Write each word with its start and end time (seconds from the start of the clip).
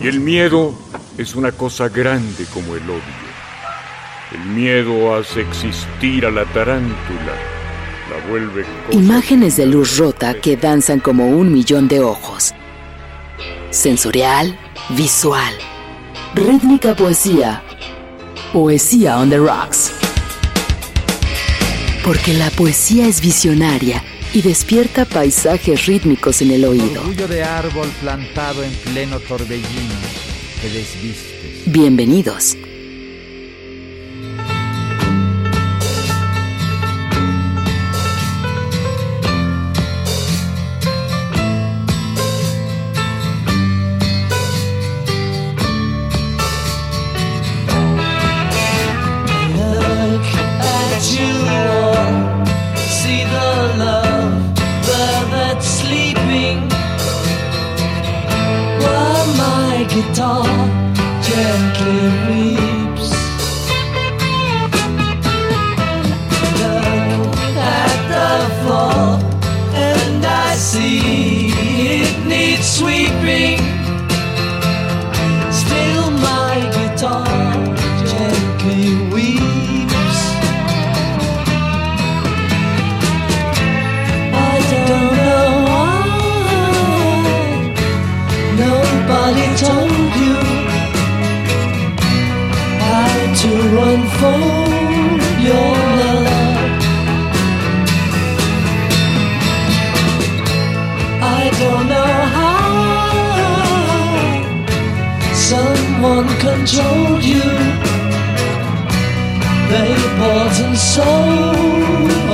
Y 0.00 0.06
el 0.06 0.20
miedo 0.20 0.74
es 1.16 1.34
una 1.34 1.50
cosa 1.50 1.88
grande 1.88 2.44
como 2.54 2.76
el 2.76 2.82
odio. 2.82 3.28
El 4.32 4.44
miedo 4.50 5.16
hace 5.16 5.40
existir 5.40 6.24
a 6.24 6.30
la 6.30 6.44
tarántula, 6.44 7.34
la 8.10 8.30
vuelve... 8.30 8.64
Imágenes 8.90 9.56
de 9.56 9.66
luz 9.66 9.96
rota 9.96 10.34
que 10.34 10.56
danzan 10.56 11.00
como 11.00 11.28
un 11.28 11.52
millón 11.52 11.88
de 11.88 12.00
ojos. 12.00 12.54
Sensorial, 13.70 14.56
visual. 14.90 15.54
Rítmica 16.34 16.94
poesía. 16.94 17.62
Poesía 18.52 19.18
on 19.18 19.30
the 19.30 19.38
rocks. 19.38 19.92
Porque 22.04 22.34
la 22.34 22.50
poesía 22.50 23.08
es 23.08 23.20
visionaria 23.20 24.02
y 24.32 24.42
despierta 24.42 25.04
paisajes 25.04 25.86
rítmicos 25.86 26.42
en 26.42 26.50
el 26.50 26.64
oído. 26.64 27.00
Orgullo 27.00 27.28
de 27.28 27.42
árbol 27.42 27.88
plantado 28.00 28.62
en 28.62 28.72
pleno 28.72 29.20
torbellino 29.20 29.94
que 30.60 30.68
desvistes. 30.70 31.62
Bienvenidos. 31.66 32.56
Don't 101.58 101.88
know 101.88 102.12
how 102.36 102.68
someone 105.34 106.28
controlled 106.38 107.24
you. 107.24 107.48
They 109.72 109.92
bought 110.18 110.56
and 110.66 110.76
sold 110.76 112.27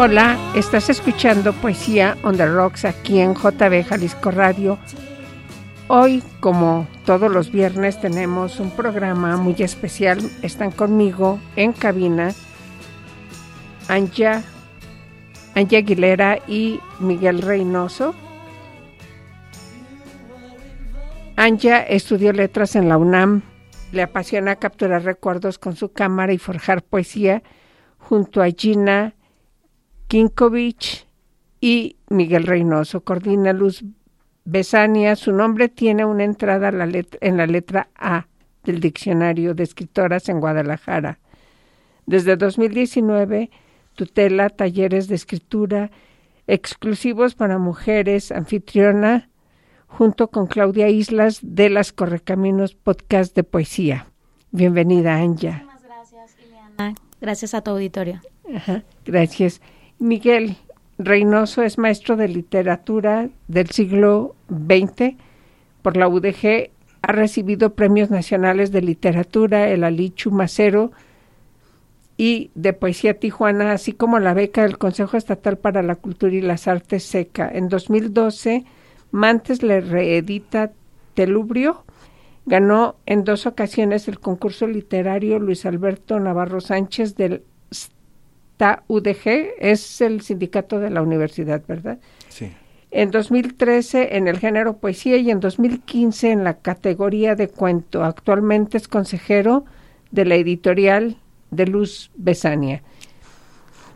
Hola, 0.00 0.38
estás 0.54 0.90
escuchando 0.90 1.52
Poesía 1.52 2.16
on 2.22 2.36
the 2.36 2.46
Rocks 2.46 2.84
aquí 2.84 3.18
en 3.18 3.34
JB 3.34 3.84
Jalisco 3.84 4.30
Radio. 4.30 4.78
Hoy, 5.88 6.22
como 6.38 6.86
todos 7.04 7.32
los 7.32 7.50
viernes, 7.50 8.00
tenemos 8.00 8.60
un 8.60 8.70
programa 8.70 9.36
muy 9.36 9.56
especial. 9.58 10.20
Están 10.42 10.70
conmigo 10.70 11.40
en 11.56 11.72
cabina 11.72 12.32
Anja, 13.88 14.44
Anja 15.56 15.78
Aguilera 15.78 16.38
y 16.46 16.78
Miguel 17.00 17.42
Reynoso. 17.42 18.14
Anja 21.34 21.82
estudió 21.82 22.32
letras 22.32 22.76
en 22.76 22.88
la 22.88 22.98
UNAM. 22.98 23.42
Le 23.90 24.02
apasiona 24.02 24.54
capturar 24.54 25.02
recuerdos 25.02 25.58
con 25.58 25.74
su 25.74 25.90
cámara 25.90 26.32
y 26.32 26.38
forjar 26.38 26.84
poesía 26.84 27.42
junto 27.98 28.40
a 28.40 28.46
Gina 28.56 29.16
Kinkovich 30.08 31.06
y 31.60 31.96
Miguel 32.08 32.44
Reynoso. 32.44 33.02
Coordina 33.02 33.52
Luz 33.52 33.84
Besania. 34.44 35.16
Su 35.16 35.32
nombre 35.32 35.68
tiene 35.68 36.04
una 36.04 36.24
entrada 36.24 36.72
la 36.72 36.88
en 37.20 37.36
la 37.36 37.46
letra 37.46 37.88
A 37.94 38.26
del 38.64 38.80
Diccionario 38.80 39.54
de 39.54 39.62
Escritoras 39.62 40.28
en 40.28 40.40
Guadalajara. 40.40 41.18
Desde 42.06 42.36
2019 42.36 43.50
tutela 43.94 44.48
talleres 44.48 45.08
de 45.08 45.14
escritura 45.14 45.90
exclusivos 46.46 47.34
para 47.34 47.58
mujeres, 47.58 48.32
anfitriona, 48.32 49.28
junto 49.86 50.28
con 50.28 50.46
Claudia 50.46 50.88
Islas 50.88 51.40
de 51.42 51.68
las 51.68 51.92
Correcaminos 51.92 52.74
Podcast 52.74 53.36
de 53.36 53.44
Poesía. 53.44 54.06
Bienvenida, 54.50 55.16
Anja. 55.16 55.50
Muchísimas 55.50 55.82
gracias, 55.82 56.36
Ileana. 56.42 56.94
Gracias 57.20 57.54
a 57.54 57.60
tu 57.60 57.72
auditorio. 57.72 58.20
Ajá, 58.54 58.82
gracias. 59.04 59.60
Miguel 59.98 60.56
Reynoso 60.98 61.62
es 61.62 61.78
maestro 61.78 62.16
de 62.16 62.28
literatura 62.28 63.28
del 63.48 63.70
siglo 63.70 64.34
XX 64.48 65.16
por 65.82 65.96
la 65.96 66.08
UDG. 66.08 66.70
Ha 67.02 67.12
recibido 67.12 67.74
premios 67.74 68.10
nacionales 68.10 68.70
de 68.72 68.82
literatura, 68.82 69.68
el 69.68 69.84
Alichu 69.84 70.30
Macero 70.30 70.92
y 72.16 72.50
de 72.54 72.72
Poesía 72.72 73.18
Tijuana, 73.18 73.72
así 73.72 73.92
como 73.92 74.18
la 74.18 74.34
beca 74.34 74.62
del 74.62 74.78
Consejo 74.78 75.16
Estatal 75.16 75.56
para 75.56 75.82
la 75.82 75.94
Cultura 75.94 76.34
y 76.34 76.42
las 76.42 76.66
Artes 76.66 77.04
SECA. 77.04 77.48
En 77.48 77.68
2012, 77.68 78.64
Mantes 79.12 79.62
le 79.62 79.80
reedita 79.80 80.72
Telubrio. 81.14 81.84
Ganó 82.46 82.96
en 83.06 83.24
dos 83.24 83.46
ocasiones 83.46 84.08
el 84.08 84.18
concurso 84.20 84.66
literario 84.66 85.38
Luis 85.38 85.66
Alberto 85.66 86.18
Navarro 86.18 86.60
Sánchez 86.60 87.14
del 87.14 87.42
UDG, 88.86 89.54
es 89.58 90.00
el 90.00 90.20
sindicato 90.20 90.80
de 90.80 90.90
la 90.90 91.02
universidad, 91.02 91.62
¿verdad? 91.66 91.98
Sí. 92.28 92.52
En 92.90 93.10
2013 93.10 94.16
en 94.16 94.28
el 94.28 94.38
género 94.38 94.78
poesía 94.78 95.16
y 95.18 95.30
en 95.30 95.40
2015 95.40 96.30
en 96.30 96.44
la 96.44 96.54
categoría 96.54 97.34
de 97.34 97.48
cuento. 97.48 98.02
Actualmente 98.02 98.78
es 98.78 98.88
consejero 98.88 99.64
de 100.10 100.24
la 100.24 100.36
editorial 100.36 101.18
de 101.50 101.66
Luz 101.66 102.10
Besania. 102.16 102.82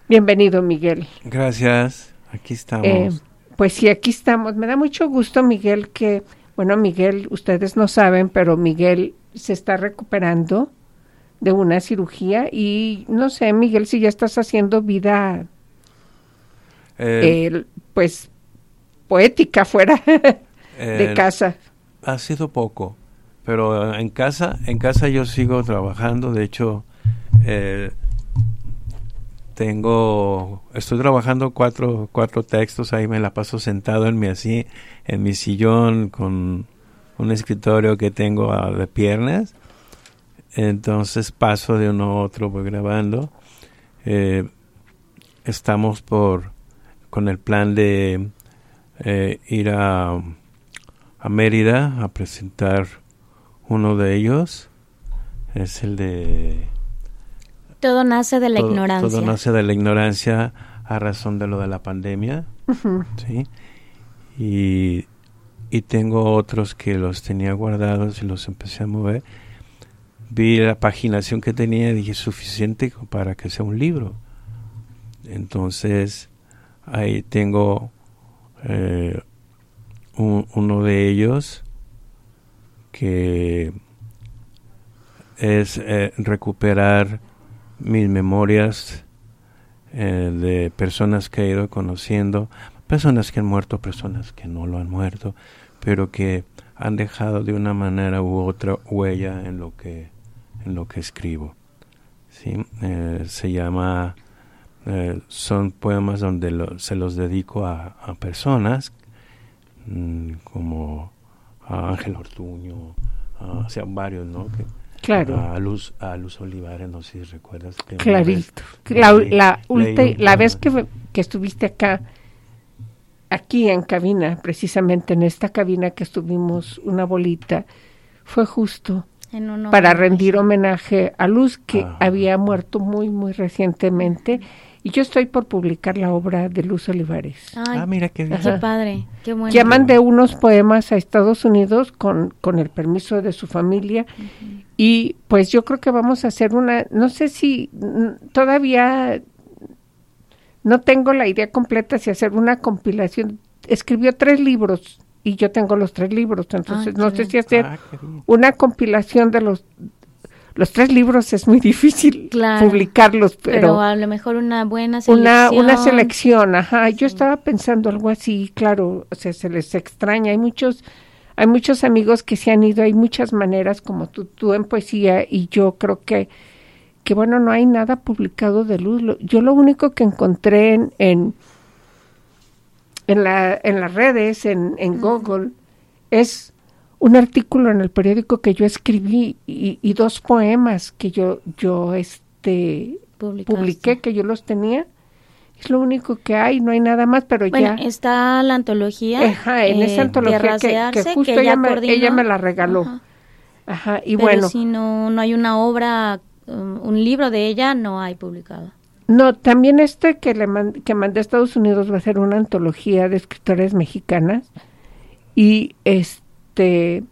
Bienvenido, 0.08 0.60
Miguel. 0.62 1.06
Gracias. 1.24 2.14
Aquí 2.30 2.54
estamos. 2.54 2.86
Eh, 2.86 3.10
pues 3.56 3.72
sí, 3.72 3.88
aquí 3.88 4.10
estamos. 4.10 4.56
Me 4.56 4.66
da 4.66 4.76
mucho 4.76 5.08
gusto, 5.08 5.42
Miguel, 5.42 5.88
que, 5.88 6.22
bueno, 6.56 6.76
Miguel, 6.76 7.28
ustedes 7.30 7.76
no 7.76 7.88
saben, 7.88 8.28
pero 8.28 8.56
Miguel 8.56 9.14
se 9.34 9.54
está 9.54 9.76
recuperando 9.76 10.70
de 11.42 11.50
una 11.50 11.80
cirugía 11.80 12.48
y 12.52 13.04
no 13.08 13.28
sé, 13.28 13.52
Miguel, 13.52 13.86
si 13.88 13.98
ya 13.98 14.08
estás 14.08 14.38
haciendo 14.38 14.80
vida, 14.80 15.44
Eh, 16.98 17.48
eh, 17.52 17.64
pues, 17.92 18.30
poética 19.08 19.64
fuera 19.64 20.00
de 20.78 21.14
casa. 21.16 21.56
Ha 22.04 22.18
sido 22.18 22.48
poco, 22.48 22.94
pero 23.44 23.92
en 23.94 24.08
casa, 24.08 24.58
en 24.66 24.78
casa 24.78 25.08
yo 25.08 25.24
sigo 25.24 25.64
trabajando. 25.64 26.32
De 26.32 26.44
hecho, 26.44 26.84
eh, 27.44 27.90
tengo, 29.54 30.62
estoy 30.74 30.98
trabajando 30.98 31.50
cuatro, 31.50 32.08
cuatro 32.12 32.44
textos. 32.44 32.92
Ahí 32.92 33.08
me 33.08 33.18
la 33.20 33.34
paso 33.34 33.58
sentado 33.58 34.06
en 34.06 34.18
mi 34.18 34.28
así, 34.28 34.66
en 35.06 35.22
mi 35.24 35.34
sillón 35.34 36.08
con 36.08 36.66
un 37.18 37.30
escritorio 37.32 37.96
que 37.96 38.10
tengo 38.12 38.52
a- 38.52 38.70
de 38.70 38.86
piernas. 38.86 39.54
Entonces 40.54 41.32
paso 41.32 41.78
de 41.78 41.90
uno 41.90 42.04
a 42.04 42.22
otro, 42.22 42.50
voy 42.50 42.64
grabando. 42.64 43.30
Eh, 44.04 44.48
estamos 45.44 46.02
por 46.02 46.52
con 47.10 47.28
el 47.28 47.38
plan 47.38 47.74
de 47.74 48.28
eh, 49.00 49.40
ir 49.48 49.70
a, 49.70 50.12
a 50.12 51.28
Mérida 51.28 52.02
a 52.02 52.08
presentar 52.08 52.86
uno 53.68 53.96
de 53.96 54.14
ellos. 54.16 54.68
Es 55.54 55.82
el 55.82 55.96
de 55.96 56.66
Todo 57.80 58.04
nace 58.04 58.40
de 58.40 58.48
la 58.48 58.60
todo, 58.60 58.70
ignorancia. 58.70 59.08
todo 59.08 59.20
nace 59.26 59.52
de 59.52 59.62
la 59.62 59.72
ignorancia 59.72 60.52
a 60.84 60.98
razón 60.98 61.38
de 61.38 61.46
lo 61.46 61.58
de 61.60 61.66
la 61.68 61.82
pandemia. 61.82 62.44
¿sí? 63.26 63.46
Y, 64.38 65.06
y 65.70 65.82
tengo 65.82 66.34
otros 66.34 66.74
que 66.74 66.94
los 66.94 67.22
tenía 67.22 67.52
guardados 67.52 68.22
y 68.22 68.26
los 68.26 68.48
empecé 68.48 68.84
a 68.84 68.86
mover. 68.86 69.22
Vi 70.34 70.58
la 70.60 70.80
paginación 70.80 71.42
que 71.42 71.52
tenía 71.52 71.90
y 71.90 71.94
dije 71.94 72.14
suficiente 72.14 72.90
para 73.10 73.34
que 73.34 73.50
sea 73.50 73.66
un 73.66 73.78
libro. 73.78 74.14
Entonces 75.26 76.30
ahí 76.86 77.22
tengo 77.22 77.90
eh, 78.64 79.20
un- 80.16 80.46
uno 80.54 80.82
de 80.84 81.08
ellos 81.08 81.64
que 82.92 83.72
es 85.36 85.76
eh, 85.78 86.12
recuperar 86.16 87.20
mis 87.78 88.08
memorias 88.08 89.04
eh, 89.92 90.30
de 90.34 90.70
personas 90.74 91.28
que 91.28 91.42
he 91.42 91.50
ido 91.50 91.68
conociendo, 91.68 92.48
personas 92.86 93.32
que 93.32 93.40
han 93.40 93.46
muerto, 93.46 93.80
personas 93.80 94.32
que 94.32 94.46
no 94.48 94.66
lo 94.66 94.78
han 94.78 94.88
muerto, 94.88 95.34
pero 95.80 96.10
que 96.10 96.44
han 96.74 96.96
dejado 96.96 97.44
de 97.44 97.52
una 97.52 97.74
manera 97.74 98.22
u 98.22 98.38
otra 98.40 98.76
huella 98.90 99.42
en 99.46 99.58
lo 99.58 99.76
que 99.76 100.10
en 100.64 100.74
lo 100.74 100.86
que 100.88 101.00
escribo. 101.00 101.54
¿sí? 102.28 102.64
Eh, 102.82 103.24
se 103.26 103.52
llama 103.52 104.14
eh, 104.86 105.20
son 105.28 105.70
poemas 105.70 106.20
donde 106.20 106.50
lo- 106.50 106.78
se 106.78 106.96
los 106.96 107.14
dedico 107.14 107.66
a, 107.66 107.96
a 108.02 108.14
personas 108.14 108.92
mm, 109.86 110.32
como 110.44 111.12
a 111.66 111.90
Ángel 111.90 112.16
Ortuño, 112.16 112.94
a, 113.38 113.44
o 113.66 113.68
sea, 113.70 113.84
varios, 113.86 114.26
¿no? 114.26 114.46
Que, 114.46 114.64
Claro. 115.02 115.36
A 115.40 115.58
Luz, 115.58 115.94
a 115.98 116.16
Luz 116.16 116.40
Olivares, 116.40 116.88
no 116.88 117.02
sé 117.02 117.24
si 117.24 117.32
recuerdas. 117.32 117.74
que 117.88 117.96
Clarito. 117.96 118.62
vez 118.84 118.96
La, 119.00 119.12
leí- 119.12 119.30
la, 119.30 119.60
leí 119.68 120.36
vez 120.36 120.54
que, 120.54 120.86
que 121.12 121.20
estuviste 121.20 121.66
acá, 121.66 122.02
aquí 123.28 123.68
en 123.68 123.82
cabina, 123.82 124.38
precisamente 124.42 125.14
en 125.14 125.22
esta 125.24 125.48
cabina 125.48 125.90
que 125.90 126.04
estuvimos 126.04 126.78
una 126.84 127.04
bolita, 127.04 127.66
fue 128.24 128.46
justo 128.46 129.04
En 129.32 129.48
un 129.50 129.70
para 129.70 129.94
rendir 129.94 130.36
homenaje 130.36 131.14
a 131.18 131.26
Luz, 131.26 131.58
que 131.58 131.80
Ajá. 131.82 131.96
había 132.00 132.36
muerto 132.38 132.78
muy, 132.78 133.08
muy 133.08 133.32
recientemente. 133.32 134.40
Y 134.84 134.90
yo 134.90 135.00
estoy 135.02 135.26
por 135.26 135.46
publicar 135.46 135.96
la 135.96 136.12
obra 136.12 136.48
de 136.48 136.64
Luz 136.64 136.88
Olivares. 136.88 137.52
Ay, 137.56 137.78
Ah, 137.78 137.86
mira 137.86 138.08
qué 138.08 138.24
bien. 138.24 138.40
qué 138.42 138.52
padre, 138.54 139.06
qué 139.24 139.32
bueno. 139.32 139.50
Ya 139.54 139.64
mandé 139.64 139.98
unos 140.00 140.34
poemas 140.34 140.90
a 140.92 140.96
Estados 140.96 141.44
Unidos 141.44 141.92
con, 141.92 142.34
con 142.40 142.58
el 142.58 142.68
permiso 142.68 143.22
de 143.22 143.32
su 143.32 143.46
familia 143.46 144.06
y 144.76 145.14
pues 145.28 145.50
yo 145.50 145.64
creo 145.64 145.78
que 145.78 145.92
vamos 145.92 146.24
a 146.24 146.28
hacer 146.28 146.54
una, 146.54 146.86
no 146.90 147.08
sé 147.10 147.28
si 147.28 147.70
todavía 148.32 149.22
no 150.64 150.80
tengo 150.80 151.12
la 151.12 151.28
idea 151.28 151.50
completa 151.50 151.98
si 151.98 152.10
hacer 152.10 152.32
una 152.32 152.56
compilación. 152.58 153.38
Escribió 153.68 154.12
tres 154.14 154.40
libros 154.40 154.98
y 155.24 155.36
yo 155.36 155.50
tengo 155.50 155.76
los 155.76 155.92
tres 155.92 156.12
libros, 156.12 156.46
entonces 156.52 156.94
qué 156.94 157.00
no 157.00 157.10
sé 157.10 157.24
si 157.26 157.38
hacer 157.38 157.64
Ah, 157.64 157.78
una 158.26 158.52
compilación 158.52 159.30
de 159.30 159.40
los 159.40 159.64
los 160.54 160.70
tres 160.72 160.92
libros 160.92 161.32
es 161.32 161.48
muy 161.48 161.60
difícil 161.60 162.28
Claro. 162.30 162.66
publicarlos, 162.66 163.36
pero, 163.36 163.60
pero, 163.60 163.80
a 163.80 163.96
lo 163.96 164.06
mejor 164.06 164.36
una 164.36 164.64
buena 164.66 164.98
una, 165.06 165.48
selección. 165.48 165.64
una 165.64 165.76
selección, 165.78 166.54
ajá. 166.54 166.90
Yo 166.90 167.06
estaba 167.06 167.38
pensando 167.38 167.88
algo 167.88 168.10
así, 168.10 168.52
claro, 168.54 169.06
o 169.10 169.14
sea, 169.14 169.32
se 169.32 169.48
les 169.48 169.74
extraña. 169.74 170.32
Hay 170.32 170.36
muchos, 170.38 170.84
hay 171.36 171.46
muchos 171.46 171.84
amigos 171.84 172.22
que 172.22 172.36
se 172.36 172.50
han 172.50 172.62
ido, 172.64 172.82
hay 172.82 172.92
muchas 172.92 173.32
maneras 173.32 173.80
como 173.80 174.08
tú, 174.08 174.26
tú 174.26 174.52
en 174.52 174.64
poesía 174.64 175.22
y 175.26 175.48
yo 175.50 175.76
creo 175.78 176.00
que, 176.04 176.28
que 177.04 177.14
bueno, 177.14 177.38
no 177.40 177.50
hay 177.50 177.64
nada 177.64 177.96
publicado 177.96 178.64
de 178.64 178.78
luz. 178.78 179.02
Yo 179.20 179.40
lo 179.40 179.54
único 179.54 179.92
que 179.92 180.04
encontré 180.04 180.74
en, 180.74 180.92
en, 180.98 181.32
en, 183.06 183.24
la, 183.24 183.60
en 183.62 183.80
las 183.80 183.94
redes, 183.94 184.44
en, 184.46 184.74
en 184.78 185.00
Google, 185.00 185.50
es 186.10 186.52
un 186.98 187.16
artículo 187.16 187.70
en 187.70 187.80
el 187.80 187.90
periódico 187.90 188.40
que 188.40 188.54
yo 188.54 188.64
escribí 188.64 189.36
y, 189.46 189.78
y 189.82 189.94
dos 189.94 190.20
poemas 190.20 190.92
que 190.92 191.10
yo, 191.10 191.40
yo 191.56 191.94
este, 191.94 192.98
Publicaste. 193.18 193.60
publiqué, 193.60 194.00
que 194.00 194.14
yo 194.14 194.22
los 194.22 194.44
tenía. 194.44 194.86
Es 195.58 195.70
lo 195.70 195.78
único 195.80 196.16
que 196.16 196.34
hay, 196.34 196.60
no 196.60 196.72
hay 196.72 196.80
nada 196.80 197.06
más, 197.06 197.24
pero 197.24 197.48
Bueno, 197.48 197.76
ya. 197.76 197.84
está 197.84 198.42
la 198.42 198.56
antología. 198.56 199.22
Ajá, 199.22 199.66
en 199.66 199.80
eh, 199.80 199.84
esa 199.84 200.02
antología 200.02 200.58
que, 200.92 201.04
justo 201.14 201.22
que 201.22 201.40
ella, 201.40 201.56
me, 201.56 201.68
ella 201.82 202.10
me 202.10 202.24
la 202.24 202.36
regaló. 202.36 202.82
Ajá. 202.82 203.00
Ajá, 203.64 204.00
y 204.04 204.16
Pero 204.16 204.26
bueno, 204.26 204.48
si 204.48 204.64
no, 204.64 205.08
no 205.10 205.20
hay 205.20 205.34
una 205.34 205.56
obra, 205.58 206.20
um, 206.46 206.80
un 206.84 207.04
libro 207.04 207.30
de 207.30 207.46
ella, 207.46 207.74
no 207.74 208.00
hay 208.00 208.16
publicado. 208.16 208.72
No, 209.08 209.34
también 209.34 209.80
este 209.80 210.18
que 210.18 210.34
le 210.34 210.46
que 210.84 210.94
mandé 210.94 211.20
a 211.20 211.22
Estados 211.22 211.56
Unidos 211.56 211.92
va 211.92 211.96
a 211.96 212.00
ser 212.00 212.18
una 212.18 212.36
antología 212.36 213.08
de 213.08 213.16
escritoras 213.16 213.74
mexicanas. 213.74 214.50
Y 215.34 215.74
este 215.84 217.04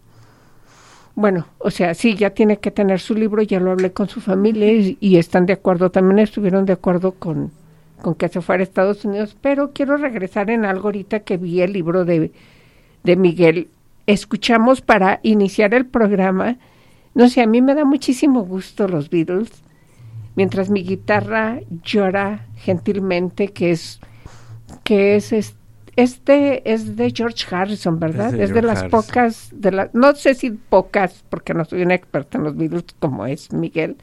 bueno, 1.15 1.47
o 1.59 1.71
sea, 1.71 1.93
sí, 1.93 2.15
ya 2.15 2.31
tiene 2.31 2.57
que 2.57 2.71
tener 2.71 2.99
su 2.99 3.15
libro, 3.15 3.41
ya 3.41 3.59
lo 3.59 3.71
hablé 3.71 3.91
con 3.91 4.07
su 4.07 4.21
familia 4.21 4.71
y, 4.71 4.97
y 4.99 5.17
están 5.17 5.45
de 5.45 5.53
acuerdo, 5.53 5.91
también 5.91 6.19
estuvieron 6.19 6.65
de 6.65 6.73
acuerdo 6.73 7.11
con, 7.13 7.51
con 8.01 8.15
que 8.15 8.29
se 8.29 8.41
fuera 8.41 8.61
a 8.61 8.63
Estados 8.63 9.05
Unidos, 9.05 9.35
pero 9.41 9.71
quiero 9.71 9.97
regresar 9.97 10.49
en 10.49 10.65
algo 10.65 10.87
ahorita 10.87 11.21
que 11.21 11.37
vi 11.37 11.61
el 11.61 11.73
libro 11.73 12.05
de, 12.05 12.31
de 13.03 13.15
Miguel. 13.15 13.67
Escuchamos 14.07 14.81
para 14.81 15.19
iniciar 15.23 15.73
el 15.73 15.85
programa, 15.85 16.57
no 17.13 17.29
sé, 17.29 17.41
a 17.41 17.47
mí 17.47 17.61
me 17.61 17.75
da 17.75 17.85
muchísimo 17.85 18.43
gusto 18.43 18.87
los 18.87 19.09
Beatles, 19.09 19.51
mientras 20.35 20.69
mi 20.69 20.83
guitarra 20.83 21.59
llora 21.83 22.45
gentilmente, 22.57 23.49
que 23.49 23.71
es, 23.71 23.99
que 24.83 25.15
es 25.15 25.31
es- 25.33 25.55
este 25.97 26.71
es 26.71 26.95
de 26.95 27.11
George 27.13 27.53
Harrison, 27.53 27.99
¿verdad? 27.99 28.33
Es 28.33 28.49
Es 28.49 28.53
de 28.53 28.61
las 28.61 28.79
Harrison. 28.79 29.01
pocas, 29.01 29.49
de 29.53 29.71
la, 29.71 29.89
no 29.93 30.15
sé 30.15 30.33
si 30.35 30.51
pocas, 30.51 31.23
porque 31.29 31.53
no 31.53 31.65
soy 31.65 31.81
una 31.81 31.95
experta 31.95 32.37
en 32.37 32.45
los 32.45 32.55
Beatles 32.55 32.85
como 32.99 33.25
es 33.25 33.51
Miguel, 33.51 33.97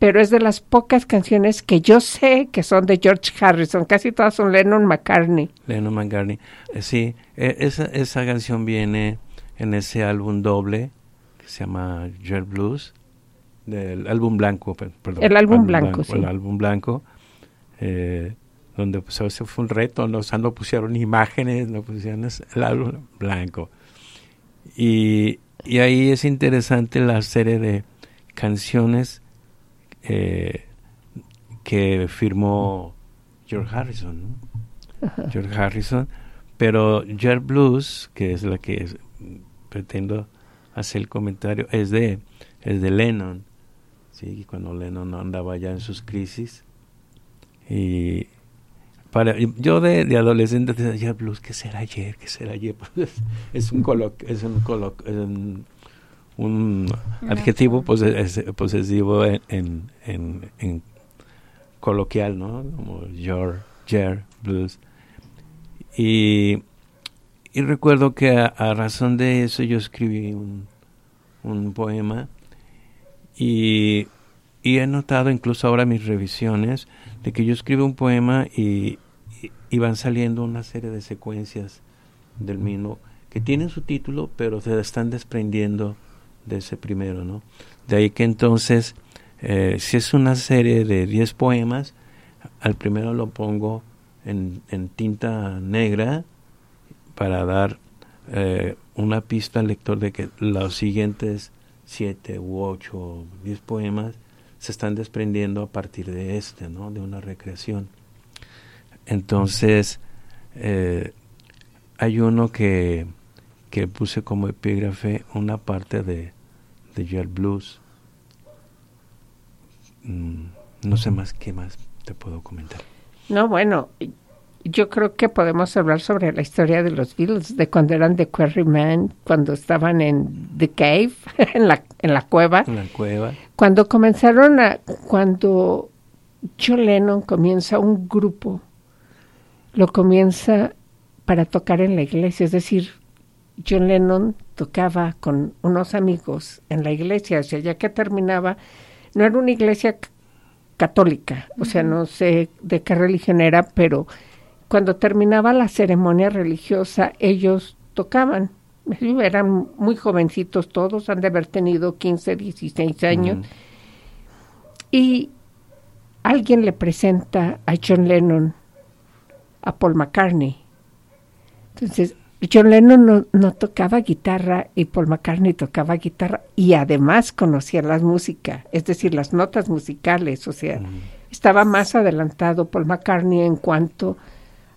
pero 0.00 0.20
es 0.20 0.30
de 0.30 0.40
las 0.40 0.60
pocas 0.60 1.06
canciones 1.06 1.62
que 1.62 1.80
yo 1.80 2.00
sé 2.00 2.48
que 2.50 2.62
son 2.64 2.86
de 2.86 2.98
George 3.00 3.32
Harrison, 3.40 3.84
casi 3.84 4.10
todas 4.12 4.34
son 4.34 4.50
Lennon 4.50 4.84
McCartney. 4.86 5.50
Lennon 5.66 5.94
McCartney. 5.94 6.38
Eh, 6.74 6.82
sí, 6.82 7.14
eh, 7.36 7.56
esa, 7.60 7.84
esa 7.84 8.26
canción 8.26 8.64
viene 8.64 9.18
en 9.58 9.74
ese 9.74 10.02
álbum 10.02 10.42
doble 10.42 10.90
que 11.38 11.46
se 11.46 11.60
llama 11.64 12.08
Jet 12.22 12.48
Blues, 12.48 12.94
del 13.70 14.06
álbum 14.08 14.36
blanco, 14.36 14.74
per- 14.74 14.90
perdón. 14.90 15.24
El 15.24 15.36
álbum 15.36 15.66
blanco, 15.66 16.04
sí. 16.04 16.12
El 16.12 16.24
álbum 16.24 16.58
blanco, 16.58 17.02
eh, 17.80 18.34
donde 18.76 19.00
pues 19.00 19.20
ese 19.20 19.44
fue 19.44 19.62
un 19.64 19.68
reto, 19.68 20.06
no, 20.08 20.18
o 20.18 20.22
sea, 20.22 20.38
no 20.38 20.52
pusieron 20.52 20.96
imágenes, 20.96 21.68
no 21.68 21.82
pusieron 21.82 22.26
el 22.54 22.62
álbum 22.62 23.06
blanco. 23.18 23.70
Y, 24.76 25.38
y 25.64 25.78
ahí 25.78 26.10
es 26.10 26.24
interesante 26.24 27.00
la 27.00 27.22
serie 27.22 27.58
de 27.58 27.84
canciones 28.34 29.22
eh, 30.02 30.64
que 31.64 32.06
firmó 32.08 32.94
George 33.46 33.74
Harrison, 33.74 34.22
¿no? 34.22 34.28
George 35.30 35.54
Harrison, 35.54 36.08
pero 36.56 37.02
Jet 37.04 37.44
Blues, 37.44 38.10
que 38.14 38.32
es 38.32 38.42
la 38.42 38.58
que 38.58 38.74
es- 38.84 38.96
pretendo 39.68 40.26
hacer 40.74 41.02
el 41.02 41.08
comentario, 41.08 41.66
es 41.70 41.90
de, 41.90 42.18
es 42.62 42.80
de 42.82 42.90
Lennon, 42.90 43.44
¿sí? 44.20 44.44
cuando 44.48 44.74
Lennon 44.74 45.14
andaba 45.14 45.56
ya 45.56 45.70
en 45.70 45.80
sus 45.80 46.02
crisis. 46.02 46.64
Y 47.68 48.26
para, 49.10 49.36
yo 49.38 49.80
de, 49.80 50.04
de 50.04 50.16
adolescente 50.16 50.72
decía, 50.74 51.12
Blues, 51.14 51.40
¿qué 51.40 51.52
será 51.52 51.80
ayer? 51.80 52.16
¿Qué 52.16 52.28
será 52.28 52.52
ayer? 52.52 52.74
es 53.52 53.72
un 53.72 53.82
colo, 53.82 54.14
es 54.26 54.42
un 54.42 54.60
colo, 54.60 54.94
es 55.04 55.12
un, 55.14 55.64
un 56.36 56.86
adjetivo 57.28 57.82
pose- 57.82 58.52
posesivo 58.54 59.24
en, 59.24 59.40
en, 59.48 59.90
en- 60.06 60.50
en 60.58 60.82
coloquial, 61.80 62.38
¿no? 62.38 62.64
Como 62.76 63.06
your, 63.08 63.60
jer, 63.86 64.24
blues. 64.42 64.78
Y, 65.96 66.62
y 67.52 67.62
recuerdo 67.62 68.14
que 68.14 68.30
a, 68.36 68.46
a 68.46 68.74
razón 68.74 69.16
de 69.16 69.42
eso 69.44 69.62
yo 69.62 69.78
escribí 69.78 70.32
un, 70.34 70.66
un 71.42 71.72
poema 71.72 72.28
y, 73.44 74.08
he 74.62 74.86
notado 74.86 75.30
incluso 75.30 75.66
ahora 75.66 75.86
mis 75.86 76.04
revisiones 76.06 76.86
de 77.22 77.32
que 77.32 77.44
yo 77.46 77.54
escribo 77.54 77.84
un 77.84 77.94
poema 77.94 78.46
y, 78.54 78.98
y- 79.42 79.50
y 79.70 79.78
van 79.78 79.96
saliendo 79.96 80.44
una 80.44 80.62
serie 80.62 80.90
de 80.90 81.00
secuencias 81.00 81.80
del 82.38 82.58
mismo 82.58 82.98
que 83.30 83.40
tienen 83.40 83.70
su 83.70 83.80
título 83.80 84.28
pero 84.36 84.60
se 84.60 84.78
están 84.78 85.08
desprendiendo 85.10 85.96
de 86.46 86.58
ese 86.58 86.76
primero, 86.76 87.24
¿no? 87.24 87.42
De 87.88 87.96
ahí 87.96 88.10
que 88.10 88.24
entonces, 88.24 88.94
eh, 89.40 89.76
si 89.78 89.96
es 89.96 90.12
una 90.14 90.34
serie 90.36 90.84
de 90.84 91.06
10 91.06 91.32
poemas, 91.34 91.94
al 92.60 92.74
primero 92.74 93.14
lo 93.14 93.28
pongo 93.30 93.82
en, 94.24 94.60
en 94.70 94.88
tinta 94.88 95.60
negra 95.60 96.24
para 97.14 97.44
dar 97.44 97.78
eh, 98.32 98.76
una 98.94 99.20
pista 99.22 99.60
al 99.60 99.68
lector 99.68 99.98
de 99.98 100.12
que 100.12 100.28
los 100.38 100.74
siguientes 100.76 101.52
7 101.90 102.38
u 102.38 102.62
8 102.62 102.96
o 102.96 103.26
10 103.42 103.60
poemas 103.62 104.14
se 104.58 104.70
están 104.70 104.94
desprendiendo 104.94 105.62
a 105.62 105.66
partir 105.66 106.08
de 106.08 106.36
este, 106.36 106.68
¿no? 106.68 106.92
De 106.92 107.00
una 107.00 107.20
recreación. 107.20 107.88
Entonces, 109.06 109.98
eh, 110.54 111.12
hay 111.98 112.20
uno 112.20 112.52
que, 112.52 113.08
que 113.70 113.88
puse 113.88 114.22
como 114.22 114.46
epígrafe 114.46 115.24
una 115.34 115.56
parte 115.56 116.04
de, 116.04 116.32
de 116.94 117.06
Jet 117.06 117.28
Blues. 117.28 117.80
Mm, 120.04 120.44
no 120.84 120.96
sé 120.96 121.10
más 121.10 121.32
qué 121.32 121.52
más 121.52 121.76
te 122.04 122.14
puedo 122.14 122.40
comentar. 122.42 122.82
No, 123.28 123.48
bueno, 123.48 123.88
yo 124.64 124.90
creo 124.90 125.14
que 125.14 125.28
podemos 125.28 125.76
hablar 125.76 126.00
sobre 126.00 126.32
la 126.32 126.42
historia 126.42 126.82
de 126.82 126.90
los 126.90 127.16
Beatles, 127.16 127.56
de 127.56 127.68
cuando 127.68 127.94
eran 127.94 128.16
The 128.16 128.28
Quarrymen, 128.28 129.14
cuando 129.24 129.52
estaban 129.52 130.00
en 130.00 130.48
The 130.56 130.68
Cave, 130.70 131.12
en 131.54 131.68
la, 131.68 131.82
en 132.00 132.14
la 132.14 132.22
cueva, 132.22 132.64
En 132.66 132.76
la 132.76 132.84
cueva. 132.84 133.32
cuando 133.56 133.88
comenzaron 133.88 134.60
a, 134.60 134.78
cuando 135.06 135.90
John 136.58 136.84
Lennon 136.84 137.22
comienza 137.22 137.78
un 137.78 138.08
grupo, 138.08 138.60
lo 139.72 139.88
comienza 139.88 140.72
para 141.24 141.44
tocar 141.44 141.80
en 141.80 141.96
la 141.96 142.02
iglesia, 142.02 142.44
es 142.44 142.52
decir, 142.52 142.90
John 143.66 143.88
Lennon 143.88 144.34
tocaba 144.54 145.16
con 145.20 145.54
unos 145.62 145.94
amigos 145.94 146.62
en 146.68 146.82
la 146.82 146.90
iglesia, 146.90 147.40
o 147.40 147.42
sea, 147.42 147.58
ya 147.58 147.74
que 147.76 147.88
terminaba, 147.88 148.56
no 149.14 149.24
era 149.24 149.38
una 149.38 149.50
iglesia 149.50 149.96
católica, 150.76 151.48
o 151.58 151.64
sea, 151.64 151.82
no 151.82 152.06
sé 152.06 152.48
de 152.62 152.82
qué 152.82 152.94
religión 152.94 153.40
era, 153.40 153.62
pero 153.62 154.06
cuando 154.70 154.94
terminaba 154.94 155.52
la 155.52 155.66
ceremonia 155.66 156.30
religiosa, 156.30 157.12
ellos 157.18 157.76
tocaban. 157.92 158.50
Eran 159.20 159.66
muy 159.76 159.96
jovencitos 159.96 160.68
todos, 160.68 161.10
han 161.10 161.20
de 161.20 161.26
haber 161.26 161.48
tenido 161.48 161.98
15, 161.98 162.36
16 162.36 163.02
años. 163.02 163.44
Y 164.92 165.30
alguien 166.22 166.64
le 166.64 166.72
presenta 166.72 167.58
a 167.66 167.74
John 167.84 168.06
Lennon 168.06 168.54
a 169.62 169.74
Paul 169.74 169.96
McCartney. 169.96 170.62
Entonces, 171.74 172.14
John 172.52 172.70
Lennon 172.70 173.04
no, 173.04 173.26
no 173.32 173.52
tocaba 173.54 173.98
guitarra 173.98 174.68
y 174.76 174.84
Paul 174.84 175.08
McCartney 175.08 175.52
tocaba 175.52 175.96
guitarra 175.96 176.42
y 176.54 176.74
además 176.74 177.32
conocía 177.32 177.82
la 177.82 177.98
música, 177.98 178.66
es 178.70 178.84
decir, 178.84 179.14
las 179.14 179.32
notas 179.32 179.68
musicales, 179.68 180.46
o 180.46 180.52
sea, 180.52 180.80
estaba 181.28 181.64
más 181.64 181.96
adelantado 181.96 182.70
Paul 182.70 182.86
McCartney 182.86 183.40
en 183.40 183.56
cuanto 183.56 184.16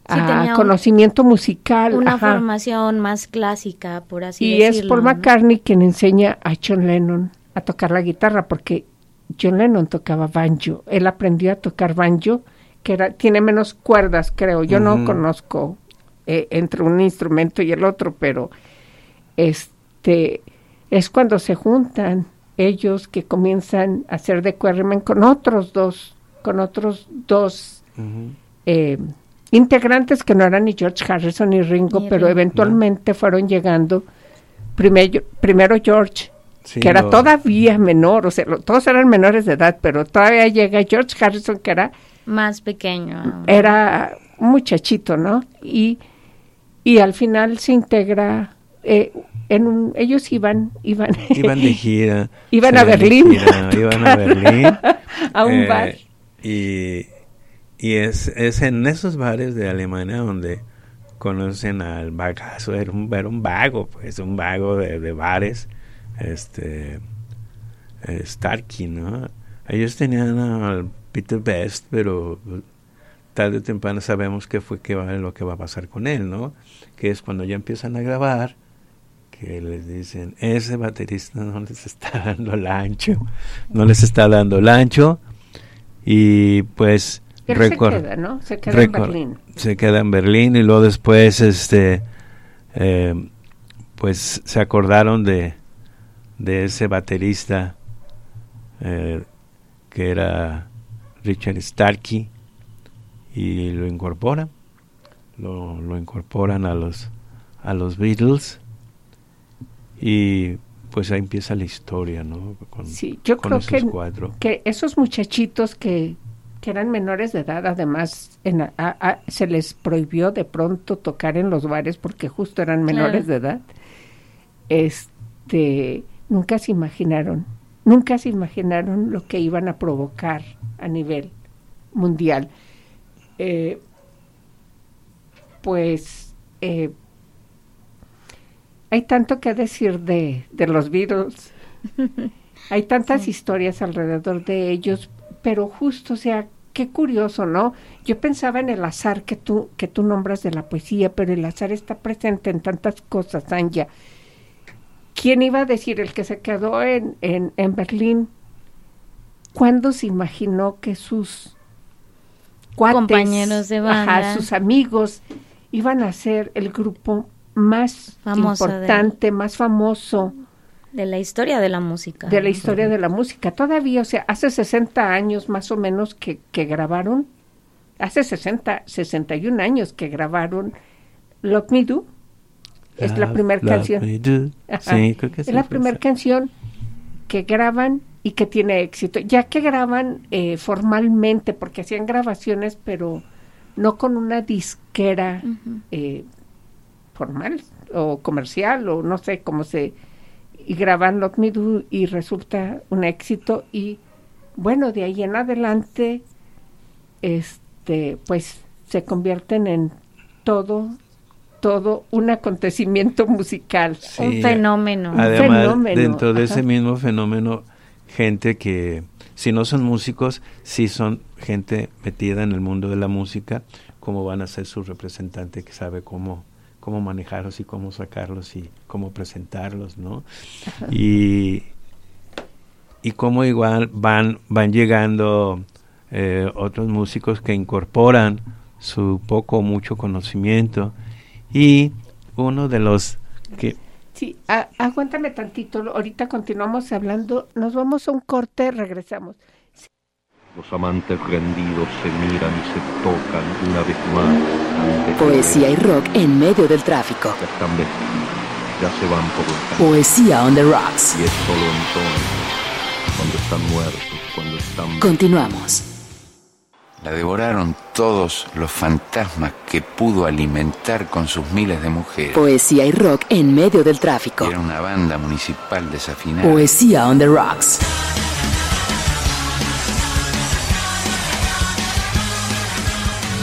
Sí, 0.08 0.20
a 0.20 0.46
un- 0.50 0.54
conocimiento 0.56 1.24
musical. 1.24 1.94
Una 1.94 2.16
ajá. 2.16 2.34
formación 2.34 3.00
más 3.00 3.28
clásica, 3.28 4.04
por 4.08 4.24
así 4.26 4.46
Y 4.46 4.62
es 4.62 4.76
decirlo. 4.76 4.90
Paul 4.90 5.04
¿no? 5.04 5.14
McCartney 5.14 5.60
quien 5.60 5.82
enseña 5.82 6.38
a 6.44 6.54
John 6.62 6.86
Lennon 6.88 7.32
a 7.56 7.62
tocar 7.62 7.92
la 7.92 8.02
guitarra, 8.02 8.48
porque 8.48 8.86
John 9.42 9.58
Lennon 9.58 9.88
tocaba 9.88 10.28
banjo. 10.28 10.84
Él 10.88 11.08
aprendió 11.08 11.54
a 11.54 11.56
tocar 11.56 11.94
banjo, 11.94 12.42
que 12.84 12.94
era, 12.94 13.12
tiene 13.12 13.40
menos 13.40 13.74
cuerdas, 13.74 14.34
creo. 14.36 14.64
Yo 14.64 14.80
no 14.82 15.06
conozco 15.06 15.78
eh, 16.28 16.48
entre 16.52 16.84
un 16.84 17.00
instrumento 17.00 17.62
y 17.62 17.72
el 17.72 17.84
otro, 17.86 18.14
pero 18.14 18.50
este 19.38 20.42
es 20.92 21.10
cuando 21.10 21.40
se 21.40 21.56
juntan 21.56 22.26
ellos 22.58 23.08
que 23.08 23.24
comienzan 23.24 24.06
a 24.10 24.16
hacer 24.16 24.42
de 24.42 24.56
Quarrymen 24.56 25.00
con 25.00 25.24
otros 25.24 25.74
dos, 25.74 26.16
con 26.44 26.60
otros 26.60 27.08
dos 27.28 27.84
eh, 28.66 28.98
integrantes 29.58 30.24
que 30.24 30.36
no 30.36 30.44
eran 30.44 30.66
ni 30.66 30.74
George 30.78 31.04
Harrison 31.12 31.50
ni 31.50 31.62
Ringo, 31.62 32.00
Ni 32.02 32.10
pero 32.10 32.28
Ringo. 32.28 32.32
eventualmente 32.42 33.14
fueron 33.14 33.48
llegando. 33.48 34.04
Primero, 34.76 35.22
primero 35.40 35.76
George, 35.84 36.32
Sí, 36.64 36.80
que 36.80 36.90
era 36.90 37.02
lo- 37.04 37.10
todavía 37.10 37.78
menor, 37.78 38.26
o 38.28 38.32
sea, 38.32 38.46
lo- 38.46 38.60
todos 38.60 38.88
eran 38.88 39.08
menores 39.10 39.46
de 39.46 39.54
edad, 39.54 39.78
pero 39.82 40.06
todavía 40.06 40.48
llega 40.48 40.82
George 40.90 41.16
Harrison, 41.24 41.60
que 41.60 41.72
era, 41.72 41.92
Más 42.26 42.62
pequeño. 42.62 43.44
era 43.48 44.18
un 44.40 44.50
muchachito, 44.52 45.18
¿no? 45.18 45.44
Y, 45.62 46.00
y 46.84 46.98
al 47.00 47.14
final 47.14 47.58
se 47.60 47.74
integra, 47.74 48.56
eh, 48.84 49.12
en 49.50 49.68
un, 49.68 49.94
ellos 49.96 50.32
iban, 50.32 50.72
iban, 50.84 51.10
Iban 51.30 51.62
de 51.62 51.74
gira. 51.74 52.30
Iban 52.50 52.78
a 52.78 52.84
Berlín. 52.86 53.30
gira, 53.32 53.70
iban 53.74 54.08
a 54.08 54.16
Berlín. 54.16 54.66
a 55.34 55.46
un 55.46 55.54
eh, 55.54 55.68
bar. 55.68 55.96
Y, 56.42 57.06
y 57.84 57.96
es, 57.96 58.30
es 58.30 58.62
en 58.62 58.88
esos 58.88 59.18
bares 59.18 59.56
de 59.56 59.70
Alemania 59.70 60.18
donde 60.18 60.62
conocen 61.18 61.82
al 61.82 62.12
bagazo. 62.12 62.74
Era 62.74 62.92
un, 62.92 63.14
era 63.14 63.28
un 63.28 63.42
vago, 63.44 63.88
pues, 63.88 64.20
un 64.20 64.36
vago 64.36 64.78
de, 64.78 65.00
de 65.00 65.12
bares. 65.12 65.68
Este. 66.20 67.00
eh, 68.04 68.24
Starkey, 68.26 68.88
¿no? 68.88 69.30
Ellos 69.68 69.96
tenían 69.96 70.38
al 70.38 70.90
Peter 71.12 71.40
Best, 71.40 71.86
pero 71.90 72.40
tarde 73.34 73.58
o 73.58 73.64
temprano 73.64 74.02
sabemos 74.02 74.48
qué 74.48 74.62
fue 74.62 74.80
qué 74.80 74.96
va, 74.96 75.12
lo 75.14 75.34
que 75.34 75.44
va 75.44 75.54
a 75.54 75.58
pasar 75.58 75.88
con 75.88 76.08
él, 76.08 76.30
¿no? 76.30 76.54
Que 76.96 77.10
es 77.10 77.22
cuando 77.22 77.44
ya 77.44 77.56
empiezan 77.56 77.96
a 77.96 78.02
grabar, 78.02 78.56
que 79.32 79.62
les 79.62 79.88
dicen, 79.88 80.36
ese 80.40 80.76
baterista 80.78 81.42
no 81.42 81.60
les 81.62 81.86
está 81.86 82.20
dando 82.20 82.54
el 82.54 82.68
ancho, 82.68 83.26
no 83.70 83.86
les 83.86 84.04
está 84.04 84.28
dando 84.28 84.60
el 84.60 84.70
ancho, 84.70 85.20
y 86.06 86.64
pues 86.64 87.24
Pero 87.46 87.64
se 87.68 87.78
queda, 87.78 88.16
¿no? 88.16 88.42
Se 88.42 88.60
queda 88.60 88.84
en 88.84 88.92
Berlín. 88.92 89.38
se 89.56 89.76
queda 89.78 90.00
en 90.00 90.12
Berlín 90.12 90.56
y 90.56 90.64
luego 90.64 90.82
después 90.82 91.42
este 91.42 92.02
eh, 92.76 93.30
pues 93.96 94.42
se 94.46 94.60
acordaron 94.60 95.24
de 95.24 95.54
de 96.38 96.64
ese 96.66 96.88
baterista 96.88 97.76
eh, 98.82 99.24
que 99.90 100.10
era 100.10 100.68
Richard 101.24 101.62
Starkey 101.62 102.30
y 103.36 103.72
lo 103.72 103.88
incorporan. 103.88 104.50
Lo, 105.38 105.80
lo 105.82 105.98
incorporan 105.98 106.66
a 106.66 106.74
los 106.76 107.10
a 107.64 107.74
los 107.74 107.98
Beatles. 107.98 108.60
Y 110.02 110.58
pues 110.92 111.12
ahí 111.12 111.20
empieza 111.20 111.56
la 111.56 111.64
historia 111.64 112.24
no 112.24 112.56
con, 112.70 112.86
Sí, 112.86 113.20
yo 113.24 113.38
con 113.38 113.50
creo 113.50 113.60
esos 113.60 113.84
que, 113.84 113.90
cuatro. 113.90 114.34
que 114.40 114.62
esos 114.66 114.98
muchachitos 114.98 115.76
que, 115.76 116.16
que 116.64 116.72
eran 116.72 116.90
menores 116.90 117.34
de 117.34 117.42
edad, 117.42 117.68
además 117.68 118.40
en 118.46 118.62
a- 118.62 118.74
a- 118.78 118.96
a- 119.10 119.20
se 119.28 119.48
les 119.48 119.74
prohibió 119.74 120.32
de 120.32 120.46
pronto 120.46 120.98
tocar 120.98 121.36
en 121.36 121.50
los 121.50 121.68
bares 121.68 121.98
porque 121.98 122.30
justo 122.30 122.62
eran 122.62 122.86
menores 122.86 123.28
de 123.28 123.36
edad, 123.36 123.60
este, 124.70 126.06
nunca 126.30 126.58
se 126.60 126.72
imaginaron, 126.72 127.46
nunca 127.84 128.18
se 128.18 128.30
imaginaron 128.30 129.12
lo 129.12 129.28
que 129.28 129.40
iban 129.40 129.68
a 129.68 129.78
provocar 129.78 130.42
a 130.78 130.88
nivel 130.88 131.32
mundial. 131.94 132.48
Eh, 133.38 133.80
pues 135.62 136.34
eh, 136.62 136.92
hay 138.90 139.02
tanto 139.04 139.42
que 139.42 139.54
decir 139.54 140.00
de, 140.00 140.46
de 140.52 140.68
los 140.68 140.90
Beatles. 140.90 141.52
Hay 142.70 142.84
tantas 142.84 143.28
historias 143.28 143.82
alrededor 143.82 144.46
de 144.46 144.72
ellos, 144.72 145.10
pero 145.42 145.68
justo, 145.68 146.14
o 146.14 146.18
sea, 146.18 146.48
qué 146.74 146.90
curioso, 146.90 147.46
¿no? 147.46 147.74
Yo 148.04 148.20
pensaba 148.20 148.60
en 148.60 148.70
el 148.70 148.84
azar 148.84 149.24
que 149.24 149.36
tú, 149.36 149.70
que 149.78 149.88
tú 149.88 150.04
nombras 150.04 150.44
de 150.44 150.52
la 150.52 150.68
poesía, 150.70 151.14
pero 151.14 151.32
el 151.32 151.46
azar 151.46 151.72
está 151.72 152.00
presente 152.00 152.50
en 152.50 152.60
tantas 152.60 153.02
cosas, 153.08 153.52
Anja. 153.52 153.88
¿Quién 155.14 155.42
iba 155.44 155.60
a 155.60 155.66
decir 155.66 156.02
el 156.02 156.14
que 156.14 156.24
se 156.24 156.40
quedó 156.42 156.82
en, 156.82 157.16
en, 157.22 157.54
en 157.58 157.76
Berlín? 157.76 158.28
¿Cuándo 159.54 159.92
se 159.92 160.08
imaginó 160.08 160.80
que 160.82 160.96
sus 160.96 161.56
cuates, 162.76 162.96
Compañeros 162.96 163.70
de 163.70 163.80
banda. 163.80 164.18
ajá, 164.18 164.34
sus 164.34 164.52
amigos, 164.52 165.22
iban 165.72 166.02
a 166.02 166.12
ser 166.12 166.52
el 166.56 166.72
grupo 166.72 167.30
más 167.54 168.18
importante, 168.26 169.32
más 169.32 169.58
famoso 169.58 170.34
De 170.94 171.06
la 171.06 171.20
historia 171.20 171.60
de 171.60 171.70
la 171.70 171.80
música. 171.80 172.28
de 172.28 172.42
la 172.42 172.50
historia 172.50 172.88
de 172.88 172.98
la 173.00 173.10
música. 173.10 173.52
Todavía, 173.52 174.02
o 174.02 174.06
sea, 174.06 174.24
hace 174.28 174.50
60 174.50 175.12
años 175.12 175.50
más 175.50 175.72
o 175.72 175.78
menos 175.78 176.14
que, 176.14 176.40
que 176.52 176.66
grabaron, 176.66 177.28
hace 178.00 178.24
60, 178.24 178.84
61 178.86 179.62
años 179.62 179.92
que 179.92 180.08
grabaron 180.08 180.74
Lock 181.42 181.72
Me 181.72 181.84
Do. 181.84 182.06
Es 182.98 183.18
la 183.18 183.34
primera 183.34 183.60
Love 183.62 183.72
canción. 183.72 184.06
Me 184.06 184.20
Do. 184.20 184.52
Ajá. 184.70 184.96
Sí, 184.96 185.16
creo 185.16 185.32
que 185.32 185.42
es 185.42 185.52
la 185.52 185.64
primera 185.64 185.98
canción 185.98 186.52
que 187.28 187.42
graban 187.42 188.02
y 188.22 188.32
que 188.32 188.46
tiene 188.46 188.82
éxito, 188.82 189.20
ya 189.20 189.44
que 189.44 189.60
graban 189.60 190.28
eh, 190.32 190.58
formalmente, 190.58 191.54
porque 191.54 191.82
hacían 191.82 192.06
grabaciones, 192.06 192.78
pero 192.82 193.22
no 193.76 193.98
con 193.98 194.16
una 194.16 194.42
disquera 194.42 195.42
eh, 195.92 196.24
formal 197.14 197.62
o 197.94 198.20
comercial 198.20 198.88
o 198.88 199.04
no 199.04 199.18
sé 199.18 199.42
cómo 199.42 199.64
se 199.64 199.94
y 200.66 200.76
graban 200.76 201.20
Lock 201.20 201.38
Me 201.38 201.52
Do 201.52 201.84
y 201.90 202.06
resulta 202.06 202.82
un 202.90 203.04
éxito 203.04 203.66
y 203.72 204.00
bueno 204.56 204.92
de 204.92 205.04
ahí 205.04 205.24
en 205.24 205.36
adelante 205.36 206.22
este 207.22 208.18
pues 208.28 208.62
se 208.88 209.04
convierten 209.04 209.68
en 209.68 209.92
todo 210.44 210.90
todo 211.64 212.04
un 212.12 212.30
acontecimiento 212.30 213.26
musical 213.26 213.96
Sí, 213.96 214.22
Un 214.22 214.42
fenómeno. 214.42 215.14
Además, 215.18 215.62
fenómeno, 215.62 216.02
dentro 216.02 216.34
de 216.34 216.44
ajá. 216.44 216.54
ese 216.56 216.62
mismo 216.64 216.98
fenómeno, 216.98 217.64
gente 218.06 218.58
que, 218.58 219.04
si 219.36 219.54
no 219.54 219.64
son 219.64 219.82
músicos, 219.82 220.42
sí 220.64 220.90
son 220.90 221.22
gente 221.38 221.90
metida 222.04 222.44
en 222.44 222.52
el 222.52 222.60
mundo 222.60 222.90
de 222.90 222.98
la 222.98 223.08
música, 223.08 223.64
como 224.02 224.26
van 224.26 224.42
a 224.42 224.48
ser 224.48 224.66
su 224.66 224.84
representante 224.84 225.64
que 225.64 225.72
sabe 225.72 226.02
cómo 226.02 226.44
cómo 226.84 227.00
manejarlos 227.00 227.62
y 227.62 227.64
cómo 227.64 227.94
sacarlos 227.94 228.58
y 228.58 228.70
cómo 228.88 229.12
presentarlos, 229.12 229.98
¿no? 229.98 230.22
Y 230.92 231.64
y 233.02 233.12
cómo 233.14 233.46
igual 233.46 233.90
van 233.94 234.40
van 234.50 234.74
llegando 234.74 235.64
eh, 236.12 236.52
otros 236.56 236.90
músicos 236.90 237.40
que 237.40 237.54
incorporan 237.54 238.42
su 238.80 239.22
poco 239.26 239.60
o 239.60 239.62
mucho 239.62 239.96
conocimiento. 239.96 240.92
Y 241.54 241.94
uno 242.36 242.68
de 242.68 242.80
los 242.80 243.18
que 243.58 243.78
sí 244.14 244.36
a- 244.50 244.68
aguántame 244.78 245.32
tantito 245.32 245.80
ahorita 245.96 246.28
continuamos 246.28 246.92
hablando 246.92 247.48
nos 247.56 247.74
vamos 247.74 248.10
a 248.10 248.12
un 248.12 248.20
corte 248.20 248.72
regresamos 248.72 249.38
Los 250.56 250.72
amantes 250.72 251.20
rendidos 251.22 251.88
se 252.04 252.10
miran 252.10 252.52
y 252.54 252.64
se 252.68 252.80
tocan 253.02 253.44
una 253.72 253.82
vez 253.82 253.98
más 254.14 254.28
antes 254.28 255.08
de 255.08 255.14
Poesía 255.14 255.70
y 255.70 255.76
rock 255.76 256.06
en 256.14 256.38
medio 256.38 256.68
del 256.68 256.84
tráfico. 256.84 257.34
Ya 257.40 257.48
están 257.48 257.76
vestidos, 257.76 258.80
ya 258.80 258.92
se 259.00 259.08
van 259.08 259.28
por 259.30 259.46
el 259.46 259.52
camino. 259.70 259.90
Poesía 259.90 260.44
on 260.44 260.54
the 260.54 260.62
rocks. 260.62 261.16
Y 261.20 261.24
es 261.24 261.32
solo 261.48 261.66
entonces, 261.66 262.22
cuando 263.18 263.38
están 263.38 263.70
muertos, 263.72 264.20
cuando 264.36 264.58
están 264.58 265.00
Continuamos. 265.00 265.84
La 267.04 267.12
devoraron 267.12 267.76
todos 267.96 268.46
los 268.54 268.72
fantasmas 268.72 269.54
que 269.68 269.82
pudo 269.82 270.28
alimentar 270.28 271.10
con 271.10 271.28
sus 271.28 271.50
miles 271.52 271.82
de 271.82 271.90
mujeres. 271.90 272.34
Poesía 272.34 272.86
y 272.86 272.92
rock 272.92 273.24
en 273.30 273.56
medio 273.56 273.84
del 273.84 274.00
tráfico. 274.00 274.46
Era 274.46 274.60
una 274.60 274.80
banda 274.82 275.18
municipal 275.18 275.90
desafinada. 275.90 276.48
Poesía 276.48 277.08
on 277.08 277.18
the 277.18 277.28
rocks. 277.28 277.80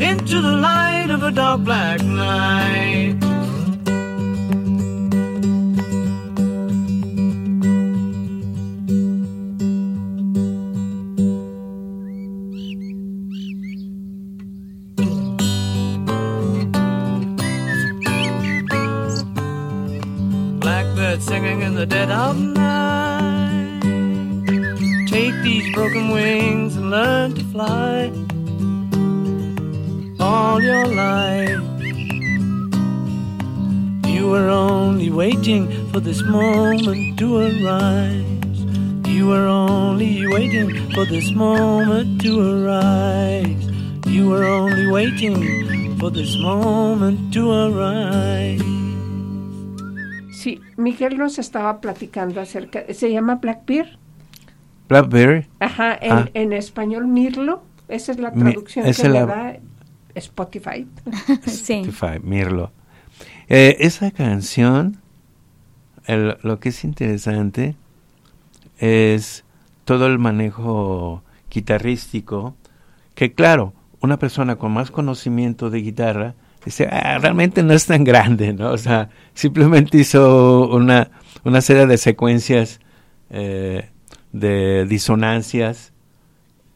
Into 0.00 0.40
the 0.40 0.56
light 0.56 1.10
of 1.10 1.22
a 1.22 1.30
dark 1.30 1.60
black 1.60 2.02
night. 2.02 3.29
Waiting 45.28 45.96
for 45.98 46.10
this 46.10 46.36
moment 46.38 47.32
to 47.32 47.52
arise. 47.52 48.62
Sí, 50.32 50.60
Miguel 50.78 51.18
nos 51.18 51.38
estaba 51.38 51.80
platicando 51.80 52.40
acerca, 52.40 52.82
se 52.94 53.12
llama 53.12 53.34
Blackbeard, 53.36 53.98
Blackberry 54.88 55.46
ajá, 55.60 55.94
en, 56.00 56.12
Ah. 56.12 56.28
en 56.34 56.52
español 56.54 57.06
Mirlo, 57.06 57.62
esa 57.88 58.12
es 58.12 58.18
la 58.18 58.30
Mi- 58.30 58.42
traducción 58.52 58.86
esa 58.86 59.02
que 59.02 59.08
es 59.08 59.12
le 59.14 59.20
la- 59.20 59.26
da 59.26 59.56
Spotify. 60.14 60.86
sí. 61.46 61.82
Spotify, 61.86 62.18
Mirlo. 62.22 62.72
Eh, 63.48 63.76
esa 63.80 64.10
canción, 64.12 64.96
el- 66.06 66.38
lo 66.42 66.58
que 66.60 66.70
es 66.70 66.82
interesante 66.84 67.76
es 68.78 69.44
todo 69.84 70.06
el 70.06 70.18
manejo 70.18 71.22
guitarrístico, 71.50 72.54
que 73.14 73.34
claro, 73.34 73.74
una 74.00 74.18
persona 74.18 74.56
con 74.56 74.72
más 74.72 74.90
conocimiento 74.90 75.70
de 75.70 75.82
guitarra 75.82 76.34
dice, 76.64 76.88
"Ah, 76.90 77.18
realmente 77.18 77.62
no 77.62 77.72
es 77.74 77.86
tan 77.86 78.04
grande, 78.04 78.52
¿no? 78.52 78.70
O 78.70 78.78
sea, 78.78 79.10
simplemente 79.34 79.98
hizo 79.98 80.68
una, 80.68 81.10
una 81.44 81.60
serie 81.60 81.86
de 81.86 81.98
secuencias 81.98 82.80
eh, 83.30 83.88
de 84.32 84.86
disonancias, 84.86 85.92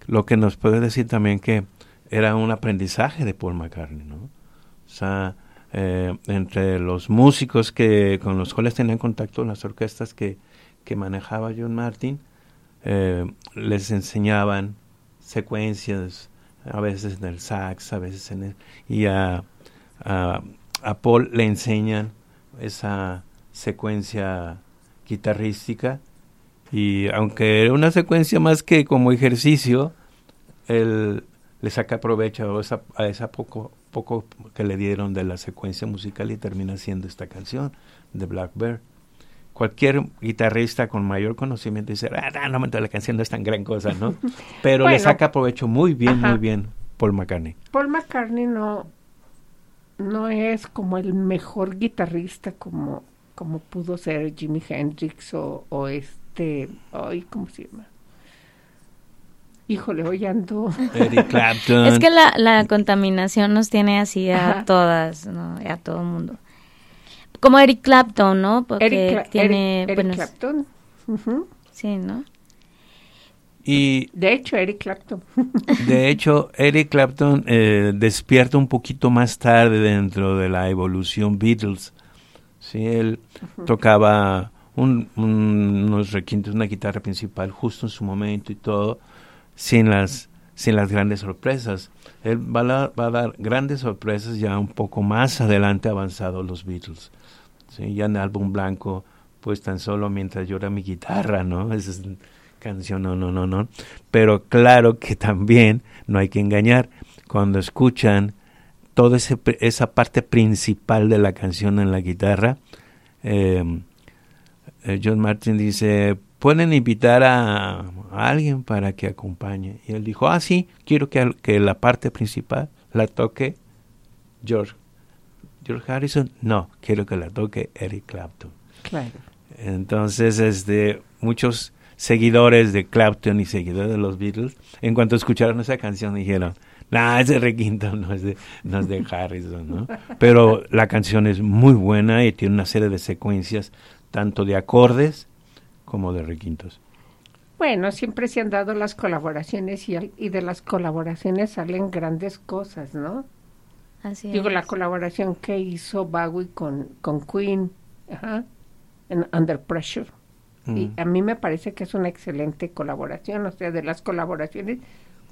lo 0.06 0.26
que 0.26 0.36
nos 0.36 0.56
puede 0.56 0.80
decir 0.80 1.06
también 1.08 1.40
que 1.40 1.64
era 2.10 2.36
un 2.36 2.50
aprendizaje 2.50 3.24
de 3.24 3.34
Paul 3.34 3.54
McCartney, 3.54 4.04
¿no? 4.04 4.16
O 4.16 4.88
sea, 4.88 5.36
eh, 5.72 6.16
entre 6.28 6.78
los 6.78 7.10
músicos 7.10 7.72
que 7.72 8.20
con 8.22 8.38
los 8.38 8.54
cuales 8.54 8.74
tenían 8.74 8.98
contacto 8.98 9.42
en 9.42 9.48
las 9.48 9.64
orquestas 9.64 10.14
que, 10.14 10.38
que 10.84 10.94
manejaba 10.94 11.52
John 11.56 11.74
Martin, 11.74 12.20
eh, 12.84 13.24
les 13.54 13.90
enseñaban 13.90 14.76
secuencias, 15.18 16.30
a 16.70 16.80
veces 16.80 17.18
en 17.18 17.24
el 17.24 17.40
sax, 17.40 17.92
a 17.92 17.98
veces 17.98 18.30
en 18.30 18.42
el... 18.42 18.56
Y 18.88 19.06
a, 19.06 19.44
a, 20.00 20.42
Paul 21.00 21.30
le 21.32 21.44
enseñan 21.44 22.12
esa 22.60 23.24
secuencia 23.52 24.58
guitarrística 25.08 26.00
y 26.72 27.08
aunque 27.12 27.62
era 27.62 27.72
una 27.72 27.90
secuencia 27.90 28.40
más 28.40 28.62
que 28.62 28.84
como 28.84 29.12
ejercicio, 29.12 29.92
él 30.66 31.24
le 31.60 31.70
saca 31.70 32.00
provecho 32.00 32.58
a 32.58 32.60
esa, 32.60 32.82
a 32.96 33.06
esa 33.06 33.30
poco, 33.30 33.72
poco 33.90 34.24
que 34.54 34.64
le 34.64 34.76
dieron 34.76 35.14
de 35.14 35.24
la 35.24 35.36
secuencia 35.36 35.86
musical 35.86 36.30
y 36.30 36.36
termina 36.36 36.74
haciendo 36.74 37.06
esta 37.06 37.26
canción 37.26 37.72
de 38.12 38.26
Black 38.26 38.52
Bear. 38.54 38.80
Cualquier 39.54 40.02
guitarrista 40.20 40.88
con 40.88 41.04
mayor 41.06 41.36
conocimiento 41.36 41.92
dice, 41.92 42.10
ah, 42.12 42.48
no, 42.48 42.58
la 42.58 42.88
canción 42.88 43.16
no 43.16 43.22
es 43.22 43.30
tan 43.30 43.42
gran 43.42 43.64
cosa, 43.64 43.92
¿no? 43.92 44.14
Pero 44.62 44.88
le 44.88 44.98
saca 44.98 45.30
provecho 45.30 45.68
muy 45.68 45.94
bien, 45.94 46.20
muy 46.20 46.38
bien 46.38 46.66
Paul 46.96 47.12
McCartney. 47.12 47.56
Paul 47.70 47.88
McCartney 47.88 48.46
no, 48.46 48.86
no 49.98 50.28
es 50.28 50.66
como 50.66 50.98
el 50.98 51.14
mejor 51.14 51.78
guitarrista 51.78 52.52
como, 52.52 53.04
como 53.34 53.60
pudo 53.60 53.96
ser 53.96 54.34
Jimi 54.34 54.62
Hendrix 54.68 55.34
o, 55.34 55.64
o 55.68 55.88
este, 55.88 56.68
ay, 56.92 57.22
¿cómo 57.30 57.48
se 57.48 57.68
llama? 57.68 57.86
Híjole, 59.66 60.02
hoy 60.02 60.26
ando. 60.26 60.74
Eric 60.94 61.28
Clapton. 61.28 61.86
Es 61.86 61.98
que 61.98 62.10
la, 62.10 62.34
la 62.36 62.66
contaminación 62.66 63.54
nos 63.54 63.70
tiene 63.70 63.98
así 63.98 64.30
a 64.30 64.64
todas, 64.66 65.26
¿no? 65.26 65.58
A 65.66 65.76
todo 65.76 66.00
el 66.00 66.06
mundo. 66.06 66.36
Como 67.40 67.58
Eric 67.58 67.82
Clapton, 67.82 68.40
¿no? 68.40 68.64
Porque 68.66 68.86
Eric, 68.86 69.30
tiene. 69.30 69.82
Eric, 69.82 69.94
bueno, 69.96 70.14
Clapton. 70.14 70.66
Sí, 71.72 71.96
¿no? 71.96 72.24
Y 73.66 74.08
De 74.12 74.32
hecho, 74.34 74.56
Eric 74.56 74.78
Clapton. 74.78 75.22
de 75.86 76.08
hecho, 76.10 76.50
Eric 76.56 76.90
Clapton 76.90 77.44
eh, 77.46 77.92
despierta 77.94 78.58
un 78.58 78.68
poquito 78.68 79.10
más 79.10 79.38
tarde 79.38 79.78
dentro 79.80 80.36
de 80.36 80.48
la 80.50 80.68
evolución 80.68 81.38
Beatles. 81.38 81.92
Sí, 82.60 82.84
él 82.86 83.18
tocaba 83.66 84.50
un- 84.76 85.08
un- 85.16 85.84
unos 85.88 86.12
requintos, 86.12 86.54
una 86.54 86.64
guitarra 86.66 87.00
principal 87.00 87.50
justo 87.50 87.86
en 87.86 87.90
su 87.90 88.04
momento 88.04 88.52
y 88.52 88.54
todo, 88.54 88.98
sin 89.54 89.88
las, 89.90 90.28
sin 90.54 90.76
las 90.76 90.90
grandes 90.90 91.20
sorpresas. 91.20 91.90
Él 92.22 92.38
va 92.54 92.60
a, 92.60 92.64
la- 92.64 92.92
va 92.98 93.06
a 93.06 93.10
dar 93.10 93.34
grandes 93.38 93.80
sorpresas 93.80 94.38
ya 94.38 94.58
un 94.58 94.68
poco 94.68 95.02
más 95.02 95.40
adelante 95.40 95.88
avanzados 95.88 96.44
los 96.44 96.64
Beatles. 96.64 97.10
Sí, 97.76 97.94
ya 97.94 98.04
en 98.04 98.16
álbum 98.16 98.52
blanco, 98.52 99.04
pues 99.40 99.62
tan 99.62 99.78
solo 99.78 100.10
mientras 100.10 100.48
llora 100.48 100.70
mi 100.70 100.82
guitarra, 100.82 101.42
¿no? 101.42 101.72
Esa 101.72 101.90
es 101.90 102.02
canción, 102.58 103.02
no, 103.02 103.14
no, 103.14 103.30
no, 103.30 103.46
no. 103.46 103.68
Pero 104.10 104.44
claro 104.44 104.98
que 104.98 105.16
también 105.28 105.82
no 106.06 106.18
hay 106.18 106.28
que 106.28 106.40
engañar. 106.40 106.88
Cuando 107.28 107.58
escuchan 107.58 108.34
toda 108.94 109.16
ese, 109.16 109.38
esa 109.60 109.92
parte 109.92 110.22
principal 110.22 111.08
de 111.08 111.18
la 111.18 111.32
canción 111.32 111.80
en 111.80 111.90
la 111.90 112.00
guitarra, 112.00 112.58
eh, 113.22 113.62
eh, 114.84 115.00
John 115.02 115.18
Martin 115.18 115.58
dice, 115.58 116.16
pueden 116.38 116.72
invitar 116.72 117.22
a, 117.24 117.90
alguien 118.12 118.62
para 118.62 118.92
que 118.92 119.08
acompañe. 119.08 119.80
Y 119.86 119.92
él 119.92 120.04
dijo, 120.04 120.28
ah, 120.28 120.40
sí, 120.40 120.68
quiero 120.84 121.10
que 121.10 121.60
la 121.60 121.80
parte 121.80 122.10
principal 122.10 122.68
la 122.92 123.08
toque 123.08 123.56
George. 124.44 124.74
George 125.64 125.90
Harrison, 125.90 126.30
no, 126.42 126.70
quiero 126.80 127.06
que 127.06 127.16
la 127.16 127.30
toque 127.30 127.70
Eric 127.74 128.04
Clapton. 128.06 128.50
Claro. 128.82 129.10
Entonces, 129.58 130.38
este, 130.38 131.02
muchos 131.20 131.72
seguidores 131.96 132.72
de 132.72 132.86
Clapton 132.86 133.40
y 133.40 133.44
seguidores 133.44 133.90
de 133.90 133.98
los 133.98 134.18
Beatles, 134.18 134.56
en 134.82 134.94
cuanto 134.94 135.16
escucharon 135.16 135.60
esa 135.60 135.78
canción 135.78 136.14
dijeron, 136.14 136.54
nah, 136.90 137.20
ese 137.20 137.38
requinto 137.38 137.94
no 137.96 138.12
es 138.12 138.22
de, 138.22 138.36
no 138.62 138.80
es 138.80 138.88
de 138.88 139.04
Harrison, 139.08 139.68
¿no? 139.68 139.86
Pero 140.18 140.64
la 140.70 140.88
canción 140.88 141.26
es 141.26 141.40
muy 141.40 141.74
buena 141.74 142.24
y 142.24 142.32
tiene 142.32 142.54
una 142.54 142.66
serie 142.66 142.88
de 142.88 142.98
secuencias, 142.98 143.72
tanto 144.10 144.44
de 144.44 144.56
acordes 144.56 145.28
como 145.84 146.12
de 146.12 146.22
requintos. 146.22 146.80
Bueno, 147.58 147.92
siempre 147.92 148.28
se 148.28 148.40
han 148.40 148.50
dado 148.50 148.74
las 148.74 148.94
colaboraciones 148.94 149.88
y, 149.88 150.12
y 150.16 150.28
de 150.28 150.42
las 150.42 150.60
colaboraciones 150.60 151.50
salen 151.52 151.90
grandes 151.90 152.38
cosas, 152.38 152.94
¿no? 152.94 153.24
Así 154.04 154.30
Digo, 154.30 154.50
la 154.50 154.62
colaboración 154.62 155.34
que 155.34 155.58
hizo 155.58 156.04
Bowie 156.06 156.48
con, 156.54 156.90
con 157.00 157.20
Queen, 157.22 157.72
ajá, 158.10 158.44
en 159.08 159.26
Under 159.32 159.60
Pressure. 159.60 160.06
Y 160.66 160.70
Mm. 160.88 160.92
a 160.96 161.04
mí 161.04 161.22
me 161.22 161.36
parece 161.36 161.74
que 161.74 161.84
es 161.84 161.94
una 161.94 162.08
excelente 162.08 162.70
colaboración, 162.72 163.44
o 163.46 163.52
sea, 163.52 163.70
de 163.70 163.82
las 163.82 164.02
colaboraciones 164.02 164.78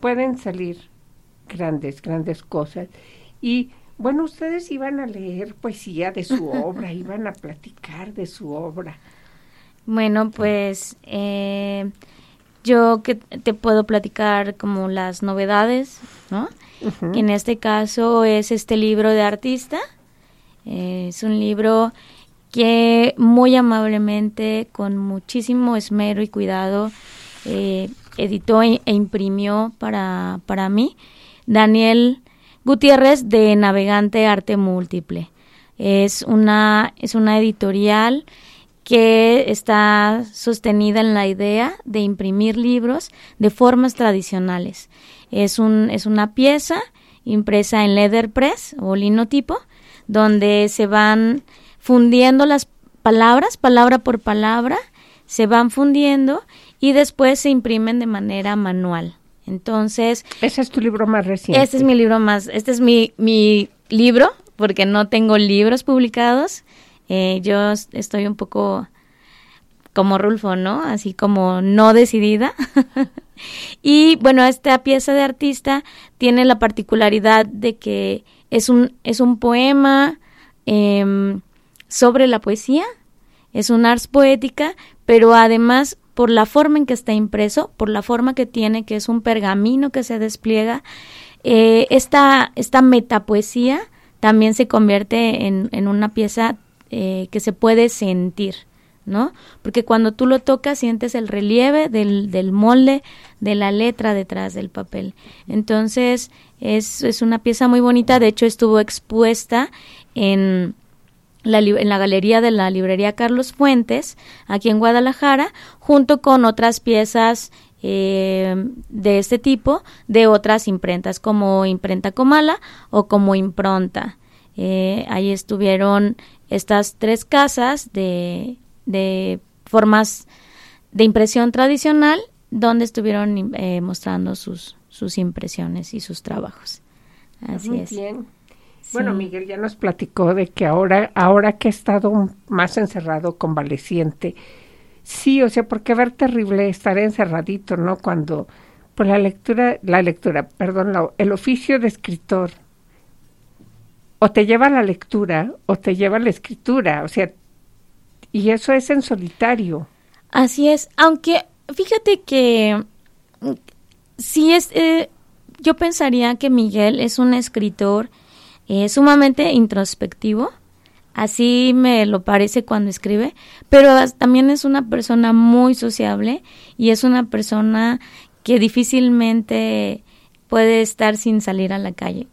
pueden 0.00 0.37
salir 0.38 0.78
grandes, 1.48 2.02
grandes 2.02 2.42
cosas. 2.42 2.88
Y 3.40 3.70
bueno, 3.98 4.24
ustedes 4.24 4.70
iban 4.70 5.00
a 5.00 5.06
leer 5.06 5.54
poesía 5.54 6.12
de 6.12 6.24
su 6.24 6.48
obra, 6.50 6.92
iban 6.92 7.26
a 7.26 7.32
platicar 7.32 8.14
de 8.14 8.26
su 8.26 8.52
obra. 8.54 8.98
Bueno, 9.87 10.30
pues 10.30 10.96
eh, 11.04 11.90
yo 12.64 13.02
que 13.02 13.16
te 13.16 13.54
puedo 13.54 13.85
platicar 13.85 14.56
como 14.56 14.88
las 14.88 15.22
novedades, 15.22 16.00
¿no? 16.30 16.48
En 17.14 17.31
este 17.31 17.59
caso 17.59 18.25
es 18.25 18.51
este 18.51 18.77
libro 18.77 19.11
de 19.11 19.23
artista. 19.23 19.79
Es 20.64 21.23
un 21.23 21.38
libro 21.38 21.92
que 22.51 23.14
muy 23.16 23.57
amablemente, 23.57 24.68
con 24.73 24.97
muchísimo 24.97 25.77
esmero 25.77 26.23
y 26.23 26.29
cuidado, 26.29 26.90
eh, 27.45 27.88
editó 28.16 28.62
e, 28.62 28.81
e 28.85 28.92
imprimió 28.92 29.73
para, 29.79 30.40
para 30.47 30.68
mí 30.68 30.97
Daniel 31.47 32.21
Gutiérrez 32.64 33.29
de 33.29 33.57
Navegante 33.57 34.27
Arte 34.27 34.57
Múltiple. 34.57 35.31
Es 35.79 36.23
una, 36.23 36.95
es 36.99 37.14
una 37.14 37.38
editorial 37.38 38.25
que 38.85 39.51
está 39.51 40.25
sostenida 40.33 41.01
en 41.01 41.14
la 41.14 41.27
idea 41.27 41.75
de 41.85 42.01
imprimir 42.01 42.57
libros 42.57 43.11
de 43.38 43.51
formas 43.51 43.95
tradicionales. 43.95 44.90
Es, 45.33 45.59
un, 45.59 45.90
es 45.90 46.07
una 46.07 46.35
pieza 46.35 46.81
impresa 47.25 47.85
en 47.85 47.97
letterpress 47.97 48.77
o 48.79 48.95
linotipo, 48.95 49.59
donde 50.07 50.68
se 50.68 50.87
van 50.87 51.42
fundiendo 51.81 52.47
las 52.47 52.68
palabras, 53.03 53.57
palabra 53.57 53.99
por 53.99 54.21
palabra, 54.21 54.77
se 55.27 55.47
van 55.47 55.71
fundiendo 55.71 56.42
y 56.79 56.92
después 56.92 57.40
se 57.40 57.51
imprimen 57.51 57.99
de 57.99 58.07
manera 58.07 58.55
manual. 58.55 59.16
Entonces, 59.47 60.25
Ese 60.40 60.61
es 60.61 60.71
tu 60.71 60.81
libro 60.81 61.07
más 61.07 61.27
reciente. 61.27 61.62
este 61.62 61.79
es 61.79 61.83
mi 61.83 61.95
libro 61.95 62.21
más, 62.21 62.49
este 62.53 62.71
es 62.71 62.81
mi, 62.81 63.12
mi 63.16 63.71
libro, 63.88 64.33
porque 64.57 64.87
no 64.87 65.09
tengo 65.09 65.38
libros 65.38 65.83
publicados. 65.83 66.62
Eh, 67.09 67.40
yo 67.42 67.73
estoy 67.73 68.27
un 68.27 68.37
poco 68.37 68.87
como 69.92 70.18
Rulfo, 70.18 70.57
¿no? 70.57 70.83
Así 70.83 71.14
como 71.14 71.61
no 71.62 71.92
decidida. 71.92 72.55
y 73.83 74.16
bueno, 74.16 74.45
esta 74.45 74.83
pieza 74.83 75.12
de 75.12 75.23
artista 75.23 75.85
tiene 76.18 76.45
la 76.45 76.59
particularidad 76.59 77.47
de 77.47 77.77
que 77.77 78.25
es 78.51 78.68
un, 78.68 78.95
es 79.05 79.21
un 79.21 79.38
poema 79.38 80.21
em, 80.66 81.40
sobre 81.88 82.27
la 82.27 82.40
poesía, 82.40 82.85
es 83.53 83.71
un 83.71 83.87
ars 83.87 84.07
poética, 84.07 84.77
pero 85.07 85.35
además 85.35 85.99
por 86.14 86.31
la 86.31 86.47
forma 86.47 86.79
en 86.79 86.87
que 86.87 86.95
está 86.95 87.12
impreso, 87.12 87.71
por 87.77 87.88
la 87.88 88.03
forma 88.03 88.35
que 88.35 88.47
tiene, 88.47 88.85
que 88.85 88.97
es 88.97 89.09
un 89.09 89.23
pergamino 89.23 89.90
que 89.90 90.03
se 90.03 90.18
despliega, 90.18 90.83
eh, 91.45 91.87
esta, 91.90 92.53
esta 92.55 92.83
metapoesía 92.83 93.81
también 94.21 94.55
se 94.55 94.68
convierte 94.68 95.47
en, 95.47 95.68
en 95.73 95.88
una 95.88 96.11
pieza 96.11 96.57
eh, 96.90 97.29
que 97.31 97.40
se 97.40 97.53
puede 97.53 97.88
sentir, 97.88 98.55
¿no? 99.04 99.32
Porque 99.62 99.84
cuando 99.84 100.12
tú 100.12 100.26
lo 100.26 100.38
tocas 100.38 100.78
sientes 100.78 101.14
el 101.14 101.28
relieve 101.28 101.88
del, 101.88 102.30
del 102.30 102.52
molde 102.52 103.02
de 103.40 103.54
la 103.54 103.72
letra 103.72 104.14
detrás 104.14 104.54
del 104.54 104.68
papel. 104.68 105.14
Entonces 105.48 106.30
es, 106.60 107.02
es 107.02 107.22
una 107.22 107.40
pieza 107.40 107.68
muy 107.68 107.80
bonita, 107.80 108.18
de 108.18 108.28
hecho 108.28 108.46
estuvo 108.46 108.78
expuesta 108.78 109.70
en 110.14 110.74
la, 111.42 111.58
en 111.58 111.88
la 111.88 111.98
galería 111.98 112.40
de 112.40 112.50
la 112.50 112.70
librería 112.70 113.12
Carlos 113.12 113.52
Fuentes, 113.52 114.16
aquí 114.46 114.70
en 114.70 114.78
Guadalajara, 114.78 115.52
junto 115.80 116.20
con 116.20 116.44
otras 116.44 116.80
piezas 116.80 117.50
eh, 117.82 118.54
de 118.88 119.18
este 119.18 119.38
tipo 119.38 119.82
de 120.06 120.28
otras 120.28 120.68
imprentas, 120.68 121.18
como 121.18 121.66
Imprenta 121.66 122.12
Comala 122.12 122.60
o 122.90 123.08
como 123.08 123.34
Impronta. 123.34 124.18
Eh, 124.56 125.04
ahí 125.08 125.30
estuvieron 125.30 126.16
estas 126.48 126.94
tres 126.96 127.24
casas 127.24 127.92
de, 127.92 128.58
de 128.87 129.40
formas 129.64 130.27
de 130.92 131.05
impresión 131.05 131.53
tradicional, 131.53 132.21
donde 132.51 132.85
estuvieron 132.85 133.55
eh, 133.55 133.81
mostrando 133.81 134.35
sus, 134.35 134.77
sus 134.88 135.18
impresiones 135.18 135.95
y 135.95 136.01
sus 136.01 136.23
trabajos. 136.23 136.83
Así 137.47 137.71
Muy 137.71 137.81
es. 137.81 137.90
bien. 137.90 138.27
Bueno. 138.92 139.14
Miguel 139.14 139.47
ya 139.47 139.57
nos 139.57 139.77
platicó 139.77 140.35
de 140.35 140.49
que 140.49 140.66
ahora, 140.66 141.11
ahora 141.14 141.53
que 141.53 141.68
ha 141.68 141.71
estado 141.71 142.29
más 142.49 142.77
encerrado, 142.77 143.38
convaleciente, 143.38 144.35
sí, 145.03 145.42
o 145.42 145.49
sea, 145.49 145.62
porque 145.66 145.95
ver 145.95 146.11
terrible 146.11 146.68
estar 146.68 146.99
encerradito, 146.99 147.77
¿no? 147.77 147.97
Cuando 147.97 148.47
Pues 148.95 149.09
la 149.09 149.18
lectura, 149.18 149.79
la 149.83 150.03
lectura, 150.03 150.49
perdón, 150.49 150.92
el 151.16 151.33
oficio 151.33 151.79
de 151.79 151.88
escritor 151.88 152.51
o 154.18 154.31
te 154.31 154.45
lleva 154.47 154.66
a 154.66 154.71
la 154.71 154.83
lectura 154.83 155.55
o 155.66 155.77
te 155.77 155.97
lleva 155.97 156.18
a 156.18 156.21
la 156.21 156.31
escritura, 156.31 157.03
o 157.03 157.09
sea, 157.09 157.33
y 158.33 158.51
eso 158.51 158.73
es 158.73 158.90
en 158.90 159.03
solitario. 159.03 159.87
Así 160.31 160.68
es, 160.68 160.88
aunque 160.97 161.45
fíjate 161.75 162.21
que 162.21 162.85
sí 164.18 164.53
es, 164.53 164.71
eh, 164.73 165.11
yo 165.61 165.75
pensaría 165.75 166.37
que 166.37 166.51
Miguel 166.51 167.01
es 167.01 167.18
un 167.18 167.35
escritor 167.35 168.11
eh, 168.68 168.88
sumamente 168.88 169.53
introspectivo, 169.53 170.51
así 171.14 171.73
me 171.75 172.07
lo 172.07 172.23
parece 172.23 172.64
cuando 172.64 172.90
escribe, 172.90 173.35
pero 173.68 173.95
también 174.12 174.49
es 174.49 174.64
una 174.64 174.88
persona 174.88 175.33
muy 175.33 175.75
sociable 175.75 176.42
y 176.79 176.90
es 176.90 177.05
una 177.05 177.29
persona 177.29 178.01
que 178.42 178.59
difícilmente 178.59 180.03
puede 180.49 180.83
estar 180.83 181.16
sin 181.16 181.40
salir 181.40 181.73
a 181.73 181.79
la 181.79 181.92
calle. 181.92 182.29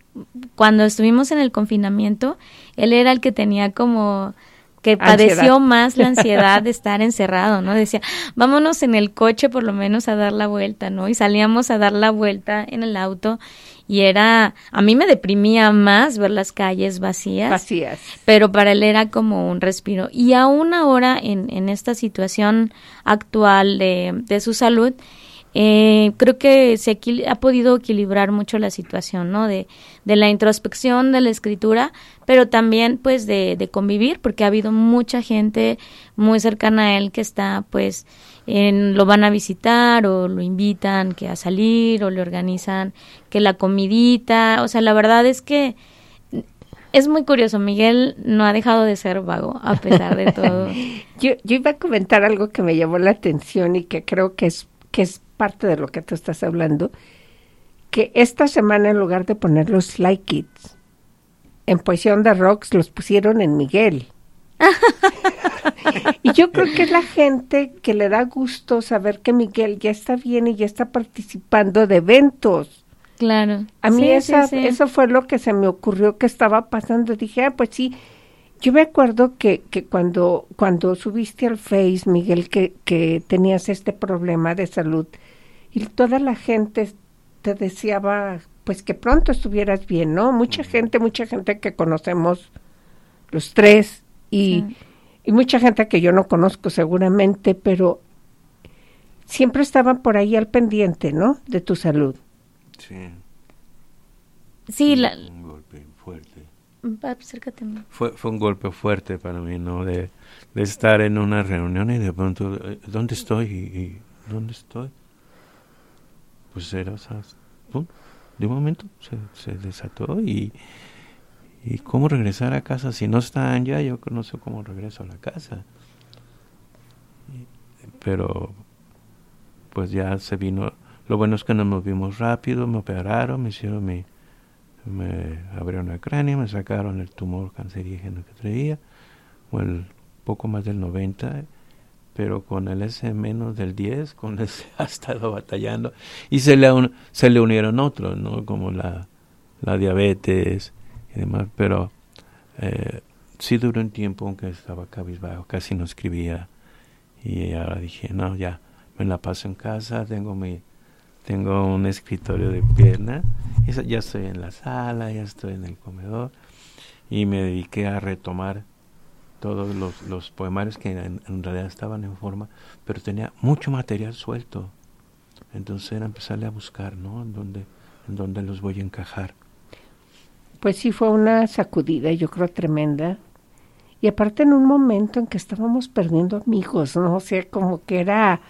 Cuando 0.56 0.84
estuvimos 0.84 1.32
en 1.32 1.40
el 1.40 1.52
confinamiento, 1.52 2.38
él 2.76 2.94
era 2.94 3.12
el 3.12 3.22
que 3.22 3.32
tenía 3.32 3.72
como 3.72 4.34
que 4.82 4.98
padeció 4.98 5.60
más 5.60 5.98
la 5.98 6.08
ansiedad 6.08 6.62
de 6.62 6.70
estar 6.72 7.02
encerrado, 7.02 7.62
¿no? 7.62 7.74
Decía, 7.74 8.02
vámonos 8.36 8.84
en 8.84 8.96
el 8.96 9.14
coche 9.14 9.50
por 9.50 9.64
lo 9.64 9.74
menos 9.74 10.08
a 10.08 10.16
dar 10.16 10.34
la 10.34 10.48
vuelta, 10.48 10.90
¿no? 10.90 11.10
Y 11.10 11.14
salíamos 11.14 11.72
a 11.72 11.78
dar 11.78 11.94
la 11.94 12.12
vuelta 12.12 12.66
en 12.68 12.84
el 12.84 12.98
auto 12.98 13.40
y 13.90 14.02
era, 14.02 14.54
a 14.72 14.82
mí 14.84 14.96
me 14.96 15.08
deprimía 15.08 15.72
más 15.72 16.20
ver 16.20 16.30
las 16.30 16.52
calles 16.52 17.00
vacías. 17.00 17.50
Vacías. 17.50 18.00
Pero 18.24 18.52
para 18.52 18.74
él 18.74 18.84
era 18.84 19.10
como 19.10 19.50
un 19.50 19.62
respiro. 19.62 20.10
Y 20.12 20.34
aún 20.34 20.76
ahora, 20.76 21.20
en, 21.20 21.48
en 21.50 21.70
esta 21.70 21.96
situación 21.96 22.72
actual 23.04 23.80
de, 23.80 24.12
de 24.14 24.42
su 24.42 24.54
salud, 24.54 24.94
eh, 25.54 26.12
creo 26.18 26.38
que 26.38 26.78
se 26.78 27.00
ha 27.28 27.36
podido 27.36 27.78
equilibrar 27.78 28.32
mucho 28.32 28.60
la 28.60 28.70
situación, 28.70 29.32
¿no? 29.32 29.48
De, 29.48 29.68
de, 30.06 30.16
la 30.16 30.30
introspección, 30.30 31.12
de 31.12 31.22
la 31.22 31.30
escritura, 31.30 31.92
pero 32.26 32.48
también, 32.50 32.98
pues, 32.98 33.26
de, 33.26 33.56
de, 33.58 33.68
convivir, 33.70 34.20
porque 34.20 34.44
ha 34.44 34.48
habido 34.48 34.72
mucha 34.72 35.22
gente 35.22 35.80
muy 36.16 36.40
cercana 36.40 36.88
a 36.88 36.98
él 36.98 37.12
que 37.12 37.22
está, 37.22 37.66
pues, 37.70 38.06
en, 38.46 38.96
lo 38.96 39.06
van 39.06 39.24
a 39.24 39.30
visitar 39.30 40.06
o 40.06 40.28
lo 40.28 40.42
invitan 40.42 41.14
que 41.14 41.28
a 41.28 41.36
salir 41.36 42.04
o 42.04 42.10
le 42.10 42.22
organizan 42.22 42.94
que 43.30 43.40
la 43.40 43.56
comidita, 43.56 44.62
o 44.64 44.68
sea, 44.68 44.82
la 44.82 44.94
verdad 44.94 45.26
es 45.26 45.42
que 45.42 45.76
es 46.92 47.08
muy 47.08 47.24
curioso, 47.24 47.60
Miguel 47.60 48.16
no 48.24 48.46
ha 48.46 48.54
dejado 48.54 48.84
de 48.84 48.96
ser 48.96 49.22
vago 49.22 49.60
a 49.64 49.76
pesar 49.76 50.16
de 50.16 50.32
todo. 50.32 50.70
yo, 51.20 51.34
yo 51.44 51.56
iba 51.56 51.72
a 51.72 51.78
comentar 51.78 52.24
algo 52.24 52.50
que 52.50 52.64
me 52.64 52.76
llamó 52.76 52.98
la 52.98 53.12
atención 53.12 53.76
y 53.76 53.84
que 53.84 54.04
creo 54.04 54.36
que 54.36 54.48
es, 54.48 54.68
que 54.92 55.04
es 55.04 55.22
parte 55.40 55.68
de 55.68 55.78
lo 55.78 55.88
que 55.88 56.02
tú 56.02 56.16
estás 56.16 56.44
hablando, 56.44 56.92
que 57.92 58.12
esta 58.14 58.50
semana 58.50 58.90
en 58.90 59.00
lugar 59.00 59.26
de 59.26 59.36
poner 59.36 59.70
los 59.70 59.98
Like 59.98 60.24
Kids 60.26 60.76
en 61.66 61.80
Poesía 61.80 62.18
de 62.18 62.34
Rocks, 62.34 62.74
los 62.74 62.90
pusieron 62.90 63.40
en 63.40 63.56
Miguel. 63.56 64.08
y 66.24 66.34
yo 66.34 66.52
creo 66.52 66.66
que 66.76 66.84
es 66.84 66.92
la 66.92 67.04
gente 67.04 67.74
que 67.82 67.94
le 67.94 68.10
da 68.10 68.24
gusto 68.26 68.82
saber 68.82 69.22
que 69.22 69.32
Miguel 69.32 69.80
ya 69.80 69.92
está 69.92 70.18
bien 70.18 70.48
y 70.48 70.56
ya 70.56 70.66
está 70.66 70.92
participando 70.92 71.88
de 71.88 71.96
eventos. 71.96 72.86
Claro. 73.18 73.66
A 73.82 73.90
mí 73.92 74.10
esa, 74.10 74.44
eso 74.46 74.88
fue 74.88 75.08
lo 75.08 75.26
que 75.26 75.40
se 75.40 75.54
me 75.54 75.68
ocurrió 75.68 76.18
que 76.18 76.26
estaba 76.26 76.70
pasando. 76.70 77.16
Dije, 77.16 77.46
ah, 77.46 77.52
pues 77.52 77.70
sí. 77.72 77.96
Yo 78.62 78.74
me 78.74 78.82
acuerdo 78.82 79.38
que, 79.38 79.62
que 79.70 79.86
cuando, 79.86 80.48
cuando 80.58 80.96
subiste 80.96 81.48
al 81.48 81.58
Face, 81.58 82.02
Miguel, 82.06 82.50
que, 82.50 82.74
que 82.84 83.24
tenías 83.26 83.70
este 83.70 83.94
problema 83.94 84.54
de 84.54 84.68
salud, 84.68 85.08
y 85.72 85.86
toda 85.86 86.20
la 86.20 86.36
gente 86.36 86.92
te 87.42 87.54
deseaba 87.54 88.40
pues 88.64 88.84
que 88.84 88.94
pronto 88.94 89.32
estuvieras 89.32 89.88
bien, 89.88 90.14
¿no? 90.14 90.32
Mucha 90.32 90.64
gente, 90.64 91.00
mucha 91.00 91.26
gente 91.26 91.60
que 91.60 91.76
conocemos 91.76 92.52
los 93.32 93.54
tres 93.54 94.04
y, 94.30 94.76
y 95.24 95.32
mucha 95.32 95.60
gente 95.60 95.88
que 95.88 96.02
yo 96.02 96.12
no 96.12 96.28
conozco 96.28 96.70
seguramente, 96.70 97.56
pero 97.56 98.02
siempre 99.26 99.62
estaban 99.62 100.02
por 100.02 100.18
ahí 100.18 100.36
al 100.36 100.48
pendiente, 100.48 101.14
¿no? 101.14 101.38
De 101.48 101.62
tu 101.62 101.76
salud. 101.76 102.16
Sí. 102.78 103.10
Sí, 104.68 104.96
la... 104.96 105.16
Un 105.16 105.44
golpe 105.44 105.86
fuerte. 106.04 106.44
Acércate. 107.02 107.66
Fue, 107.90 108.12
fue 108.12 108.32
un 108.32 108.40
golpe 108.40 108.72
fuerte 108.72 109.18
para 109.18 109.40
mí, 109.40 109.60
¿no? 109.60 109.84
De, 109.84 110.10
de 110.54 110.62
estar 110.62 111.02
en 111.02 111.18
una 111.18 111.44
reunión 111.44 111.92
y 111.92 111.98
de 111.98 112.14
pronto, 112.14 112.56
eh, 112.56 112.80
¿dónde 112.88 113.16
estoy? 113.16 113.46
¿Y, 113.46 113.98
dónde 114.32 114.54
estoy? 114.54 114.90
Pues 116.54 116.74
era, 116.74 116.94
o 116.94 116.98
sea, 116.98 117.22
de 118.38 118.48
un 118.48 118.54
momento 118.54 118.86
se, 119.00 119.18
se 119.34 119.58
desató 119.58 120.20
y, 120.22 120.52
y 121.64 121.80
cómo 121.80 122.08
regresar 122.08 122.54
a 122.54 122.62
casa 122.62 122.92
si 122.92 123.08
no 123.08 123.20
están 123.20 123.66
ya, 123.66 123.82
yo 123.82 124.00
no 124.10 124.24
sé 124.24 124.38
cómo 124.38 124.64
regreso 124.64 125.04
a 125.04 125.08
la 125.08 125.18
casa. 125.18 125.66
pero 128.04 128.54
pues 129.72 129.92
ya 129.92 130.18
se 130.18 130.36
vino, 130.36 130.74
lo 131.08 131.18
bueno 131.18 131.36
es 131.36 131.44
que 131.44 131.54
nos 131.54 131.66
movimos 131.66 132.18
rápido, 132.18 132.66
me 132.66 132.78
operaron, 132.78 133.44
me 133.44 133.50
hicieron 133.50 133.86
mi, 133.86 134.06
me 134.86 135.44
abrieron 135.58 135.92
el 135.92 136.00
cráneo, 136.00 136.38
me 136.38 136.48
sacaron 136.48 137.02
el 137.02 137.12
tumor 137.12 137.54
cancerígeno 137.54 138.26
que 138.26 138.34
traía, 138.34 138.80
o 139.52 139.60
el 139.60 139.86
poco 140.24 140.48
más 140.48 140.64
del 140.64 140.80
90 140.80 141.44
pero 142.20 142.44
con 142.44 142.68
el 142.68 142.82
ese 142.82 143.14
menos 143.14 143.56
del 143.56 143.78
10, 143.78 144.14
con 144.14 144.40
ese 144.40 144.66
ha 144.78 144.84
estado 144.84 145.32
batallando. 145.32 145.94
Y 146.30 146.40
se 146.42 146.58
le, 146.58 146.68
se 147.14 147.30
le 147.30 147.40
unieron 147.40 147.80
otros, 147.80 148.18
¿no? 148.18 148.46
Como 148.46 148.72
la, 148.72 149.08
la 149.62 149.78
diabetes 149.78 150.74
y 151.16 151.20
demás, 151.22 151.48
pero 151.56 151.94
eh, 152.58 153.00
sí 153.38 153.58
duró 153.58 153.80
un 153.80 153.92
tiempo 153.92 154.26
aunque 154.26 154.50
estaba 154.50 154.86
cabizbajo, 154.88 155.46
casi 155.46 155.76
no 155.76 155.86
escribía. 155.86 156.50
Y 157.24 157.54
ahora 157.54 157.80
dije, 157.80 158.10
no, 158.14 158.36
ya, 158.36 158.60
me 158.98 159.06
la 159.06 159.20
paso 159.20 159.48
en 159.48 159.56
casa, 159.56 160.06
tengo 160.06 160.36
mi 160.36 160.62
tengo 161.24 161.74
un 161.74 161.86
escritorio 161.86 162.50
de 162.50 162.62
pierna, 162.76 163.24
ya 163.66 164.00
estoy 164.00 164.26
en 164.26 164.42
la 164.42 164.52
sala, 164.52 165.10
ya 165.14 165.24
estoy 165.24 165.54
en 165.54 165.64
el 165.64 165.78
comedor 165.78 166.32
y 167.10 167.26
me 167.26 167.42
dediqué 167.44 167.88
a 167.88 168.02
retomar 168.02 168.66
todos 169.40 169.76
los, 169.76 170.02
los 170.04 170.32
poemarios 170.32 170.78
que 170.78 170.92
en, 170.92 171.44
realidad 171.44 171.66
estaban 171.66 172.04
en 172.04 172.16
forma, 172.18 172.50
pero 172.86 173.02
tenía 173.02 173.34
mucho 173.42 173.72
material 173.72 174.14
suelto. 174.14 174.70
Entonces 175.54 175.92
era 175.94 176.06
empezarle 176.06 176.46
a 176.46 176.52
buscar, 176.52 176.96
¿no? 176.96 177.22
En 177.22 177.34
dónde, 177.34 177.66
en 178.08 178.16
dónde 178.16 178.42
los 178.42 178.62
voy 178.62 178.80
a 178.80 178.84
encajar. 178.84 179.34
Pues 180.60 180.78
sí, 180.78 180.92
fue 180.92 181.10
una 181.10 181.48
sacudida, 181.48 182.12
yo 182.12 182.30
creo, 182.30 182.50
tremenda. 182.50 183.18
Y 184.02 184.08
aparte 184.08 184.44
en 184.44 184.54
un 184.54 184.66
momento 184.66 185.20
en 185.20 185.28
que 185.28 185.38
estábamos 185.38 185.88
perdiendo 185.88 186.38
amigos, 186.38 186.96
¿no? 186.96 187.16
O 187.16 187.20
sea, 187.20 187.50
como 187.50 187.84
que 187.86 188.00
era... 188.00 188.42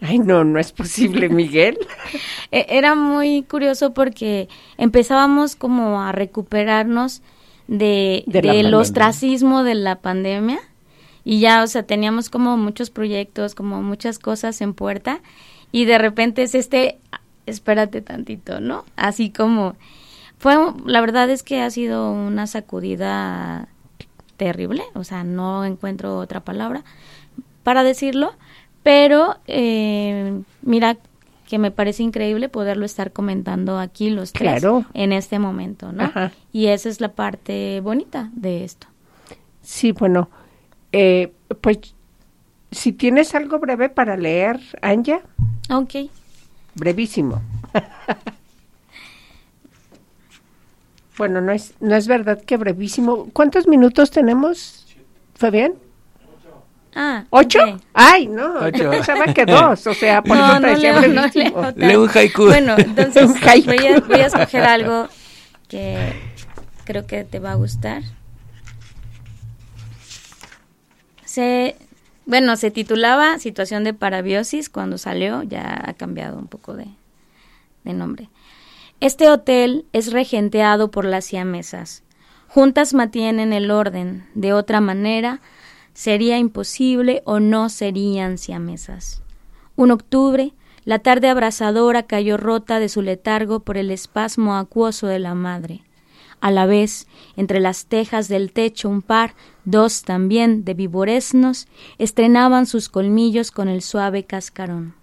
Ay, 0.00 0.18
no, 0.18 0.44
no 0.44 0.58
es 0.58 0.72
posible, 0.72 1.28
Miguel. 1.28 1.78
E, 2.52 2.66
era 2.68 2.94
muy 2.94 3.42
curioso 3.42 3.92
porque 3.92 4.48
empezábamos 4.78 5.56
como 5.56 6.00
a 6.00 6.12
recuperarnos 6.12 7.22
de, 7.68 8.24
del 8.26 8.74
ostracismo 8.74 9.62
de 9.62 9.74
la 9.74 9.96
pandemia. 10.00 10.58
Y 11.24 11.40
ya, 11.40 11.62
o 11.62 11.66
sea, 11.66 11.82
teníamos 11.82 12.30
como 12.30 12.56
muchos 12.56 12.90
proyectos, 12.90 13.54
como 13.54 13.82
muchas 13.82 14.18
cosas 14.18 14.60
en 14.60 14.74
puerta. 14.74 15.20
Y 15.72 15.84
de 15.84 15.98
repente 15.98 16.42
es 16.42 16.54
este, 16.54 16.98
espérate 17.46 18.00
tantito, 18.00 18.60
¿no? 18.60 18.84
Así 18.96 19.30
como 19.30 19.74
fue, 20.38 20.56
la 20.84 21.00
verdad 21.00 21.30
es 21.30 21.42
que 21.42 21.60
ha 21.62 21.70
sido 21.70 22.12
una 22.12 22.46
sacudida 22.46 23.68
terrible, 24.36 24.82
o 24.94 25.02
sea, 25.02 25.24
no 25.24 25.64
encuentro 25.64 26.18
otra 26.18 26.40
palabra 26.40 26.84
para 27.62 27.82
decirlo, 27.82 28.34
pero 28.82 29.38
eh, 29.46 30.40
mira 30.62 30.98
que 31.46 31.58
me 31.58 31.70
parece 31.70 32.02
increíble 32.02 32.48
poderlo 32.48 32.84
estar 32.84 33.12
comentando 33.12 33.78
aquí 33.78 34.10
los 34.10 34.32
tres 34.32 34.64
en 34.94 35.12
este 35.12 35.38
momento, 35.38 35.92
¿no? 35.92 36.10
Y 36.52 36.66
esa 36.66 36.88
es 36.88 37.00
la 37.00 37.12
parte 37.12 37.80
bonita 37.80 38.30
de 38.34 38.64
esto. 38.64 38.88
Sí, 39.62 39.92
bueno, 39.92 40.28
eh, 40.92 41.32
pues 41.60 41.78
si 42.70 42.92
tienes 42.92 43.34
algo 43.34 43.58
breve 43.58 43.88
para 43.88 44.16
leer, 44.16 44.60
Anja. 44.82 45.20
Ok. 45.70 46.10
Brevísimo. 46.74 47.40
bueno, 51.18 51.40
no 51.40 51.52
es, 51.52 51.74
no 51.80 51.96
es 51.96 52.06
verdad 52.06 52.42
que 52.42 52.56
brevísimo. 52.56 53.28
¿Cuántos 53.32 53.66
minutos 53.66 54.10
tenemos, 54.10 54.86
Fabián? 55.34 55.74
Ah, 56.98 57.24
¿Ocho? 57.28 57.58
Ay, 57.92 58.26
no, 58.26 58.70
yo 58.70 58.90
pensaba 58.90 59.26
que 59.34 59.44
dos, 59.44 59.86
o 59.86 59.92
sea, 59.92 60.22
por 60.22 60.34
no, 60.36 60.58
no, 60.58 60.74
leo, 60.76 61.06
no 61.08 61.26
leo 61.34 61.72
Leo 61.76 62.02
un 62.04 62.08
haiku. 62.08 62.46
Bueno, 62.46 62.74
entonces 62.78 63.28
Voy, 63.66 63.86
a, 63.86 64.00
voy 64.00 64.20
a 64.20 64.26
escoger 64.26 64.64
algo 64.64 65.06
que 65.68 66.14
creo 66.84 67.06
que 67.06 67.24
te 67.24 67.38
va 67.38 67.52
a 67.52 67.54
gustar. 67.56 68.02
Se, 71.26 71.76
bueno, 72.24 72.56
se 72.56 72.70
titulaba 72.70 73.38
Situación 73.40 73.84
de 73.84 73.92
parabiosis 73.92 74.70
cuando 74.70 74.96
salió, 74.96 75.42
ya 75.42 75.78
ha 75.86 75.92
cambiado 75.92 76.38
un 76.38 76.46
poco 76.46 76.72
de, 76.72 76.86
de 77.84 77.92
nombre. 77.92 78.30
Este 79.00 79.28
hotel 79.28 79.84
es 79.92 80.12
regenteado 80.12 80.90
por 80.90 81.04
las 81.04 81.26
siamesas. 81.26 82.04
Juntas 82.48 82.94
mantienen 82.94 83.52
el 83.52 83.70
orden, 83.70 84.26
de 84.34 84.54
otra 84.54 84.80
manera 84.80 85.42
sería 85.96 86.36
imposible 86.36 87.22
o 87.24 87.40
no 87.40 87.70
serían 87.70 88.36
siamesas. 88.36 89.22
Un 89.76 89.90
octubre, 89.90 90.52
la 90.84 90.98
tarde 90.98 91.30
abrasadora 91.30 92.02
cayó 92.02 92.36
rota 92.36 92.78
de 92.78 92.90
su 92.90 93.00
letargo 93.00 93.60
por 93.60 93.78
el 93.78 93.90
espasmo 93.90 94.56
acuoso 94.56 95.06
de 95.06 95.18
la 95.18 95.34
madre. 95.34 95.84
A 96.42 96.50
la 96.50 96.66
vez, 96.66 97.06
entre 97.34 97.60
las 97.60 97.86
tejas 97.86 98.28
del 98.28 98.52
techo 98.52 98.90
un 98.90 99.00
par, 99.00 99.34
dos 99.64 100.02
también 100.02 100.66
de 100.66 100.74
viboresnos, 100.74 101.66
estrenaban 101.96 102.66
sus 102.66 102.90
colmillos 102.90 103.50
con 103.50 103.68
el 103.68 103.80
suave 103.80 104.24
cascarón. 104.24 104.94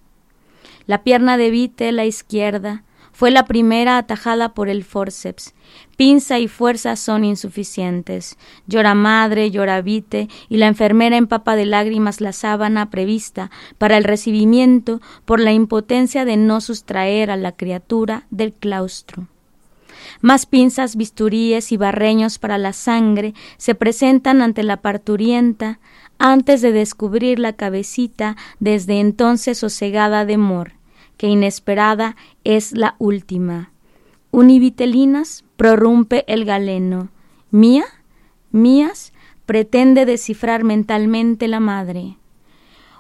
La 0.86 1.02
pierna 1.02 1.38
de 1.38 1.50
Vite, 1.50 1.92
la 1.92 2.06
izquierda, 2.06 2.84
fue 3.14 3.32
la 3.32 3.46
primera 3.46 3.98
atajada 3.98 4.54
por 4.54 4.68
el 4.68 4.84
forceps. 4.84 5.54
Pinza 5.96 6.40
y 6.40 6.48
fuerza 6.48 6.96
son 6.96 7.24
insuficientes. 7.24 8.38
Llora 8.68 8.96
madre, 8.96 9.52
llora 9.52 9.82
Vite, 9.82 10.28
y 10.50 10.58
la 10.58 10.68
enfermera 10.68 11.16
empapa 11.16 11.56
de 11.56 11.66
lágrimas 11.66 12.20
la 12.20 12.34
sábana 12.34 12.90
prevista 12.90 13.52
para 13.78 13.98
el 13.98 14.04
recibimiento 14.04 15.00
por 15.24 15.40
la 15.40 15.54
impotencia 15.54 16.26
de 16.26 16.36
no 16.36 16.60
sustraer 16.60 17.32
a 17.32 17.38
la 17.38 17.54
criatura 17.54 18.26
del 18.32 18.52
claustro. 18.54 19.28
Más 20.22 20.46
pinzas, 20.46 20.96
bisturíes 20.96 21.72
y 21.72 21.78
barreños 21.78 22.40
para 22.40 22.58
la 22.58 22.74
sangre 22.74 23.34
se 23.58 23.76
presentan 23.76 24.42
ante 24.42 24.64
la 24.64 24.78
parturienta 24.78 25.80
antes 26.18 26.62
de 26.62 26.72
descubrir 26.72 27.40
la 27.40 27.54
cabecita 27.54 28.36
desde 28.60 29.00
entonces 29.00 29.58
sosegada 29.58 30.26
de 30.26 30.38
mor, 30.38 30.74
que 31.24 31.30
inesperada 31.30 32.18
es 32.44 32.74
la 32.74 32.98
última. 33.00 33.72
Univitelinas 34.32 35.46
prorrumpe 35.56 36.26
el 36.28 36.44
galeno. 36.44 37.12
¿Mía? 37.50 37.86
¿Mías? 38.52 39.14
pretende 39.46 40.06
descifrar 40.06 40.66
mentalmente 40.66 41.48
la 41.48 41.62
madre 41.62 42.18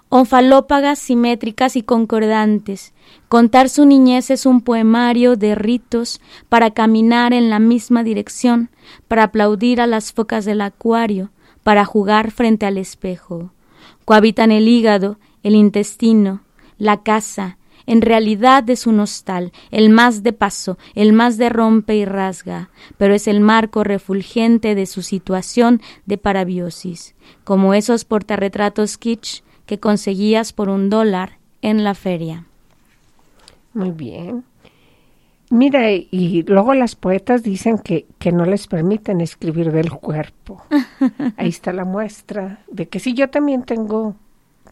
onfalópagas 0.08 1.00
simétricas 1.00 1.76
y 1.76 1.82
concordantes. 1.82 2.94
Contar 3.30 3.68
su 3.68 3.86
niñez 3.88 4.30
es 4.30 4.46
un 4.46 4.62
poemario 4.62 5.36
de 5.36 5.56
ritos 5.56 6.22
para 6.50 6.70
caminar 6.70 7.34
en 7.34 7.50
la 7.50 7.58
misma 7.58 8.04
dirección, 8.04 8.70
para 9.08 9.24
aplaudir 9.24 9.82
a 9.82 9.88
las 9.88 10.14
focas 10.14 10.46
del 10.46 10.62
acuario, 10.62 11.32
para 11.64 11.84
jugar 11.84 12.30
frente 12.30 12.68
al 12.68 12.78
espejo. 12.78 13.54
Cohabitan 14.06 14.52
el 14.52 14.68
hígado, 14.68 15.18
el 15.42 15.56
intestino, 15.56 16.42
la 16.78 17.02
casa, 17.02 17.58
en 17.86 18.02
realidad 18.02 18.70
es 18.70 18.88
un 18.88 19.00
hostal, 19.00 19.52
el 19.72 19.90
más 19.90 20.24
de 20.24 20.34
paso, 20.34 20.78
el 20.96 21.14
más 21.14 21.38
de 21.38 21.50
rompe 21.50 21.96
y 21.96 22.06
rasga, 22.06 22.70
pero 22.98 23.14
es 23.14 23.28
el 23.28 23.40
marco 23.40 23.84
refulgente 23.84 24.76
de 24.76 24.86
su 24.86 25.02
situación 25.02 25.82
de 26.06 26.18
parabiosis, 26.18 27.16
como 27.44 27.74
esos 27.74 28.06
portarretratos 28.06 28.98
kitsch 28.98 29.44
que 29.66 29.80
conseguías 29.80 30.54
por 30.54 30.70
un 30.70 30.90
dólar 30.90 31.38
en 31.62 31.84
la 31.84 31.94
feria. 31.94 32.46
Muy 33.74 33.92
bien. 33.92 34.44
Mira, 35.50 35.92
y 35.92 36.44
luego 36.48 36.74
las 36.74 36.96
poetas 36.96 37.44
dicen 37.44 37.78
que, 37.78 38.08
que 38.18 38.32
no 38.32 38.44
les 38.46 38.66
permiten 38.68 39.22
escribir 39.22 39.72
del 39.72 39.92
cuerpo. 39.92 40.64
Ahí 41.38 41.50
está 41.50 41.72
la 41.74 41.86
muestra 41.86 42.64
de 42.72 42.88
que 42.88 43.00
sí, 43.00 43.14
yo 43.14 43.30
también 43.30 43.62
tengo 43.64 44.16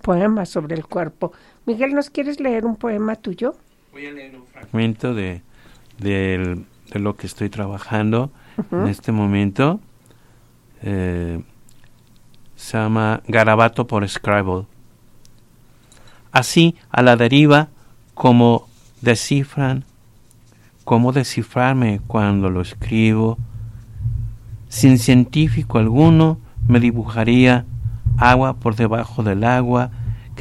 poemas 0.02 0.50
sobre 0.50 0.76
el 0.76 0.86
cuerpo. 0.88 1.34
Miguel, 1.66 1.94
¿nos 1.94 2.10
quieres 2.10 2.40
leer 2.40 2.66
un 2.66 2.76
poema 2.76 3.16
tuyo? 3.16 3.56
Voy 3.92 4.06
a 4.06 4.12
leer 4.12 4.36
un 4.36 4.46
fragmento 4.48 5.14
de, 5.14 5.42
de, 6.00 6.64
lo 6.94 7.16
que 7.16 7.28
estoy 7.28 7.50
trabajando 7.50 8.32
en 8.72 8.88
este 8.88 9.12
momento. 9.12 9.80
Eh, 10.82 11.42
se 12.56 12.78
llama 12.78 13.22
Garabato 13.28 13.88
por 13.88 14.08
Scribble 14.08 14.66
así 16.32 16.76
a 16.90 17.02
la 17.02 17.16
deriva 17.16 17.70
como 18.14 18.68
descifran, 19.02 19.84
cómo 20.84 21.12
descifrarme 21.12 22.02
cuando 22.08 22.50
lo 22.50 22.62
escribo. 22.62 23.38
Sin 24.70 24.98
científico 24.98 25.78
alguno 25.78 26.40
me 26.68 26.80
dibujaría 26.80 27.66
agua 28.18 28.56
por 28.56 28.76
debajo 28.76 29.24
del 29.24 29.44
agua, 29.44 29.92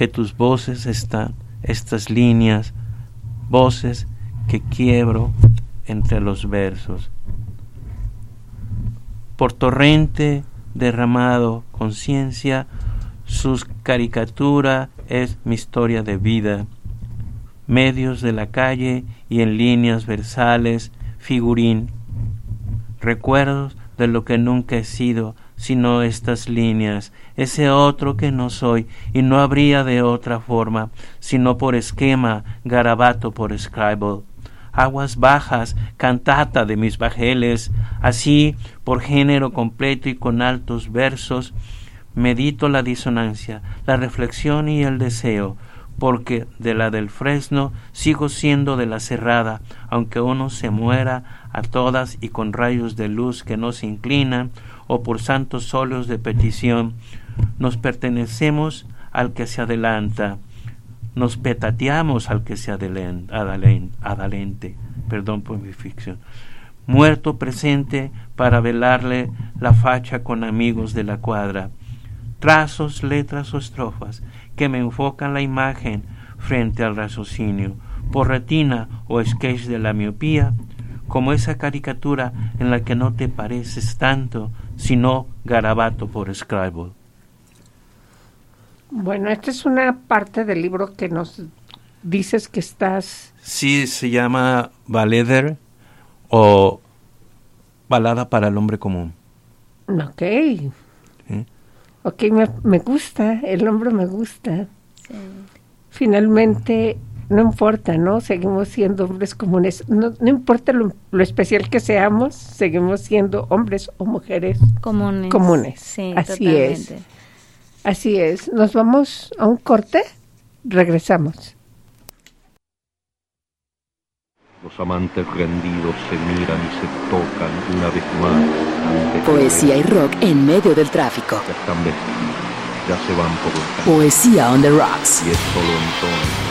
que 0.01 0.09
tus 0.09 0.35
voces 0.35 0.87
están, 0.87 1.35
estas 1.63 2.09
líneas, 2.09 2.73
voces 3.51 4.07
que 4.49 4.63
quiebro 4.63 5.31
entre 5.85 6.23
los 6.23 6.49
versos. 6.49 7.11
Por 9.37 9.53
torrente 9.53 10.43
derramado 10.73 11.65
conciencia, 11.71 12.67
sus 13.27 13.67
caricaturas 13.83 14.89
es 15.07 15.37
mi 15.45 15.57
historia 15.57 16.03
de 16.03 16.17
vida. 16.17 16.65
Medios 17.67 18.23
de 18.23 18.33
la 18.33 18.47
calle 18.47 19.05
y 19.29 19.43
en 19.43 19.59
líneas 19.59 20.07
versales, 20.07 20.93
figurín. 21.19 21.91
Recuerdos 23.03 23.77
de 23.99 24.07
lo 24.07 24.25
que 24.25 24.39
nunca 24.39 24.79
he 24.79 24.85
sido, 24.85 25.37
sino 25.57 26.01
estas 26.01 26.49
líneas, 26.49 27.13
ese 27.43 27.71
otro 27.71 28.19
que 28.19 28.33
no 28.33 28.51
soy, 28.51 28.87
y 29.15 29.23
no 29.23 29.41
habría 29.41 29.83
de 29.83 30.03
otra 30.03 30.41
forma, 30.41 30.91
sino 31.21 31.57
por 31.57 31.75
esquema, 31.75 32.45
garabato 32.65 33.31
por 33.31 33.59
scribble. 33.59 34.25
Aguas 34.73 35.17
bajas, 35.17 35.75
cantata 35.97 36.67
de 36.67 36.77
mis 36.77 36.99
bajeles, 36.99 37.71
así 38.03 38.57
por 38.85 39.01
género 39.01 39.55
completo 39.55 40.11
y 40.11 40.17
con 40.17 40.43
altos 40.43 40.93
versos, 40.93 41.55
medito 42.15 42.69
la 42.69 42.83
disonancia, 42.83 43.63
la 43.87 43.97
reflexión 43.97 44.69
y 44.69 44.83
el 44.83 44.99
deseo, 44.99 45.57
porque 45.99 46.47
de 46.59 46.75
la 46.75 46.91
del 46.91 47.09
fresno 47.09 47.73
sigo 47.93 48.29
siendo 48.29 48.77
de 48.77 48.85
la 48.85 49.01
cerrada, 49.01 49.63
aunque 49.89 50.21
uno 50.21 50.51
se 50.51 50.69
muera 50.69 51.49
a 51.53 51.63
todas 51.63 52.19
y 52.21 52.29
con 52.29 52.53
rayos 52.53 52.97
de 52.97 53.09
luz 53.09 53.45
que 53.45 53.57
no 53.57 53.73
se 53.73 53.87
inclinan, 53.87 54.51
o 54.93 55.05
por 55.05 55.21
santos 55.21 55.73
óleos 55.73 56.09
de 56.09 56.19
petición, 56.19 56.95
nos 57.61 57.77
pertenecemos 57.77 58.89
al 59.13 59.35
que 59.35 59.47
se 59.47 59.63
adelanta, 59.63 60.39
nos 61.15 61.37
petateamos 61.37 62.29
al 62.29 62.43
que 62.43 62.57
se 62.57 62.73
adalente, 62.73 64.75
perdón 65.09 65.43
por 65.43 65.61
mi 65.61 65.73
ficción, 65.73 66.19
muerto 66.89 67.39
presente 67.39 68.11
para 68.35 68.59
velarle 68.59 69.31
la 69.61 69.75
facha 69.75 70.25
con 70.25 70.43
amigos 70.43 70.93
de 70.93 71.05
la 71.05 71.19
cuadra, 71.19 71.71
trazos, 72.41 73.05
letras 73.05 73.55
o 73.55 73.59
estrofas 73.59 74.25
que 74.57 74.69
me 74.69 74.79
enfocan 74.79 75.35
la 75.35 75.41
imagen 75.41 76.03
frente 76.37 76.83
al 76.83 76.97
raciocinio, 76.97 77.77
por 78.11 78.27
retina 78.27 78.89
o 79.07 79.23
sketch 79.23 79.67
de 79.67 79.79
la 79.79 79.93
miopía, 79.93 80.53
como 81.07 81.33
esa 81.33 81.59
caricatura 81.59 82.33
en 82.59 82.71
la 82.71 82.81
que 82.81 82.97
no 82.97 83.13
te 83.13 83.29
pareces 83.29 83.99
tanto, 83.99 84.51
sino 84.81 85.27
garabato 85.45 86.09
por 86.09 86.35
Scribble. 86.35 86.93
Bueno, 88.91 89.31
esta 89.31 89.51
es 89.51 89.67
una 89.67 89.99
parte 90.09 90.45
del 90.45 90.63
libro 90.63 90.95
que 90.95 91.09
nos 91.09 91.43
dices 92.03 92.49
que 92.49 92.61
estás... 92.61 93.35
Sí, 93.43 93.87
se 93.87 94.11
llama 94.11 94.71
Valeder 94.87 95.59
o 96.29 96.81
Balada 97.89 98.31
para 98.31 98.49
el 98.49 98.57
Hombre 98.57 98.79
Común. 98.79 99.13
Ok. 99.87 100.23
Ok, 102.03 102.23
me, 102.63 102.79
gusta, 102.79 103.41
el 103.41 103.63
nombre 103.63 103.91
me 103.91 104.07
gusta. 104.07 104.67
Finalmente, 105.91 106.97
no 107.31 107.43
importa, 107.43 107.97
¿no? 107.97 108.21
Seguimos 108.21 108.69
siendo 108.69 109.05
hombres 109.05 109.37
comunes. 109.37 109.89
No, 109.89 110.13
no 110.19 110.29
importa 110.29 110.73
lo, 110.73 110.93
especial 111.23 111.71
que 111.71 111.79
seamos, 111.79 112.35
seguimos 112.35 113.03
siendo 113.03 113.47
hombres 113.51 113.89
o 113.99 114.05
mujeres 114.05 114.59
comunes. 114.81 115.31
Comunes. 115.31 115.81
Sí, 115.81 116.13
Así 116.17 116.49
es. 116.49 116.93
Así 117.85 118.19
es. 118.19 118.53
Nos 118.53 118.73
vamos 118.73 119.33
a 119.39 119.47
un 119.47 119.57
corte. 119.57 120.03
Regresamos. 120.65 121.57
Los 124.65 124.79
amantes 124.79 125.25
rendidos 125.29 125.95
se 126.11 126.17
miran 126.19 126.59
y 126.61 126.71
se 126.81 126.87
tocan 127.09 127.79
una 127.79 127.89
vez 127.91 128.05
más. 128.21 129.25
Poesía 129.25 129.77
y 129.77 129.83
rock 129.85 130.13
en 130.21 130.45
medio 130.45 130.75
del 130.75 130.91
tráfico. 130.91 131.41
Ya 131.47 131.53
están 131.53 131.85
vestidos, 131.85 132.89
ya 132.89 132.99
se 133.07 133.15
van 133.15 133.31
por 133.37 133.95
Poesía 133.95 134.51
on 134.51 134.61
the 134.61 134.71
rocks. 134.71 135.23
Y 135.27 135.31
es 135.31 135.39
solo 135.55 135.73
entonces, 135.73 136.50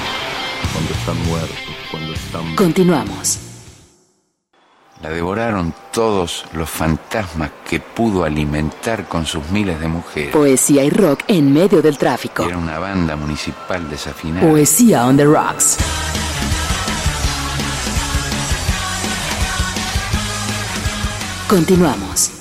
cuando 0.73 0.93
están 0.93 1.25
muertos, 1.27 1.57
cuando 1.91 2.13
están... 2.13 2.55
Continuamos. 2.55 3.39
La 5.01 5.09
devoraron 5.09 5.73
todos 5.93 6.45
los 6.53 6.69
fantasmas 6.69 7.51
que 7.67 7.79
pudo 7.79 8.25
alimentar 8.25 9.07
con 9.07 9.25
sus 9.25 9.49
miles 9.49 9.79
de 9.79 9.87
mujeres. 9.87 10.33
Poesía 10.33 10.83
y 10.83 10.89
rock 10.89 11.23
en 11.27 11.53
medio 11.53 11.81
del 11.81 11.97
tráfico. 11.97 12.43
Era 12.43 12.57
una 12.57 12.79
banda 12.79 13.15
municipal 13.15 13.89
desafinada. 13.89 14.45
Poesía 14.49 15.05
on 15.05 15.15
the 15.15 15.25
rocks. 15.25 15.77
Continuamos. 21.47 22.31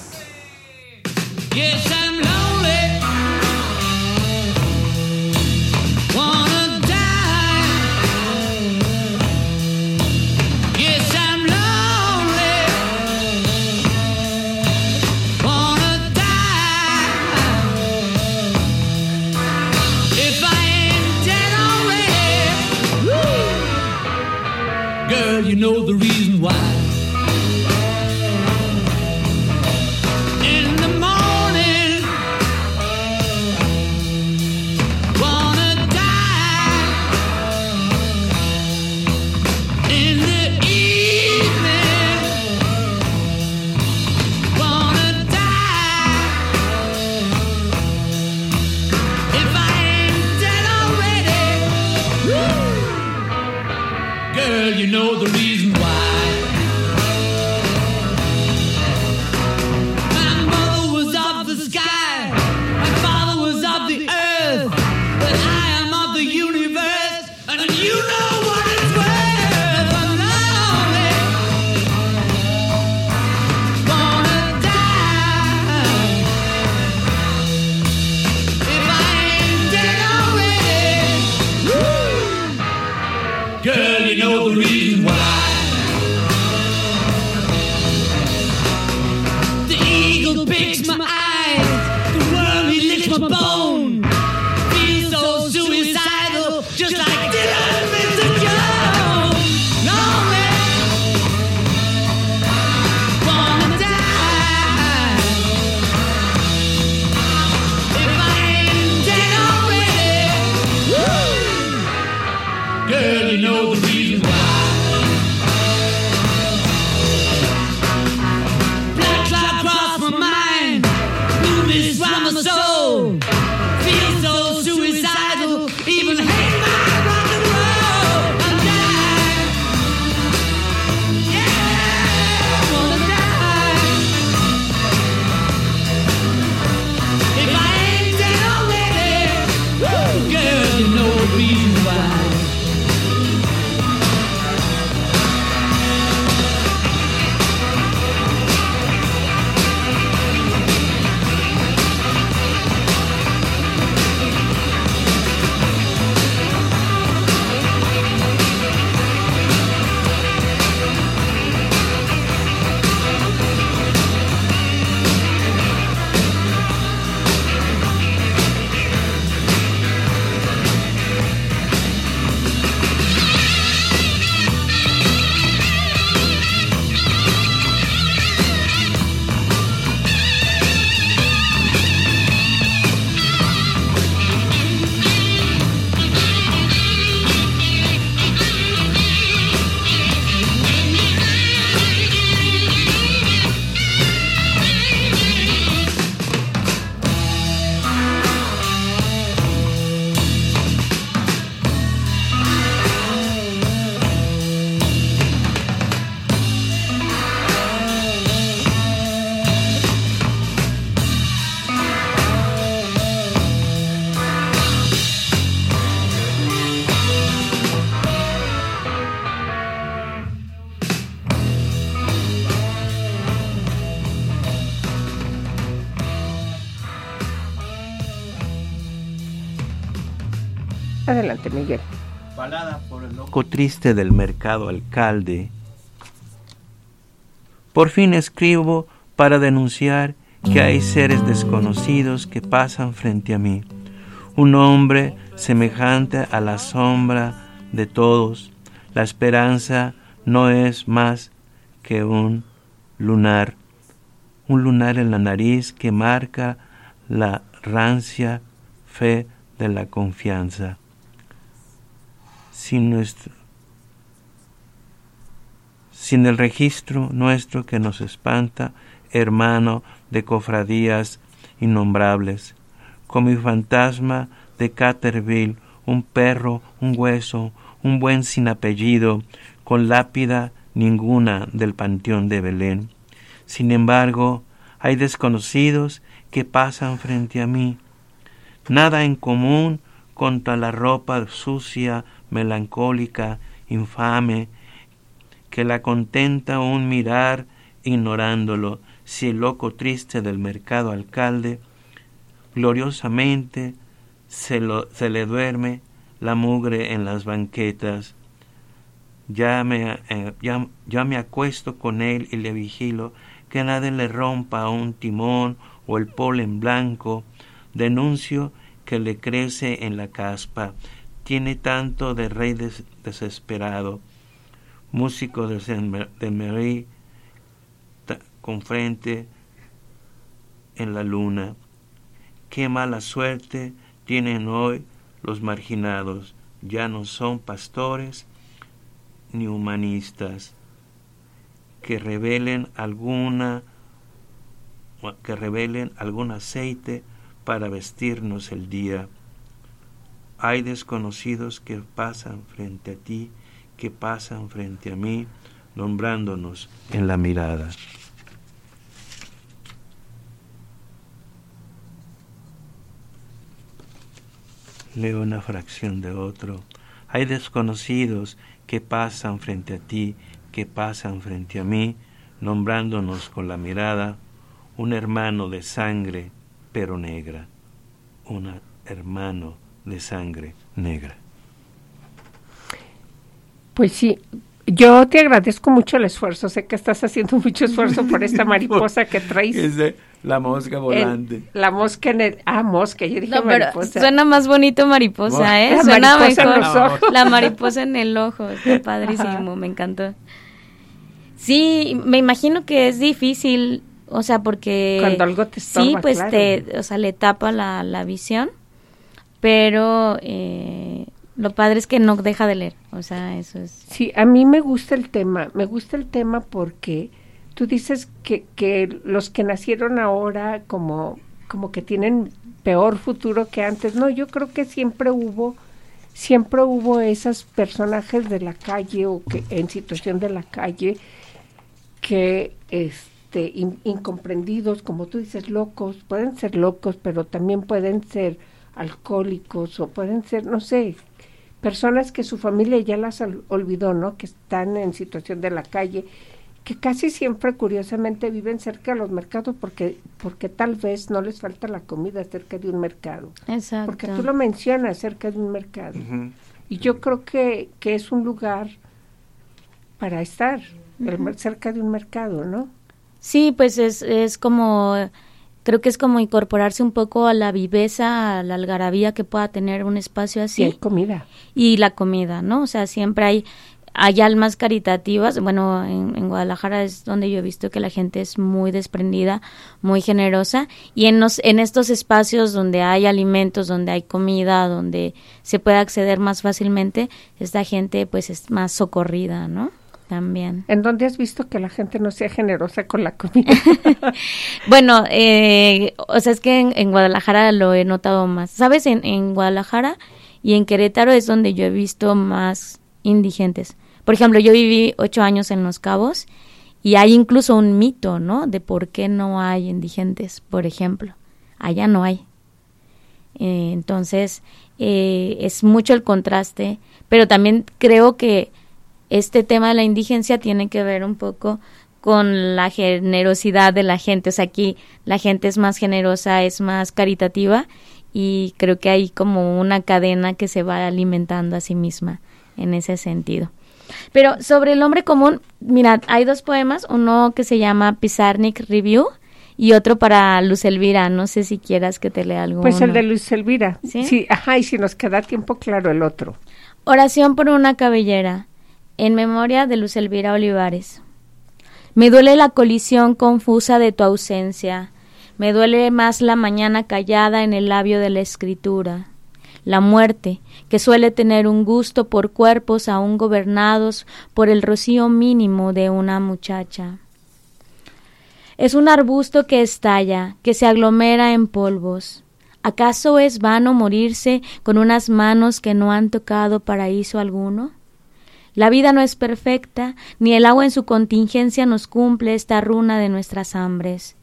eagle 90.31 90.47
bakes 90.47 90.87
my 90.87 91.07
eyes. 91.07 92.13
The 92.13 92.21
worm, 92.35 92.73
he 92.73 92.89
licks 92.89 93.19
my 93.19 93.29
bones. 93.29 93.88
Adelante, 231.39 231.51
Miguel. 231.51 231.81
Balada 232.37 232.81
por 232.89 233.05
el 233.05 233.17
loco 233.17 233.45
triste 233.45 233.95
del 233.95 234.13
mercado 234.13 234.69
alcalde. 234.69 235.51
Por 237.73 237.91
fin 237.91 238.15
escribo 238.15 238.87
para 239.17 239.39
denunciar 239.39 240.15
que 240.45 240.61
hay 240.61 240.81
seres 240.81 241.25
desconocidos 241.27 242.27
que 242.27 242.41
pasan 242.41 242.95
frente 242.95 243.35
a 243.35 243.39
mí. 243.39 243.63
Un 244.37 244.55
hombre 244.55 245.17
semejante 245.37 246.27
a 246.31 246.41
la 246.41 246.59
sombra 246.59 247.35
de 247.73 247.87
todos. 247.87 248.53
La 248.95 249.03
esperanza 249.03 249.95
no 250.25 250.51
es 250.51 250.89
más 250.89 251.31
que 251.83 252.05
un 252.05 252.45
lunar, 252.99 253.55
un 254.49 254.63
lunar 254.63 254.99
en 254.99 255.11
la 255.11 255.19
nariz 255.19 255.73
que 255.73 255.93
marca 255.93 256.59
la 257.09 257.43
rancia 257.63 258.41
fe 258.87 259.27
de 259.59 259.69
la 259.69 259.87
confianza 259.87 260.79
sin, 262.59 262.91
nuestro, 262.91 263.33
sin 265.93 266.27
el 266.27 266.37
registro 266.37 267.09
nuestro 267.13 267.65
que 267.65 267.79
nos 267.79 268.01
espanta, 268.01 268.73
hermano 269.13 269.85
de 270.11 270.25
cofradías 270.25 271.21
innombrables, 271.61 272.57
con 273.07 273.25
mi 273.25 273.37
fantasma 273.37 274.29
de 274.59 274.73
Caterville, 274.73 275.55
un 275.87 276.03
perro, 276.03 276.61
un 276.81 276.95
hueso, 276.97 277.53
un 277.85 278.01
buen 278.01 278.25
sin 278.25 278.49
apellido, 278.49 279.23
con 279.63 279.89
lápida 279.89 280.51
ninguna 280.75 281.47
del 281.53 281.75
panteón 281.75 282.29
de 282.29 282.41
Belén. 282.41 282.91
Sin 283.47 283.71
embargo, 283.71 284.43
hay 284.81 284.97
desconocidos 284.97 286.03
que 286.33 286.45
pasan 286.45 286.99
frente 286.99 287.41
a 287.41 287.47
mí, 287.47 287.79
nada 288.69 289.05
en 289.05 289.15
común 289.15 289.81
contra 290.19 290.57
la 290.57 290.73
ropa 290.73 291.29
sucia 291.29 292.05
melancólica, 292.29 293.39
infame, 293.69 294.49
que 295.49 295.63
la 295.63 295.81
contenta 295.81 296.59
un 296.59 296.89
mirar 296.89 297.47
ignorándolo, 297.85 298.81
si 299.05 299.29
el 299.29 299.37
loco 299.37 299.75
triste 299.75 300.21
del 300.21 300.39
mercado 300.39 300.91
alcalde 300.91 301.61
gloriosamente 302.57 303.75
se, 304.27 304.59
lo, 304.59 304.91
se 304.91 305.09
le 305.09 305.25
duerme 305.25 305.83
la 306.19 306.35
mugre 306.35 306.95
en 306.95 307.05
las 307.05 307.25
banquetas. 307.25 308.17
Ya 309.29 309.63
me, 309.63 310.01
eh, 310.09 310.33
ya, 310.43 310.67
ya 310.89 311.05
me 311.05 311.17
acuesto 311.17 311.79
con 311.79 312.03
él 312.03 312.27
y 312.33 312.39
le 312.39 312.53
vigilo 312.53 313.13
que 313.49 313.63
nadie 313.63 313.93
le 313.93 314.09
rompa 314.09 314.69
un 314.69 314.95
timón 314.95 315.59
o 315.87 315.97
el 315.97 316.09
polen 316.09 316.59
blanco. 316.59 317.23
Denuncio 317.73 318.51
que 318.89 318.99
le 318.99 319.19
crece 319.19 319.85
en 319.85 319.99
la 319.99 320.09
caspa. 320.09 320.73
Tiene 321.23 321.57
tanto 321.57 322.15
de 322.15 322.31
rey 322.31 322.55
desesperado. 323.05 324.01
Músico 324.93 325.47
de, 325.47 325.59
de 326.19 326.31
Marie 326.31 326.87
con 328.41 328.63
frente 328.63 329.29
en 330.77 330.95
la 330.95 331.03
luna. 331.05 331.55
Qué 332.49 332.71
mala 332.71 333.03
suerte 333.03 333.75
tienen 334.07 334.49
hoy 334.49 334.83
los 335.23 335.43
marginados. 335.43 336.35
Ya 336.63 336.89
no 336.89 337.05
son 337.05 337.41
pastores 337.41 338.25
ni 339.35 339.49
humanistas 339.49 340.55
que 341.83 341.99
revelen 341.99 342.71
alguna 342.75 343.63
que 345.23 345.37
revelen 345.37 345.93
algún 345.99 346.31
aceite 346.31 347.03
para 347.49 347.71
vestirnos 347.71 348.53
el 348.53 348.69
día. 348.69 349.09
Hay 350.37 350.61
desconocidos 350.61 351.61
que 351.61 351.79
pasan 351.79 352.43
frente 352.43 352.91
a 352.91 352.97
ti, 352.97 353.31
que 353.79 353.91
pasan 353.91 354.51
frente 354.51 354.93
a 354.93 354.97
mí, 354.97 355.27
nombrándonos 355.75 356.69
en 356.93 357.07
la 357.07 357.17
mirada. 357.17 357.71
Leo 364.95 365.23
una 365.23 365.41
fracción 365.41 366.03
de 366.03 366.11
otro. 366.11 366.63
Hay 367.09 367.25
desconocidos 367.25 368.37
que 368.67 368.83
pasan 368.83 369.41
frente 369.41 369.77
a 369.77 369.79
ti, 369.79 370.17
que 370.53 370.67
pasan 370.67 371.23
frente 371.23 371.61
a 371.61 371.65
mí, 371.65 371.97
nombrándonos 372.43 373.31
con 373.31 373.49
la 373.49 373.57
mirada 373.57 374.19
un 374.77 374.93
hermano 374.93 375.49
de 375.49 375.63
sangre, 375.63 376.31
pero 376.73 376.99
negra. 376.99 377.47
Un 378.27 378.61
hermano 378.87 379.57
de 379.85 380.01
sangre 380.01 380.55
negra. 380.77 381.17
Pues 383.75 383.93
sí, 383.93 384.19
yo 384.67 385.09
te 385.09 385.21
agradezco 385.21 385.71
mucho 385.71 385.97
el 385.97 386.05
esfuerzo. 386.05 386.49
Sé 386.49 386.67
que 386.67 386.77
estás 386.77 387.03
haciendo 387.05 387.39
mucho 387.45 387.65
esfuerzo 387.65 388.07
por 388.07 388.23
esta 388.23 388.45
mariposa 388.45 389.05
que 389.05 389.21
traes. 389.21 389.57
Es 389.57 389.77
de 389.77 389.97
la 390.23 390.41
mosca 390.41 390.79
volante. 390.79 391.43
la 391.53 391.71
mosca 391.71 392.11
en 392.11 392.21
el, 392.21 392.39
ah, 392.45 392.63
mosca, 392.63 393.07
yo 393.07 393.21
dije 393.21 393.41
mariposa. 393.41 394.01
Suena 394.01 394.25
más 394.25 394.49
bonito 394.49 394.87
mariposa, 394.87 395.63
¿eh? 395.63 395.77
La 395.77 395.83
suena 395.85 396.19
mariposa 396.19 396.45
mejor. 396.45 396.55
en 396.55 396.61
los 396.61 396.77
ojos. 396.77 397.13
La 397.13 397.25
mariposa 397.25 397.83
en 397.83 397.97
el 397.97 398.17
ojo, 398.17 398.49
está 398.49 398.83
padrísimo, 398.83 399.55
me 399.55 399.69
encantó. 399.69 400.15
Sí, 401.37 401.97
me 402.05 402.19
imagino 402.19 402.67
que 402.67 402.89
es 402.89 402.99
difícil, 402.99 403.83
o 404.11 404.23
sea, 404.23 404.41
porque... 404.41 404.99
Cuando 405.01 405.25
algo 405.25 405.47
te 405.47 405.61
estorba, 405.61 405.87
Sí, 405.87 405.97
pues 406.01 406.17
claro. 406.19 406.31
te, 406.31 406.79
o 406.79 406.83
sea, 406.83 406.99
le 406.99 407.13
tapa 407.13 407.53
la, 407.53 407.83
la 407.83 408.05
visión, 408.05 408.51
pero 409.41 410.19
eh, 410.23 411.07
lo 411.37 411.51
padre 411.51 411.79
es 411.79 411.87
que 411.87 412.01
no 412.01 412.17
deja 412.17 412.47
de 412.47 412.55
leer, 412.55 412.75
o 412.93 413.03
sea, 413.03 413.39
eso 413.39 413.59
es... 413.59 413.71
Sí, 413.91 414.13
a 414.17 414.25
mí 414.25 414.45
me 414.45 414.61
gusta 414.61 414.95
el 414.95 415.09
tema, 415.09 415.51
me 415.55 415.65
gusta 415.65 415.97
el 415.97 416.07
tema 416.07 416.41
porque 416.41 417.11
tú 417.55 417.67
dices 417.67 418.09
que, 418.23 418.45
que 418.57 419.01
los 419.05 419.31
que 419.31 419.45
nacieron 419.45 419.99
ahora 419.99 420.63
como, 420.67 421.19
como 421.49 421.73
que 421.73 421.83
tienen 421.83 422.31
peor 422.63 422.99
futuro 422.99 423.49
que 423.49 423.65
antes. 423.65 423.95
No, 423.95 424.09
yo 424.11 424.27
creo 424.27 424.53
que 424.53 424.65
siempre 424.65 425.11
hubo, 425.11 425.57
siempre 426.13 426.63
hubo 426.63 427.01
esos 427.01 427.45
personajes 427.45 428.29
de 428.29 428.41
la 428.41 428.53
calle 428.53 429.07
o 429.07 429.23
que 429.25 429.43
en 429.51 429.69
situación 429.71 430.21
de 430.21 430.29
la 430.29 430.43
calle 430.43 430.99
que 432.01 432.53
este 432.71 433.18
in- 433.55 433.79
incomprendidos, 433.85 434.83
como 434.83 435.07
tú 435.07 435.19
dices, 435.19 435.51
locos, 435.51 435.97
pueden 436.09 436.37
ser 436.37 436.55
locos, 436.57 436.97
pero 436.97 437.25
también 437.25 437.63
pueden 437.63 438.03
ser 438.05 438.39
alcohólicos 438.75 439.81
o 439.81 439.89
pueden 439.89 440.25
ser, 440.25 440.47
no 440.47 440.61
sé, 440.61 440.97
personas 441.61 442.13
que 442.13 442.25
su 442.25 442.39
familia 442.39 442.79
ya 442.81 442.97
las 442.97 443.21
al- 443.21 443.43
olvidó, 443.49 443.93
¿no? 443.95 444.17
Que 444.17 444.27
están 444.27 444.77
en 444.77 444.93
situación 444.93 445.41
de 445.41 445.51
la 445.51 445.63
calle, 445.63 446.05
que 446.65 446.77
casi 446.79 447.11
siempre 447.11 447.55
curiosamente 447.55 448.31
viven 448.31 448.61
cerca 448.61 448.93
de 448.93 448.99
los 448.99 449.11
mercados 449.11 449.55
porque 449.59 449.99
porque 450.19 450.49
tal 450.49 450.75
vez 450.75 451.11
no 451.11 451.23
les 451.23 451.41
falta 451.41 451.67
la 451.67 451.81
comida 451.81 452.23
cerca 452.25 452.59
de 452.59 452.69
un 452.69 452.79
mercado. 452.81 453.33
Exacto. 453.47 453.87
Porque 453.93 454.09
tú 454.09 454.23
lo 454.23 454.35
mencionas 454.35 454.99
cerca 454.99 455.31
de 455.31 455.39
un 455.39 455.51
mercado. 455.51 455.99
Y 456.69 456.77
yo 456.79 457.01
creo 457.01 457.25
que, 457.25 457.71
que 457.81 457.95
es 457.95 458.13
un 458.13 458.25
lugar 458.25 458.69
para 459.99 460.21
estar 460.23 460.61
el 461.05 461.39
cerca 461.39 461.73
de 461.73 461.81
un 461.81 461.91
mercado, 461.91 462.45
¿no? 462.45 462.69
Sí, 463.21 463.53
pues 463.57 463.79
es, 463.79 464.03
es 464.03 464.39
como, 464.39 464.95
creo 465.65 465.81
que 465.81 465.89
es 465.89 465.99
como 465.99 466.21
incorporarse 466.21 466.83
un 466.83 466.93
poco 466.93 467.27
a 467.27 467.35
la 467.35 467.53
viveza, 467.53 468.39
a 468.39 468.43
la 468.43 468.55
algarabía 468.55 469.13
que 469.13 469.25
pueda 469.25 469.49
tener 469.49 469.85
un 469.85 469.97
espacio 469.97 470.47
Sí, 470.49 470.63
hay 470.65 470.71
así. 470.71 470.79
comida. 470.79 471.27
Y 471.55 471.77
la 471.79 471.91
comida, 471.91 472.43
¿no? 472.43 472.63
O 472.63 472.67
sea, 472.67 472.87
siempre 472.87 473.25
hay, 473.25 473.45
hay 473.93 474.21
almas 474.21 474.55
caritativas. 474.57 475.41
Bueno, 475.41 475.85
en, 475.85 476.17
en 476.17 476.29
Guadalajara 476.29 476.85
es 476.85 477.05
donde 477.05 477.29
yo 477.31 477.39
he 477.39 477.43
visto 477.43 477.71
que 477.71 477.81
la 477.81 477.91
gente 477.91 478.21
es 478.21 478.39
muy 478.39 478.71
desprendida, 478.71 479.43
muy 479.83 480.01
generosa. 480.01 480.69
Y 480.95 481.07
en, 481.07 481.19
los, 481.19 481.41
en 481.43 481.59
estos 481.59 481.91
espacios 481.91 482.53
donde 482.53 482.83
hay 482.83 483.07
alimentos, 483.07 483.67
donde 483.67 483.91
hay 483.91 484.03
comida, 484.03 484.69
donde 484.69 485.15
se 485.43 485.59
puede 485.59 485.79
acceder 485.79 486.21
más 486.21 486.43
fácilmente, 486.43 487.11
esta 487.41 487.65
gente 487.65 488.07
pues 488.07 488.31
es 488.31 488.51
más 488.51 488.71
socorrida, 488.71 489.49
¿no? 489.49 489.73
También. 490.09 490.65
¿En 490.69 490.81
dónde 490.81 491.05
has 491.05 491.19
visto 491.19 491.49
que 491.49 491.59
la 491.61 491.69
gente 491.69 491.99
no 491.99 492.11
sea 492.11 492.31
generosa 492.31 492.87
con 492.87 493.05
la 493.05 493.13
comida? 493.17 493.53
Bueno, 494.67 495.05
eh, 495.11 495.95
o 496.09 496.19
sea, 496.21 496.33
es 496.33 496.41
que 496.41 496.61
en, 496.61 496.73
en 496.77 496.91
Guadalajara 496.91 497.53
lo 497.53 497.75
he 497.75 497.85
notado 497.85 498.27
más. 498.27 498.51
¿Sabes? 498.51 498.87
En, 498.87 499.05
en 499.05 499.35
Guadalajara 499.35 499.99
y 500.43 500.55
en 500.55 500.65
Querétaro 500.65 501.13
es 501.13 501.27
donde 501.27 501.55
yo 501.55 501.67
he 501.67 501.71
visto 501.71 502.15
más 502.15 502.81
indigentes. 503.03 503.77
Por 504.05 504.15
ejemplo, 504.15 504.41
yo 504.41 504.53
viví 504.53 504.95
ocho 504.97 505.23
años 505.23 505.51
en 505.51 505.63
Los 505.63 505.79
Cabos 505.79 506.27
y 506.83 506.95
hay 506.95 507.13
incluso 507.13 507.57
un 507.57 507.79
mito, 507.79 508.19
¿no? 508.19 508.47
De 508.47 508.61
por 508.61 508.89
qué 508.89 509.09
no 509.09 509.41
hay 509.41 509.69
indigentes, 509.69 510.41
por 510.41 510.65
ejemplo. 510.65 511.15
Allá 511.59 511.87
no 511.87 512.05
hay. 512.05 512.25
Eh, 513.35 513.73
entonces, 513.73 514.43
eh, 514.79 515.37
es 515.41 515.65
mucho 515.65 515.93
el 515.93 516.03
contraste, 516.03 516.79
pero 517.09 517.29
también 517.29 517.67
creo 517.79 518.17
que 518.17 518.51
este 519.11 519.43
tema 519.43 519.69
de 519.69 519.75
la 519.75 519.85
indigencia 519.85 520.39
tiene 520.39 520.69
que 520.69 520.83
ver 520.83 521.05
un 521.05 521.15
poco 521.15 521.61
con 522.01 522.57
la 522.57 522.71
generosidad 522.71 523.73
de 523.73 523.83
la 523.83 523.99
gente. 523.99 524.31
O 524.31 524.33
sea, 524.33 524.45
aquí 524.45 524.77
la 525.05 525.19
gente 525.19 525.49
es 525.49 525.59
más 525.59 525.77
generosa, 525.77 526.43
es 526.43 526.61
más 526.61 526.93
caritativa 526.93 527.67
y 528.13 528.55
creo 528.57 528.79
que 528.79 528.91
hay 528.91 529.11
como 529.11 529.61
una 529.61 529.83
cadena 529.83 530.35
que 530.35 530.49
se 530.49 530.63
va 530.63 530.87
alimentando 530.87 531.57
a 531.57 531.61
sí 531.61 531.75
misma 531.75 532.21
en 532.57 532.75
ese 532.75 532.97
sentido. 532.97 533.51
Pero 534.13 534.41
sobre 534.41 534.73
el 534.73 534.83
hombre 534.83 535.05
común, 535.05 535.41
mira, 535.61 536.01
hay 536.09 536.25
dos 536.25 536.43
poemas, 536.43 536.87
uno 536.91 537.33
que 537.35 537.45
se 537.45 537.59
llama 537.59 537.99
Pizarnik 537.99 538.69
Review 538.69 539.07
y 539.57 539.73
otro 539.73 539.99
para 539.99 540.41
Luz 540.43 540.65
Elvira. 540.65 541.09
No 541.09 541.27
sé 541.27 541.45
si 541.45 541.59
quieras 541.59 541.99
que 541.99 542.11
te 542.11 542.25
lea 542.25 542.43
algo. 542.43 542.61
Pues 542.61 542.81
el 542.81 542.93
de 542.93 543.03
Luis 543.03 543.31
Elvira. 543.33 543.81
¿Sí? 543.83 544.27
ajá, 544.29 544.59
y 544.59 544.63
si 544.63 544.79
nos 544.79 544.95
queda 544.95 545.23
tiempo, 545.23 545.59
claro, 545.59 545.91
el 545.91 546.03
otro. 546.03 546.37
Oración 546.85 547.35
por 547.35 547.49
una 547.49 547.75
cabellera, 547.75 548.48
en 548.99 549.15
memoria 549.15 549.67
de 549.67 549.77
Luz 549.77 549.97
Elvira 549.97 550.33
Olivares. 550.33 551.03
Me 551.95 552.11
duele 552.11 552.35
la 552.35 552.51
colisión 552.51 553.15
confusa 553.15 553.79
de 553.79 553.93
tu 553.93 554.03
ausencia, 554.03 554.91
me 555.39 555.53
duele 555.53 555.91
más 555.93 556.21
la 556.21 556.35
mañana 556.35 556.87
callada 556.87 557.45
en 557.45 557.53
el 557.53 557.69
labio 557.69 558.01
de 558.01 558.11
la 558.11 558.21
escritura. 558.21 559.07
La 559.65 559.81
muerte, 559.81 560.41
que 560.69 560.81
suele 560.81 561.13
tener 561.13 561.47
un 561.47 561.65
gusto 561.65 562.09
por 562.09 562.33
cuerpos 562.33 562.89
aún 562.89 563.19
gobernados 563.19 564.05
por 564.35 564.49
el 564.49 564.63
rocío 564.63 565.09
mínimo 565.09 565.73
de 565.73 565.91
una 565.91 566.19
muchacha. 566.19 566.99
Es 568.57 568.75
un 568.75 568.89
arbusto 568.89 569.47
que 569.47 569.63
estalla, 569.63 570.37
que 570.43 570.55
se 570.55 570.67
aglomera 570.67 571.33
en 571.33 571.47
polvos. 571.47 572.25
¿Acaso 572.65 573.21
es 573.21 573.39
vano 573.39 573.75
morirse 573.75 574.43
con 574.65 574.77
unas 574.77 575.09
manos 575.09 575.61
que 575.61 575.75
no 575.75 575.93
han 575.93 576.11
tocado 576.11 576.59
paraíso 576.59 577.21
alguno? 577.21 577.78
La 578.59 578.71
vida 578.71 578.93
no 578.93 579.01
es 579.01 579.15
perfecta, 579.15 579.95
ni 580.19 580.35
el 580.35 580.45
agua 580.45 580.65
en 580.65 580.73
su 580.73 580.85
contingencia 580.85 581.65
nos 581.65 581.87
cumple 581.87 582.35
esta 582.35 582.61
runa 582.61 582.99
de 582.99 583.09
nuestras 583.09 583.55
hambres. 583.55 584.17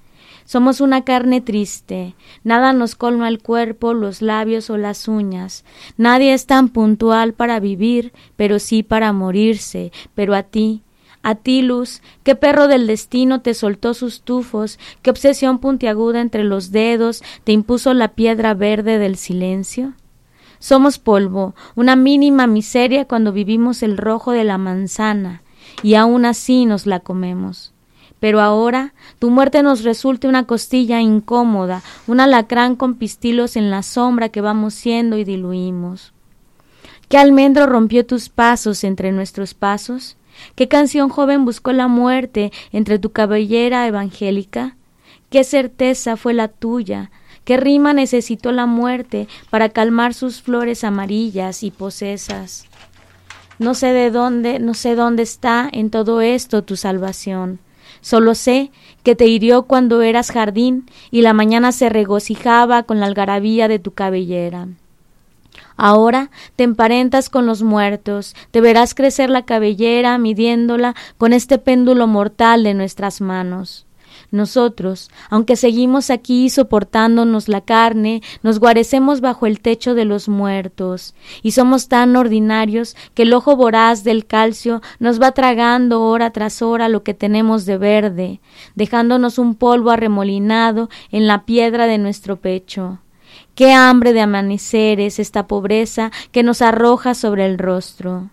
Somos 0.43 0.81
una 0.81 1.05
carne 1.05 1.39
triste, 1.39 2.15
nada 2.43 2.73
nos 2.73 2.95
colma 2.95 3.29
el 3.29 3.41
cuerpo, 3.41 3.93
los 3.93 4.21
labios 4.21 4.69
o 4.69 4.75
las 4.75 5.07
uñas. 5.07 5.63
Nadie 5.95 6.33
es 6.33 6.47
tan 6.47 6.67
puntual 6.67 7.31
para 7.31 7.61
vivir, 7.61 8.11
pero 8.35 8.59
sí 8.59 8.83
para 8.83 9.13
morirse, 9.13 9.93
pero 10.15 10.35
a 10.35 10.43
ti, 10.43 10.81
A 11.27 11.33
ti, 11.33 11.63
luz, 11.63 12.03
qué 12.23 12.35
perro 12.35 12.67
del 12.67 12.85
destino 12.85 13.41
te 13.41 13.55
soltó 13.55 13.95
sus 13.95 14.21
tufos, 14.21 14.77
qué 15.01 15.09
obsesión 15.09 15.57
puntiaguda 15.57 16.21
entre 16.21 16.43
los 16.43 16.71
dedos 16.71 17.23
te 17.45 17.51
impuso 17.53 17.95
la 17.95 18.09
piedra 18.09 18.53
verde 18.53 18.99
del 18.99 19.15
silencio. 19.15 19.93
Somos 20.59 20.99
polvo, 20.99 21.55
una 21.75 21.95
mínima 21.95 22.47
miseria 22.47 23.05
cuando 23.05 23.31
vivimos 23.31 23.83
el 23.83 23.97
rojo 23.97 24.31
de 24.31 24.43
la 24.43 24.57
manzana, 24.57 25.41
y 25.83 25.95
aún 25.95 26.25
así 26.25 26.65
nos 26.65 26.85
la 26.85 26.99
comemos. 26.99 27.73
Pero 28.19 28.41
ahora 28.41 28.93
tu 29.19 29.29
muerte 29.29 29.61
nos 29.61 29.83
resulta 29.83 30.27
una 30.27 30.45
costilla 30.45 31.01
incómoda, 31.01 31.83
un 32.07 32.19
alacrán 32.19 32.75
con 32.75 32.95
pistilos 32.95 33.55
en 33.55 33.69
la 33.69 33.83
sombra 33.83 34.29
que 34.29 34.41
vamos 34.41 34.73
siendo 34.73 35.17
y 35.17 35.23
diluimos. 35.23 36.13
¿Qué 37.09 37.17
almendro 37.17 37.67
rompió 37.67 38.05
tus 38.05 38.29
pasos 38.29 38.83
entre 38.83 39.11
nuestros 39.11 39.53
pasos? 39.53 40.17
¿Qué 40.55 40.67
canción 40.67 41.09
joven 41.09 41.45
buscó 41.45 41.71
la 41.71 41.87
muerte 41.87 42.51
entre 42.71 42.99
tu 42.99 43.11
cabellera 43.11 43.87
evangélica? 43.87 44.75
¿Qué 45.29 45.43
certeza 45.43 46.17
fue 46.17 46.33
la 46.33 46.47
tuya? 46.47 47.11
¿Qué 47.45 47.57
rima 47.57 47.93
necesitó 47.93 48.51
la 48.51 48.65
muerte 48.65 49.27
para 49.51 49.69
calmar 49.69 50.15
sus 50.15 50.41
flores 50.41 50.83
amarillas 50.83 51.61
y 51.61 51.69
posesas? 51.69 52.65
No 53.59 53.75
sé 53.75 53.93
de 53.93 54.09
dónde, 54.09 54.59
no 54.59 54.73
sé 54.73 54.95
dónde 54.95 55.21
está 55.21 55.69
en 55.71 55.91
todo 55.91 56.21
esto 56.21 56.63
tu 56.63 56.75
salvación. 56.75 57.59
Solo 58.01 58.33
sé 58.33 58.71
que 59.03 59.15
te 59.15 59.27
hirió 59.27 59.63
cuando 59.63 60.01
eras 60.01 60.31
jardín 60.31 60.89
y 61.11 61.21
la 61.21 61.33
mañana 61.33 61.71
se 61.71 61.87
regocijaba 61.89 62.83
con 62.83 62.99
la 62.99 63.05
algarabía 63.05 63.67
de 63.67 63.77
tu 63.77 63.91
cabellera. 63.91 64.67
Ahora 65.77 66.31
te 66.55 66.63
emparentas 66.63 67.29
con 67.29 67.45
los 67.45 67.61
muertos, 67.61 68.35
te 68.51 68.59
verás 68.59 68.95
crecer 68.95 69.29
la 69.29 69.45
cabellera 69.45 70.17
midiéndola 70.17 70.95
con 71.17 71.31
este 71.31 71.59
péndulo 71.59 72.07
mortal 72.07 72.63
de 72.63 72.73
nuestras 72.73 73.21
manos. 73.21 73.85
Nosotros, 74.31 75.09
aunque 75.29 75.55
seguimos 75.55 76.09
aquí 76.09 76.49
soportándonos 76.49 77.47
la 77.47 77.61
carne, 77.61 78.21
nos 78.43 78.59
guarecemos 78.59 79.21
bajo 79.21 79.45
el 79.45 79.59
techo 79.59 79.95
de 79.95 80.05
los 80.05 80.27
muertos, 80.27 81.13
y 81.41 81.51
somos 81.51 81.87
tan 81.87 82.15
ordinarios 82.15 82.95
que 83.13 83.23
el 83.23 83.33
ojo 83.33 83.55
voraz 83.55 84.03
del 84.03 84.25
calcio 84.25 84.81
nos 84.99 85.21
va 85.21 85.31
tragando 85.31 86.01
hora 86.01 86.31
tras 86.31 86.61
hora 86.61 86.89
lo 86.89 87.03
que 87.03 87.13
tenemos 87.13 87.65
de 87.65 87.77
verde, 87.77 88.41
dejándonos 88.75 89.37
un 89.37 89.55
polvo 89.55 89.91
arremolinado 89.91 90.89
en 91.11 91.27
la 91.27 91.45
piedra 91.45 91.87
de 91.87 91.97
nuestro 91.97 92.37
pecho. 92.37 92.99
Qué 93.55 93.71
hambre 93.71 94.13
de 94.13 94.21
amaneceres 94.21 95.19
esta 95.19 95.47
pobreza 95.47 96.11
que 96.31 96.43
nos 96.43 96.61
arroja 96.61 97.13
sobre 97.13 97.45
el 97.45 97.57
rostro. 97.57 98.29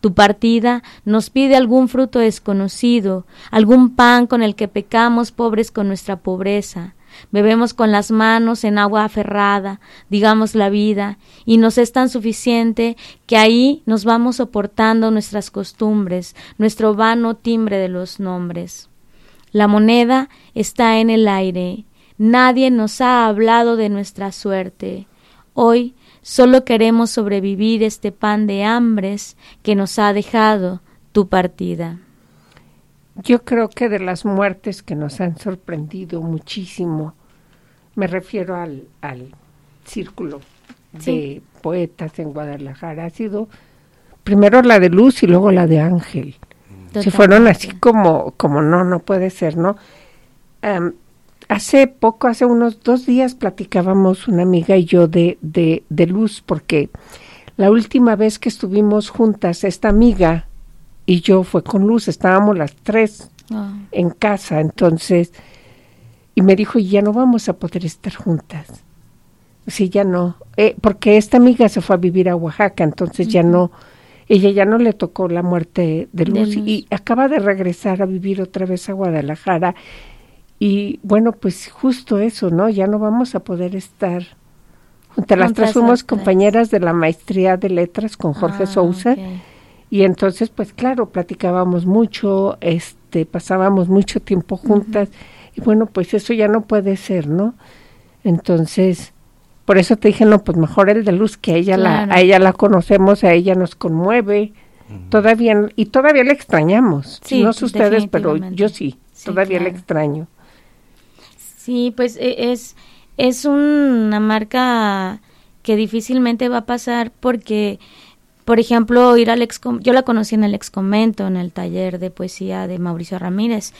Tu 0.00 0.14
partida 0.14 0.82
nos 1.04 1.30
pide 1.30 1.56
algún 1.56 1.88
fruto 1.88 2.18
desconocido, 2.18 3.26
algún 3.50 3.94
pan 3.94 4.26
con 4.26 4.42
el 4.42 4.54
que 4.54 4.68
pecamos 4.68 5.32
pobres 5.32 5.70
con 5.70 5.88
nuestra 5.88 6.16
pobreza. 6.16 6.94
Bebemos 7.30 7.72
con 7.72 7.92
las 7.92 8.10
manos 8.10 8.64
en 8.64 8.78
agua 8.78 9.04
aferrada, 9.04 9.80
digamos 10.10 10.54
la 10.54 10.68
vida, 10.68 11.18
y 11.46 11.56
nos 11.56 11.78
es 11.78 11.92
tan 11.92 12.10
suficiente 12.10 12.96
que 13.26 13.38
ahí 13.38 13.82
nos 13.86 14.04
vamos 14.04 14.36
soportando 14.36 15.10
nuestras 15.10 15.50
costumbres, 15.50 16.36
nuestro 16.58 16.94
vano 16.94 17.34
timbre 17.34 17.78
de 17.78 17.88
los 17.88 18.20
nombres. 18.20 18.90
La 19.50 19.66
moneda 19.66 20.28
está 20.54 20.98
en 20.98 21.08
el 21.08 21.26
aire, 21.26 21.86
Nadie 22.18 22.70
nos 22.70 23.02
ha 23.02 23.26
hablado 23.26 23.76
de 23.76 23.90
nuestra 23.90 24.32
suerte. 24.32 25.06
Hoy 25.52 25.94
solo 26.26 26.64
queremos 26.64 27.10
sobrevivir 27.10 27.84
este 27.84 28.10
pan 28.10 28.48
de 28.48 28.64
hambres 28.64 29.36
que 29.62 29.76
nos 29.76 29.96
ha 30.00 30.12
dejado 30.12 30.80
tu 31.12 31.28
partida. 31.28 32.00
Yo 33.14 33.44
creo 33.44 33.68
que 33.68 33.88
de 33.88 34.00
las 34.00 34.24
muertes 34.24 34.82
que 34.82 34.96
nos 34.96 35.20
han 35.20 35.38
sorprendido 35.38 36.20
muchísimo, 36.22 37.14
me 37.94 38.08
refiero 38.08 38.56
al, 38.56 38.88
al 39.02 39.28
círculo 39.84 40.40
de 41.04 41.42
poetas 41.62 42.18
en 42.18 42.32
Guadalajara, 42.32 43.04
ha 43.04 43.10
sido 43.10 43.48
primero 44.24 44.62
la 44.62 44.80
de 44.80 44.88
Luz 44.88 45.22
y 45.22 45.28
luego 45.28 45.52
la 45.52 45.68
de 45.68 45.78
Ángel. 45.78 46.34
Se 46.90 47.12
fueron 47.12 47.46
así 47.46 47.70
como, 47.70 48.32
como 48.32 48.62
no, 48.62 48.82
no 48.82 48.98
puede 48.98 49.30
ser, 49.30 49.56
¿no? 49.56 49.76
Hace 51.48 51.86
poco, 51.86 52.28
hace 52.28 52.44
unos 52.44 52.82
dos 52.82 53.06
días, 53.06 53.34
platicábamos 53.34 54.28
una 54.28 54.42
amiga 54.42 54.76
y 54.76 54.84
yo 54.84 55.08
de, 55.08 55.38
de, 55.40 55.84
de 55.88 56.06
Luz, 56.06 56.42
porque 56.44 56.90
la 57.56 57.70
última 57.70 58.16
vez 58.16 58.38
que 58.38 58.48
estuvimos 58.48 59.10
juntas, 59.10 59.64
esta 59.64 59.88
amiga 59.88 60.46
y 61.06 61.20
yo 61.20 61.44
fue 61.44 61.62
con 61.62 61.86
Luz, 61.86 62.08
estábamos 62.08 62.58
las 62.58 62.74
tres 62.74 63.30
ah. 63.50 63.72
en 63.92 64.10
casa, 64.10 64.60
entonces, 64.60 65.32
y 66.34 66.42
me 66.42 66.56
dijo, 66.56 66.78
ya 66.78 67.00
no 67.00 67.12
vamos 67.12 67.48
a 67.48 67.54
poder 67.54 67.84
estar 67.84 68.14
juntas. 68.14 68.66
Sí, 69.68 69.88
ya 69.88 70.04
no, 70.04 70.36
eh, 70.56 70.76
porque 70.80 71.16
esta 71.16 71.38
amiga 71.38 71.68
se 71.68 71.80
fue 71.80 71.94
a 71.96 71.98
vivir 71.98 72.28
a 72.28 72.36
Oaxaca, 72.36 72.84
entonces 72.84 73.28
ya 73.28 73.42
no, 73.42 73.72
ella 74.28 74.50
ya 74.50 74.64
no 74.64 74.78
le 74.78 74.92
tocó 74.92 75.28
la 75.28 75.42
muerte 75.42 76.08
de 76.12 76.24
Luz, 76.26 76.50
de 76.50 76.56
Luz, 76.56 76.68
y 76.68 76.86
acaba 76.90 77.28
de 77.28 77.38
regresar 77.38 78.02
a 78.02 78.06
vivir 78.06 78.42
otra 78.42 78.66
vez 78.66 78.88
a 78.88 78.92
Guadalajara 78.92 79.74
y 80.58 81.00
bueno, 81.02 81.32
pues 81.32 81.70
justo 81.70 82.18
eso, 82.18 82.50
¿no? 82.50 82.68
Ya 82.68 82.86
no 82.86 82.98
vamos 82.98 83.34
a 83.34 83.40
poder 83.40 83.76
estar 83.76 84.22
juntas. 85.14 85.38
Las 85.38 85.52
tres 85.52 85.72
fuimos 85.72 86.02
compañeras 86.02 86.70
de 86.70 86.80
la 86.80 86.92
maestría 86.92 87.56
de 87.56 87.68
letras 87.68 88.16
con 88.16 88.32
Jorge 88.32 88.62
ah, 88.62 88.66
Sousa. 88.66 89.16
Y 89.90 90.02
entonces, 90.02 90.48
pues 90.48 90.72
claro, 90.72 91.10
platicábamos 91.10 91.86
mucho, 91.86 92.58
este, 92.60 93.26
pasábamos 93.26 93.88
mucho 93.88 94.20
tiempo 94.20 94.56
juntas. 94.56 95.10
Y 95.54 95.60
bueno, 95.60 95.86
pues 95.86 96.14
eso 96.14 96.32
ya 96.32 96.48
no 96.48 96.62
puede 96.62 96.96
ser, 96.96 97.28
¿no? 97.28 97.54
Entonces, 98.24 99.12
por 99.66 99.78
eso 99.78 99.96
te 99.96 100.08
dije, 100.08 100.24
no, 100.24 100.42
pues 100.42 100.56
mejor 100.56 100.90
el 100.90 101.04
de 101.04 101.12
luz, 101.12 101.36
que 101.36 101.52
a 101.52 101.56
ella, 101.56 101.76
la, 101.76 102.04
a 102.04 102.20
ella 102.20 102.38
la 102.38 102.52
conocemos, 102.52 103.24
a 103.24 103.32
ella 103.32 103.54
nos 103.54 103.74
conmueve. 103.74 104.52
Todavía, 105.08 105.68
y 105.74 105.86
todavía 105.86 106.22
le 106.22 106.32
extrañamos. 106.32 107.20
no 107.32 107.52
sé 107.52 107.64
ustedes, 107.64 108.06
pero 108.06 108.36
yo 108.36 108.68
sí, 108.68 108.98
todavía 109.24 109.58
le 109.58 109.68
extraño. 109.68 110.28
Sí, 111.66 111.92
pues 111.96 112.16
e, 112.16 112.52
es, 112.52 112.76
es 113.16 113.44
una 113.44 114.20
marca 114.20 115.20
que 115.64 115.74
difícilmente 115.74 116.48
va 116.48 116.58
a 116.58 116.64
pasar 116.64 117.10
porque, 117.18 117.80
por 118.44 118.60
ejemplo, 118.60 119.16
ir 119.16 119.32
al 119.32 119.42
ex, 119.42 119.60
yo 119.80 119.92
la 119.92 120.04
conocí 120.04 120.36
en 120.36 120.44
el 120.44 120.54
ex 120.54 120.70
convento, 120.70 121.26
en 121.26 121.36
el 121.36 121.50
taller 121.50 121.98
de 121.98 122.12
poesía 122.12 122.68
de 122.68 122.78
Mauricio 122.78 123.18
Ramírez, 123.18 123.72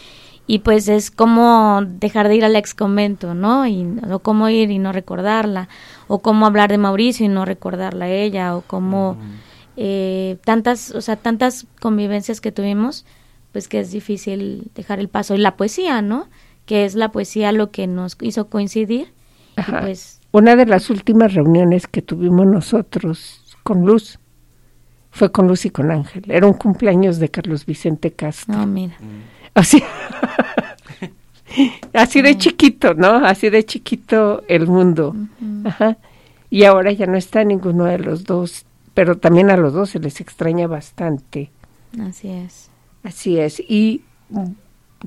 y 0.49 0.59
pues 0.59 0.89
es 0.89 1.13
como 1.13 1.81
dejar 1.85 2.27
de 2.27 2.35
ir 2.35 2.45
al 2.45 2.57
ex 2.57 2.75
convento, 2.75 3.35
¿no? 3.35 3.69
Y, 3.69 3.87
o 4.11 4.19
cómo 4.19 4.49
ir 4.49 4.73
y 4.73 4.81
no 4.81 4.91
recordarla, 4.91 5.69
o 6.09 6.19
cómo 6.19 6.45
hablar 6.47 6.71
de 6.71 6.79
Mauricio 6.79 7.25
y 7.25 7.29
no 7.29 7.45
recordarla 7.45 8.07
a 8.07 8.11
ella, 8.11 8.57
o 8.57 8.63
cómo 8.63 9.17
eh, 9.77 10.39
tantas, 10.45 10.91
o 10.91 11.01
sea, 11.01 11.15
tantas 11.15 11.67
convivencias 11.81 12.41
que 12.41 12.51
tuvimos, 12.51 13.07
pues 13.53 13.69
que 13.69 13.79
es 13.79 13.93
difícil 13.93 14.73
dejar 14.75 14.99
el 14.99 15.09
paso. 15.09 15.37
Y 15.37 15.39
la 15.39 15.57
poesía, 15.57 16.03
¿no? 16.03 16.27
Que 16.67 16.85
es 16.85 16.95
la 16.95 17.11
poesía 17.13 17.53
lo 17.53 17.71
que 17.71 17.87
nos 17.87 18.17
hizo 18.21 18.49
coincidir. 18.49 19.13
pues, 19.55 20.21
Una 20.33 20.57
de 20.57 20.67
las 20.67 20.91
últimas 20.91 21.33
reuniones 21.35 21.87
que 21.87 22.03
tuvimos 22.03 22.47
nosotros 22.47 23.57
con 23.63 23.87
Luz 23.87 24.19
fue 25.11 25.33
con 25.33 25.49
Luz 25.49 25.65
y 25.65 25.71
con 25.71 25.91
Ángel. 25.91 26.25
Era 26.29 26.47
un 26.47 26.53
cumpleaños 26.53 27.19
de 27.19 27.31
Carlos 27.31 27.65
Vicente 27.65 28.13
Castro. 28.13 28.55
No, 28.55 28.67
mira. 28.67 28.97
Así, 29.55 29.83
así 31.95 32.21
de 32.21 32.37
chiquito, 32.37 32.93
¿no? 32.93 33.25
Así 33.25 33.49
de 33.49 33.65
chiquito 33.65 34.43
el 34.49 34.67
mundo. 34.67 35.17
Ajá. 35.65 35.97
Y 36.51 36.65
ahora 36.65 36.93
ya 36.93 37.07
no 37.07 37.17
está 37.17 37.45
ninguno 37.45 37.85
de 37.85 37.99
los 37.99 38.25
dos, 38.25 38.67
pero 38.93 39.17
también 39.17 39.51
a 39.51 39.57
los 39.57 39.73
dos 39.73 39.91
se 39.91 40.01
les 40.01 40.21
extraña 40.21 40.67
bastante. 40.67 41.51
Así 41.99 42.29
es. 42.29 42.71
Así 43.03 43.39
es. 43.39 43.61
Y 43.61 44.03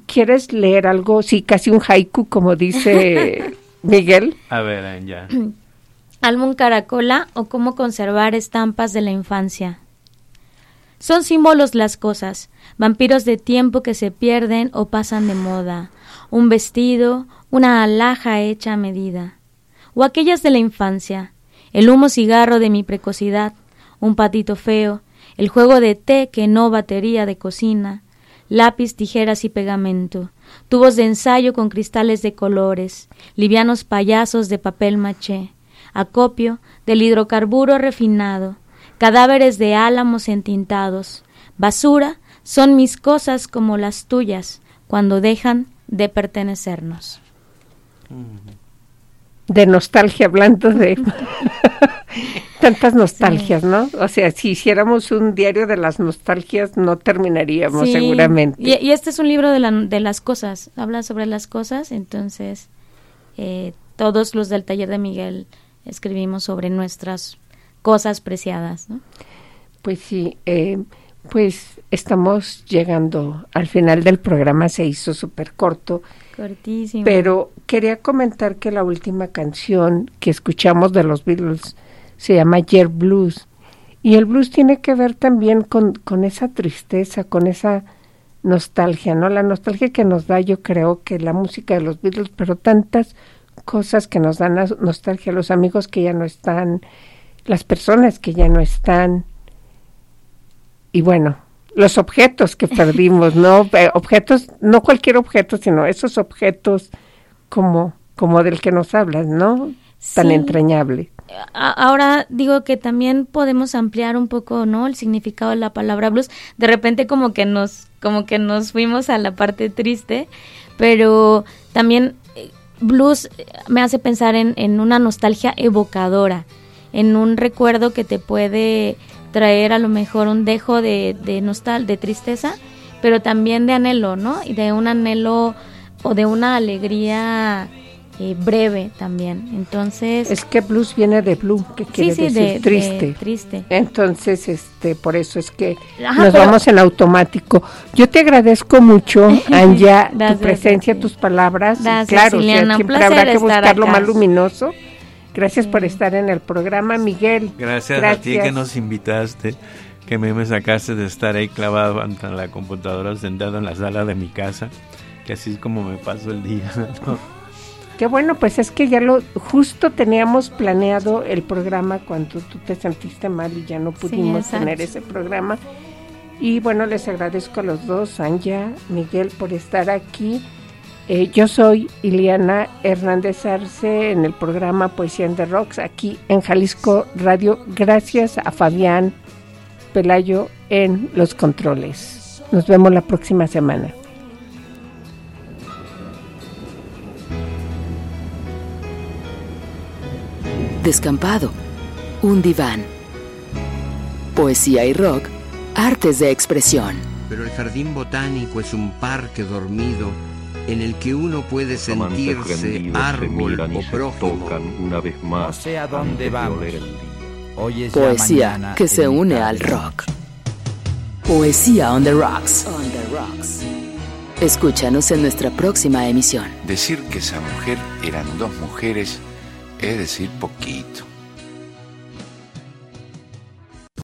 ¿Quieres 0.06 0.54
leer 0.54 0.88
algo? 0.88 1.22
Sí, 1.24 1.42
casi 1.42 1.70
un 1.70 1.82
haiku, 1.86 2.28
como 2.28 2.56
dice 2.56 3.56
Miguel. 3.84 4.36
A 4.50 4.62
ver, 4.62 5.06
ya. 5.06 5.28
Álbum 6.22 6.54
Caracola 6.54 7.28
o 7.34 7.46
cómo 7.46 7.76
conservar 7.76 8.36
estampas 8.36 8.92
de 8.94 9.02
la 9.02 9.12
infancia. 9.12 9.80
Son 11.00 11.24
símbolos 11.24 11.76
las 11.76 11.96
cosas, 11.96 12.50
vampiros 12.78 13.24
de 13.24 13.38
tiempo 13.38 13.82
que 13.82 13.94
se 13.94 14.12
pierden 14.12 14.70
o 14.74 14.86
pasan 14.86 15.28
de 15.28 15.34
moda, 15.34 15.92
un 16.30 16.50
vestido, 16.50 17.26
una 17.52 17.84
alhaja 17.84 18.42
hecha 18.42 18.74
a 18.74 18.78
medida, 18.78 19.36
o 19.94 20.04
aquellas 20.04 20.44
de 20.44 20.50
la 20.50 20.58
infancia, 20.58 21.32
el 21.72 21.90
humo 21.90 22.10
cigarro 22.10 22.60
de 22.60 22.70
mi 22.70 22.84
precocidad, 22.84 23.54
un 24.02 24.16
patito 24.16 24.58
feo, 24.58 25.02
el 25.38 25.48
juego 25.48 25.80
de 25.80 25.96
té 25.96 26.30
que 26.30 26.50
no 26.50 26.70
batería 26.70 27.26
de 27.26 27.38
cocina, 27.38 28.04
lápiz, 28.50 28.96
tijeras 28.96 29.46
y 29.46 29.50
pegamento, 29.50 30.32
tubos 30.68 30.96
de 30.96 31.06
ensayo 31.06 31.54
con 31.54 31.70
cristales 31.70 32.22
de 32.22 32.34
colores, 32.34 33.08
livianos 33.36 33.84
payasos 33.84 34.50
de 34.50 34.58
papel 34.58 34.98
maché, 34.98 35.54
acopio 35.94 36.60
del 36.86 37.02
hidrocarburo 37.02 37.78
refinado, 37.78 38.58
cadáveres 38.98 39.58
de 39.58 39.76
álamos 39.76 40.28
entintados, 40.28 41.24
basura 41.58 42.20
son 42.44 42.76
mis 42.76 42.98
cosas 42.98 43.48
como 43.48 43.78
las 43.78 44.06
tuyas 44.06 44.62
cuando 44.88 45.22
dejan 45.22 45.68
de 45.88 46.10
pertenecernos. 46.10 47.22
De 49.50 49.66
nostalgia, 49.66 50.28
hablando 50.28 50.70
de 50.70 50.96
tantas 52.62 52.94
nostalgias, 52.94 53.64
¿no? 53.64 53.90
O 54.00 54.08
sea, 54.08 54.32
si 54.32 54.52
hiciéramos 54.52 55.12
un 55.12 55.36
diario 55.36 55.68
de 55.68 55.76
las 55.76 56.00
nostalgias, 56.00 56.78
no 56.78 56.98
terminaríamos 56.98 57.92
seguramente. 57.92 58.62
Y, 58.62 58.92
este 58.92 59.10
es 59.10 59.20
un 59.20 59.28
libro 59.28 59.52
de, 59.52 59.60
la, 59.60 59.72
de 59.72 60.00
las 60.00 60.22
cosas, 60.22 60.70
habla 60.76 61.04
sobre 61.04 61.26
las 61.26 61.48
cosas, 61.48 61.92
entonces 61.92 62.70
eh, 63.38 63.74
todos 63.96 64.36
los 64.36 64.50
del 64.50 64.64
taller 64.64 64.90
de 64.90 64.98
Miguel 64.98 65.48
escribimos 65.86 66.44
sobre 66.44 66.70
nuestras 66.70 67.38
cosas 67.82 68.22
preciadas, 68.22 68.90
¿no? 68.90 69.00
Pues 69.82 70.00
sí, 70.00 70.38
eh, 70.46 70.78
pues 71.30 71.80
estamos 71.92 72.66
llegando 72.66 73.46
al 73.54 73.68
final 73.68 74.04
del 74.04 74.20
programa, 74.20 74.70
se 74.70 74.86
hizo 74.86 75.14
súper 75.14 75.54
corto. 75.54 76.02
Pero 77.04 77.52
quería 77.66 77.98
comentar 77.98 78.56
que 78.56 78.72
la 78.72 78.84
última 78.84 79.28
canción 79.28 80.10
que 80.20 80.30
escuchamos 80.30 80.94
de 80.94 81.04
los 81.04 81.26
Beatles 81.26 81.76
se 82.18 82.36
llama 82.36 82.60
Yer 82.60 82.88
Blues. 82.88 83.48
Y 84.02 84.16
el 84.16 84.26
blues 84.26 84.50
tiene 84.50 84.80
que 84.80 84.96
ver 84.96 85.14
también 85.14 85.62
con, 85.62 85.94
con 85.94 86.24
esa 86.24 86.50
tristeza, 86.50 87.26
con 87.26 87.48
esa 87.48 87.84
nostalgia, 88.44 89.16
¿no? 89.16 89.28
La 89.28 89.44
nostalgia 89.44 89.92
que 89.92 90.06
nos 90.06 90.28
da, 90.28 90.40
yo 90.40 90.62
creo 90.62 91.04
que 91.04 91.20
la 91.20 91.34
música 91.34 91.74
de 91.74 91.82
los 91.82 92.02
Beatles, 92.02 92.30
pero 92.30 92.56
tantas 92.56 93.16
cosas 93.66 94.08
que 94.08 94.20
nos 94.20 94.38
dan 94.38 94.56
nostalgia, 94.80 95.34
los 95.34 95.52
amigos 95.52 95.88
que 95.88 96.02
ya 96.04 96.14
no 96.14 96.24
están, 96.24 96.82
las 97.46 97.66
personas 97.66 98.20
que 98.20 98.34
ya 98.34 98.48
no 98.48 98.62
están, 98.62 99.26
y 100.92 101.02
bueno, 101.02 101.38
los 101.76 101.98
objetos 101.98 102.56
que 102.56 102.68
perdimos, 102.68 103.36
¿no? 103.36 103.70
Eh, 103.74 103.90
objetos, 103.94 104.48
no 104.62 104.82
cualquier 104.82 105.18
objeto, 105.18 105.58
sino 105.58 105.86
esos 105.86 106.18
objetos 106.18 106.90
como, 107.50 107.94
como 108.16 108.44
del 108.44 108.62
que 108.62 108.72
nos 108.72 108.94
hablas, 108.96 109.28
¿no? 109.28 109.74
Tan 110.14 110.32
entrañable. 110.32 111.12
Ahora 111.54 112.26
digo 112.30 112.64
que 112.64 112.78
también 112.78 113.26
podemos 113.26 113.76
ampliar 113.76 114.18
un 114.18 114.28
poco, 114.28 114.66
¿no? 114.66 114.88
El 114.88 114.96
significado 114.96 115.52
de 115.52 115.58
la 115.58 115.74
palabra 115.74 116.10
blues. 116.10 116.30
De 116.58 116.68
repente 116.68 117.06
como 117.06 117.34
que 117.34 117.46
nos, 117.46 117.88
como 118.02 118.26
que 118.26 118.40
nos 118.40 118.72
fuimos 118.72 119.10
a 119.10 119.18
la 119.18 119.36
parte 119.36 119.70
triste, 119.70 120.28
pero 120.78 121.46
también 121.72 122.16
eh, 122.36 122.50
blues 122.82 123.30
me 123.68 123.82
hace 123.82 124.00
pensar 124.00 124.36
en, 124.36 124.54
en 124.58 124.80
una 124.80 124.98
nostalgia 124.98 125.54
evocadora, 125.56 126.46
en 126.94 127.16
un 127.16 127.38
recuerdo 127.38 127.94
que 127.94 128.04
te 128.04 128.18
puede 128.18 128.98
traer 129.32 129.74
a 129.74 129.80
lo 129.80 129.90
mejor 129.90 130.28
un 130.28 130.46
dejo 130.46 130.82
de, 130.82 131.16
de 131.24 131.42
nostal, 131.42 131.86
de 131.86 131.98
tristeza, 131.98 132.56
pero 133.02 133.22
también 133.22 133.66
de 133.66 133.74
anhelo, 133.74 134.16
¿no? 134.16 134.42
Y 134.44 134.54
de 134.54 134.74
un 134.74 134.88
anhelo 134.88 135.56
o 136.04 136.14
de 136.14 136.26
una 136.26 136.56
alegría 136.56 137.70
eh, 138.20 138.36
breve 138.38 138.92
también. 138.98 139.50
Entonces 139.54 140.30
es 140.30 140.44
que 140.44 140.60
blues 140.60 140.94
viene 140.94 141.22
de 141.22 141.36
blue, 141.36 141.64
que 141.76 141.86
quiere 141.86 142.14
decir 142.14 142.62
triste. 142.62 143.16
triste. 143.18 143.64
Entonces, 143.70 144.50
este, 144.50 144.96
por 144.96 145.16
eso 145.16 145.40
es 145.40 145.52
que 145.52 145.78
nos 146.18 146.34
vamos 146.34 146.68
en 146.68 146.80
automático. 146.80 147.64
Yo 147.94 148.10
te 148.10 148.20
agradezco 148.20 148.82
mucho, 148.82 149.30
Anja, 149.52 150.12
tu 150.12 150.38
presencia, 150.38 151.00
tus 151.00 151.14
palabras. 151.14 151.80
claro, 152.08 152.42
siempre 152.42 152.98
habrá 152.98 153.26
que 153.26 153.38
buscar 153.38 153.78
lo 153.78 153.88
más 153.88 154.04
luminoso 154.04 154.72
Gracias 155.34 155.68
por 155.68 155.84
estar 155.84 156.16
en 156.16 156.30
el 156.30 156.40
programa, 156.40 156.98
Miguel. 156.98 157.52
Gracias, 157.58 158.04
a 158.04 158.16
ti 158.16 158.40
que 158.40 158.52
nos 158.52 158.76
invitaste, 158.76 159.56
que 160.06 160.18
me, 160.18 160.46
sacaste 160.46 160.96
de 160.96 161.06
estar 161.06 161.36
ahí 161.36 161.48
clavado 161.48 162.02
ante 162.02 162.30
la 162.30 162.50
computadora, 162.50 163.16
sentado 163.16 163.58
en 163.58 163.66
la 163.66 163.76
sala 163.76 164.06
de 164.06 164.16
mi 164.16 164.28
casa, 164.28 164.70
que 165.26 165.34
así 165.34 165.52
es 165.52 165.58
como 165.60 165.84
me 165.84 165.98
paso 165.98 166.32
el 166.32 166.44
día. 166.44 166.72
Qué 168.00 168.08
bueno, 168.08 168.36
pues 168.36 168.60
es 168.60 168.72
que 168.72 168.88
ya 168.88 169.02
lo 169.02 169.22
justo 169.36 169.92
teníamos 169.92 170.50
planeado 170.50 171.24
el 171.24 171.42
programa 171.42 172.00
cuando 172.00 172.40
tú 172.40 172.58
te 172.60 172.74
sentiste 172.76 173.28
mal 173.28 173.52
y 173.58 173.66
ya 173.66 173.78
no 173.78 173.92
pudimos 173.92 174.48
tener 174.48 174.80
ese 174.80 175.02
programa. 175.02 175.58
Y 176.40 176.62
bueno, 176.62 176.86
les 176.86 177.10
agradezco 177.10 177.60
a 177.60 177.64
los 177.64 177.86
dos, 177.86 178.22
Anja, 178.22 178.72
Miguel, 178.88 179.30
por 179.38 179.52
estar 179.52 179.90
aquí. 179.90 180.42
Eh, 181.12 181.32
yo 181.34 181.48
soy 181.48 181.90
Iliana 182.04 182.70
Hernández 182.84 183.44
Arce 183.44 184.12
en 184.12 184.26
el 184.26 184.34
programa 184.34 184.90
Poesía 184.90 185.26
en 185.26 185.36
the 185.36 185.46
Rocks 185.46 185.80
aquí 185.80 186.20
en 186.28 186.40
Jalisco 186.42 187.08
Radio. 187.16 187.58
Gracias 187.70 188.38
a 188.38 188.52
Fabián 188.52 189.12
Pelayo 189.92 190.50
en 190.70 191.10
los 191.16 191.34
controles. 191.34 192.44
Nos 192.52 192.68
vemos 192.68 192.94
la 192.94 193.02
próxima 193.02 193.48
semana. 193.48 193.92
Descampado, 200.84 201.50
un 202.22 202.44
diván. 202.44 202.84
Poesía 204.36 204.86
y 204.86 204.94
rock, 204.94 205.24
artes 205.74 206.20
de 206.20 206.30
expresión. 206.30 206.96
Pero 207.30 207.44
el 207.44 207.50
jardín 207.50 207.96
botánico 207.96 208.60
es 208.60 208.76
un 208.76 208.92
parque 209.00 209.42
dormido 209.42 210.12
en 210.72 210.82
el 210.82 210.96
que 210.96 211.16
uno 211.16 211.42
puede 211.42 211.78
sentirse 211.78 212.92
árbol 212.94 213.60
o 213.60 213.82
prójimo. 213.92 214.50
Una 214.80 215.00
vez 215.00 215.22
más 215.24 215.48
no 215.48 215.54
sé 215.54 215.78
a 215.78 215.88
dónde 215.88 216.30
vamos. 216.30 216.64
Hoy 217.56 217.84
es 217.84 217.94
Poesía 217.94 218.74
que 218.76 218.88
se 218.88 219.08
une 219.08 219.40
al 219.40 219.60
rock. 219.60 220.04
Poesía 221.24 221.94
on 221.94 222.04
the 222.04 222.14
rocks. 222.14 222.66
On 222.68 222.84
the 222.92 223.16
rocks. 223.16 223.62
Escúchanos 224.42 225.12
en 225.12 225.22
nuestra 225.22 225.50
próxima 225.52 226.08
emisión. 226.08 226.46
Decir 226.66 227.02
que 227.10 227.18
esa 227.20 227.40
mujer 227.42 227.78
eran 228.04 228.26
dos 228.38 228.52
mujeres 228.62 229.20
es 229.80 229.98
decir 229.98 230.30
poquito. 230.40 231.09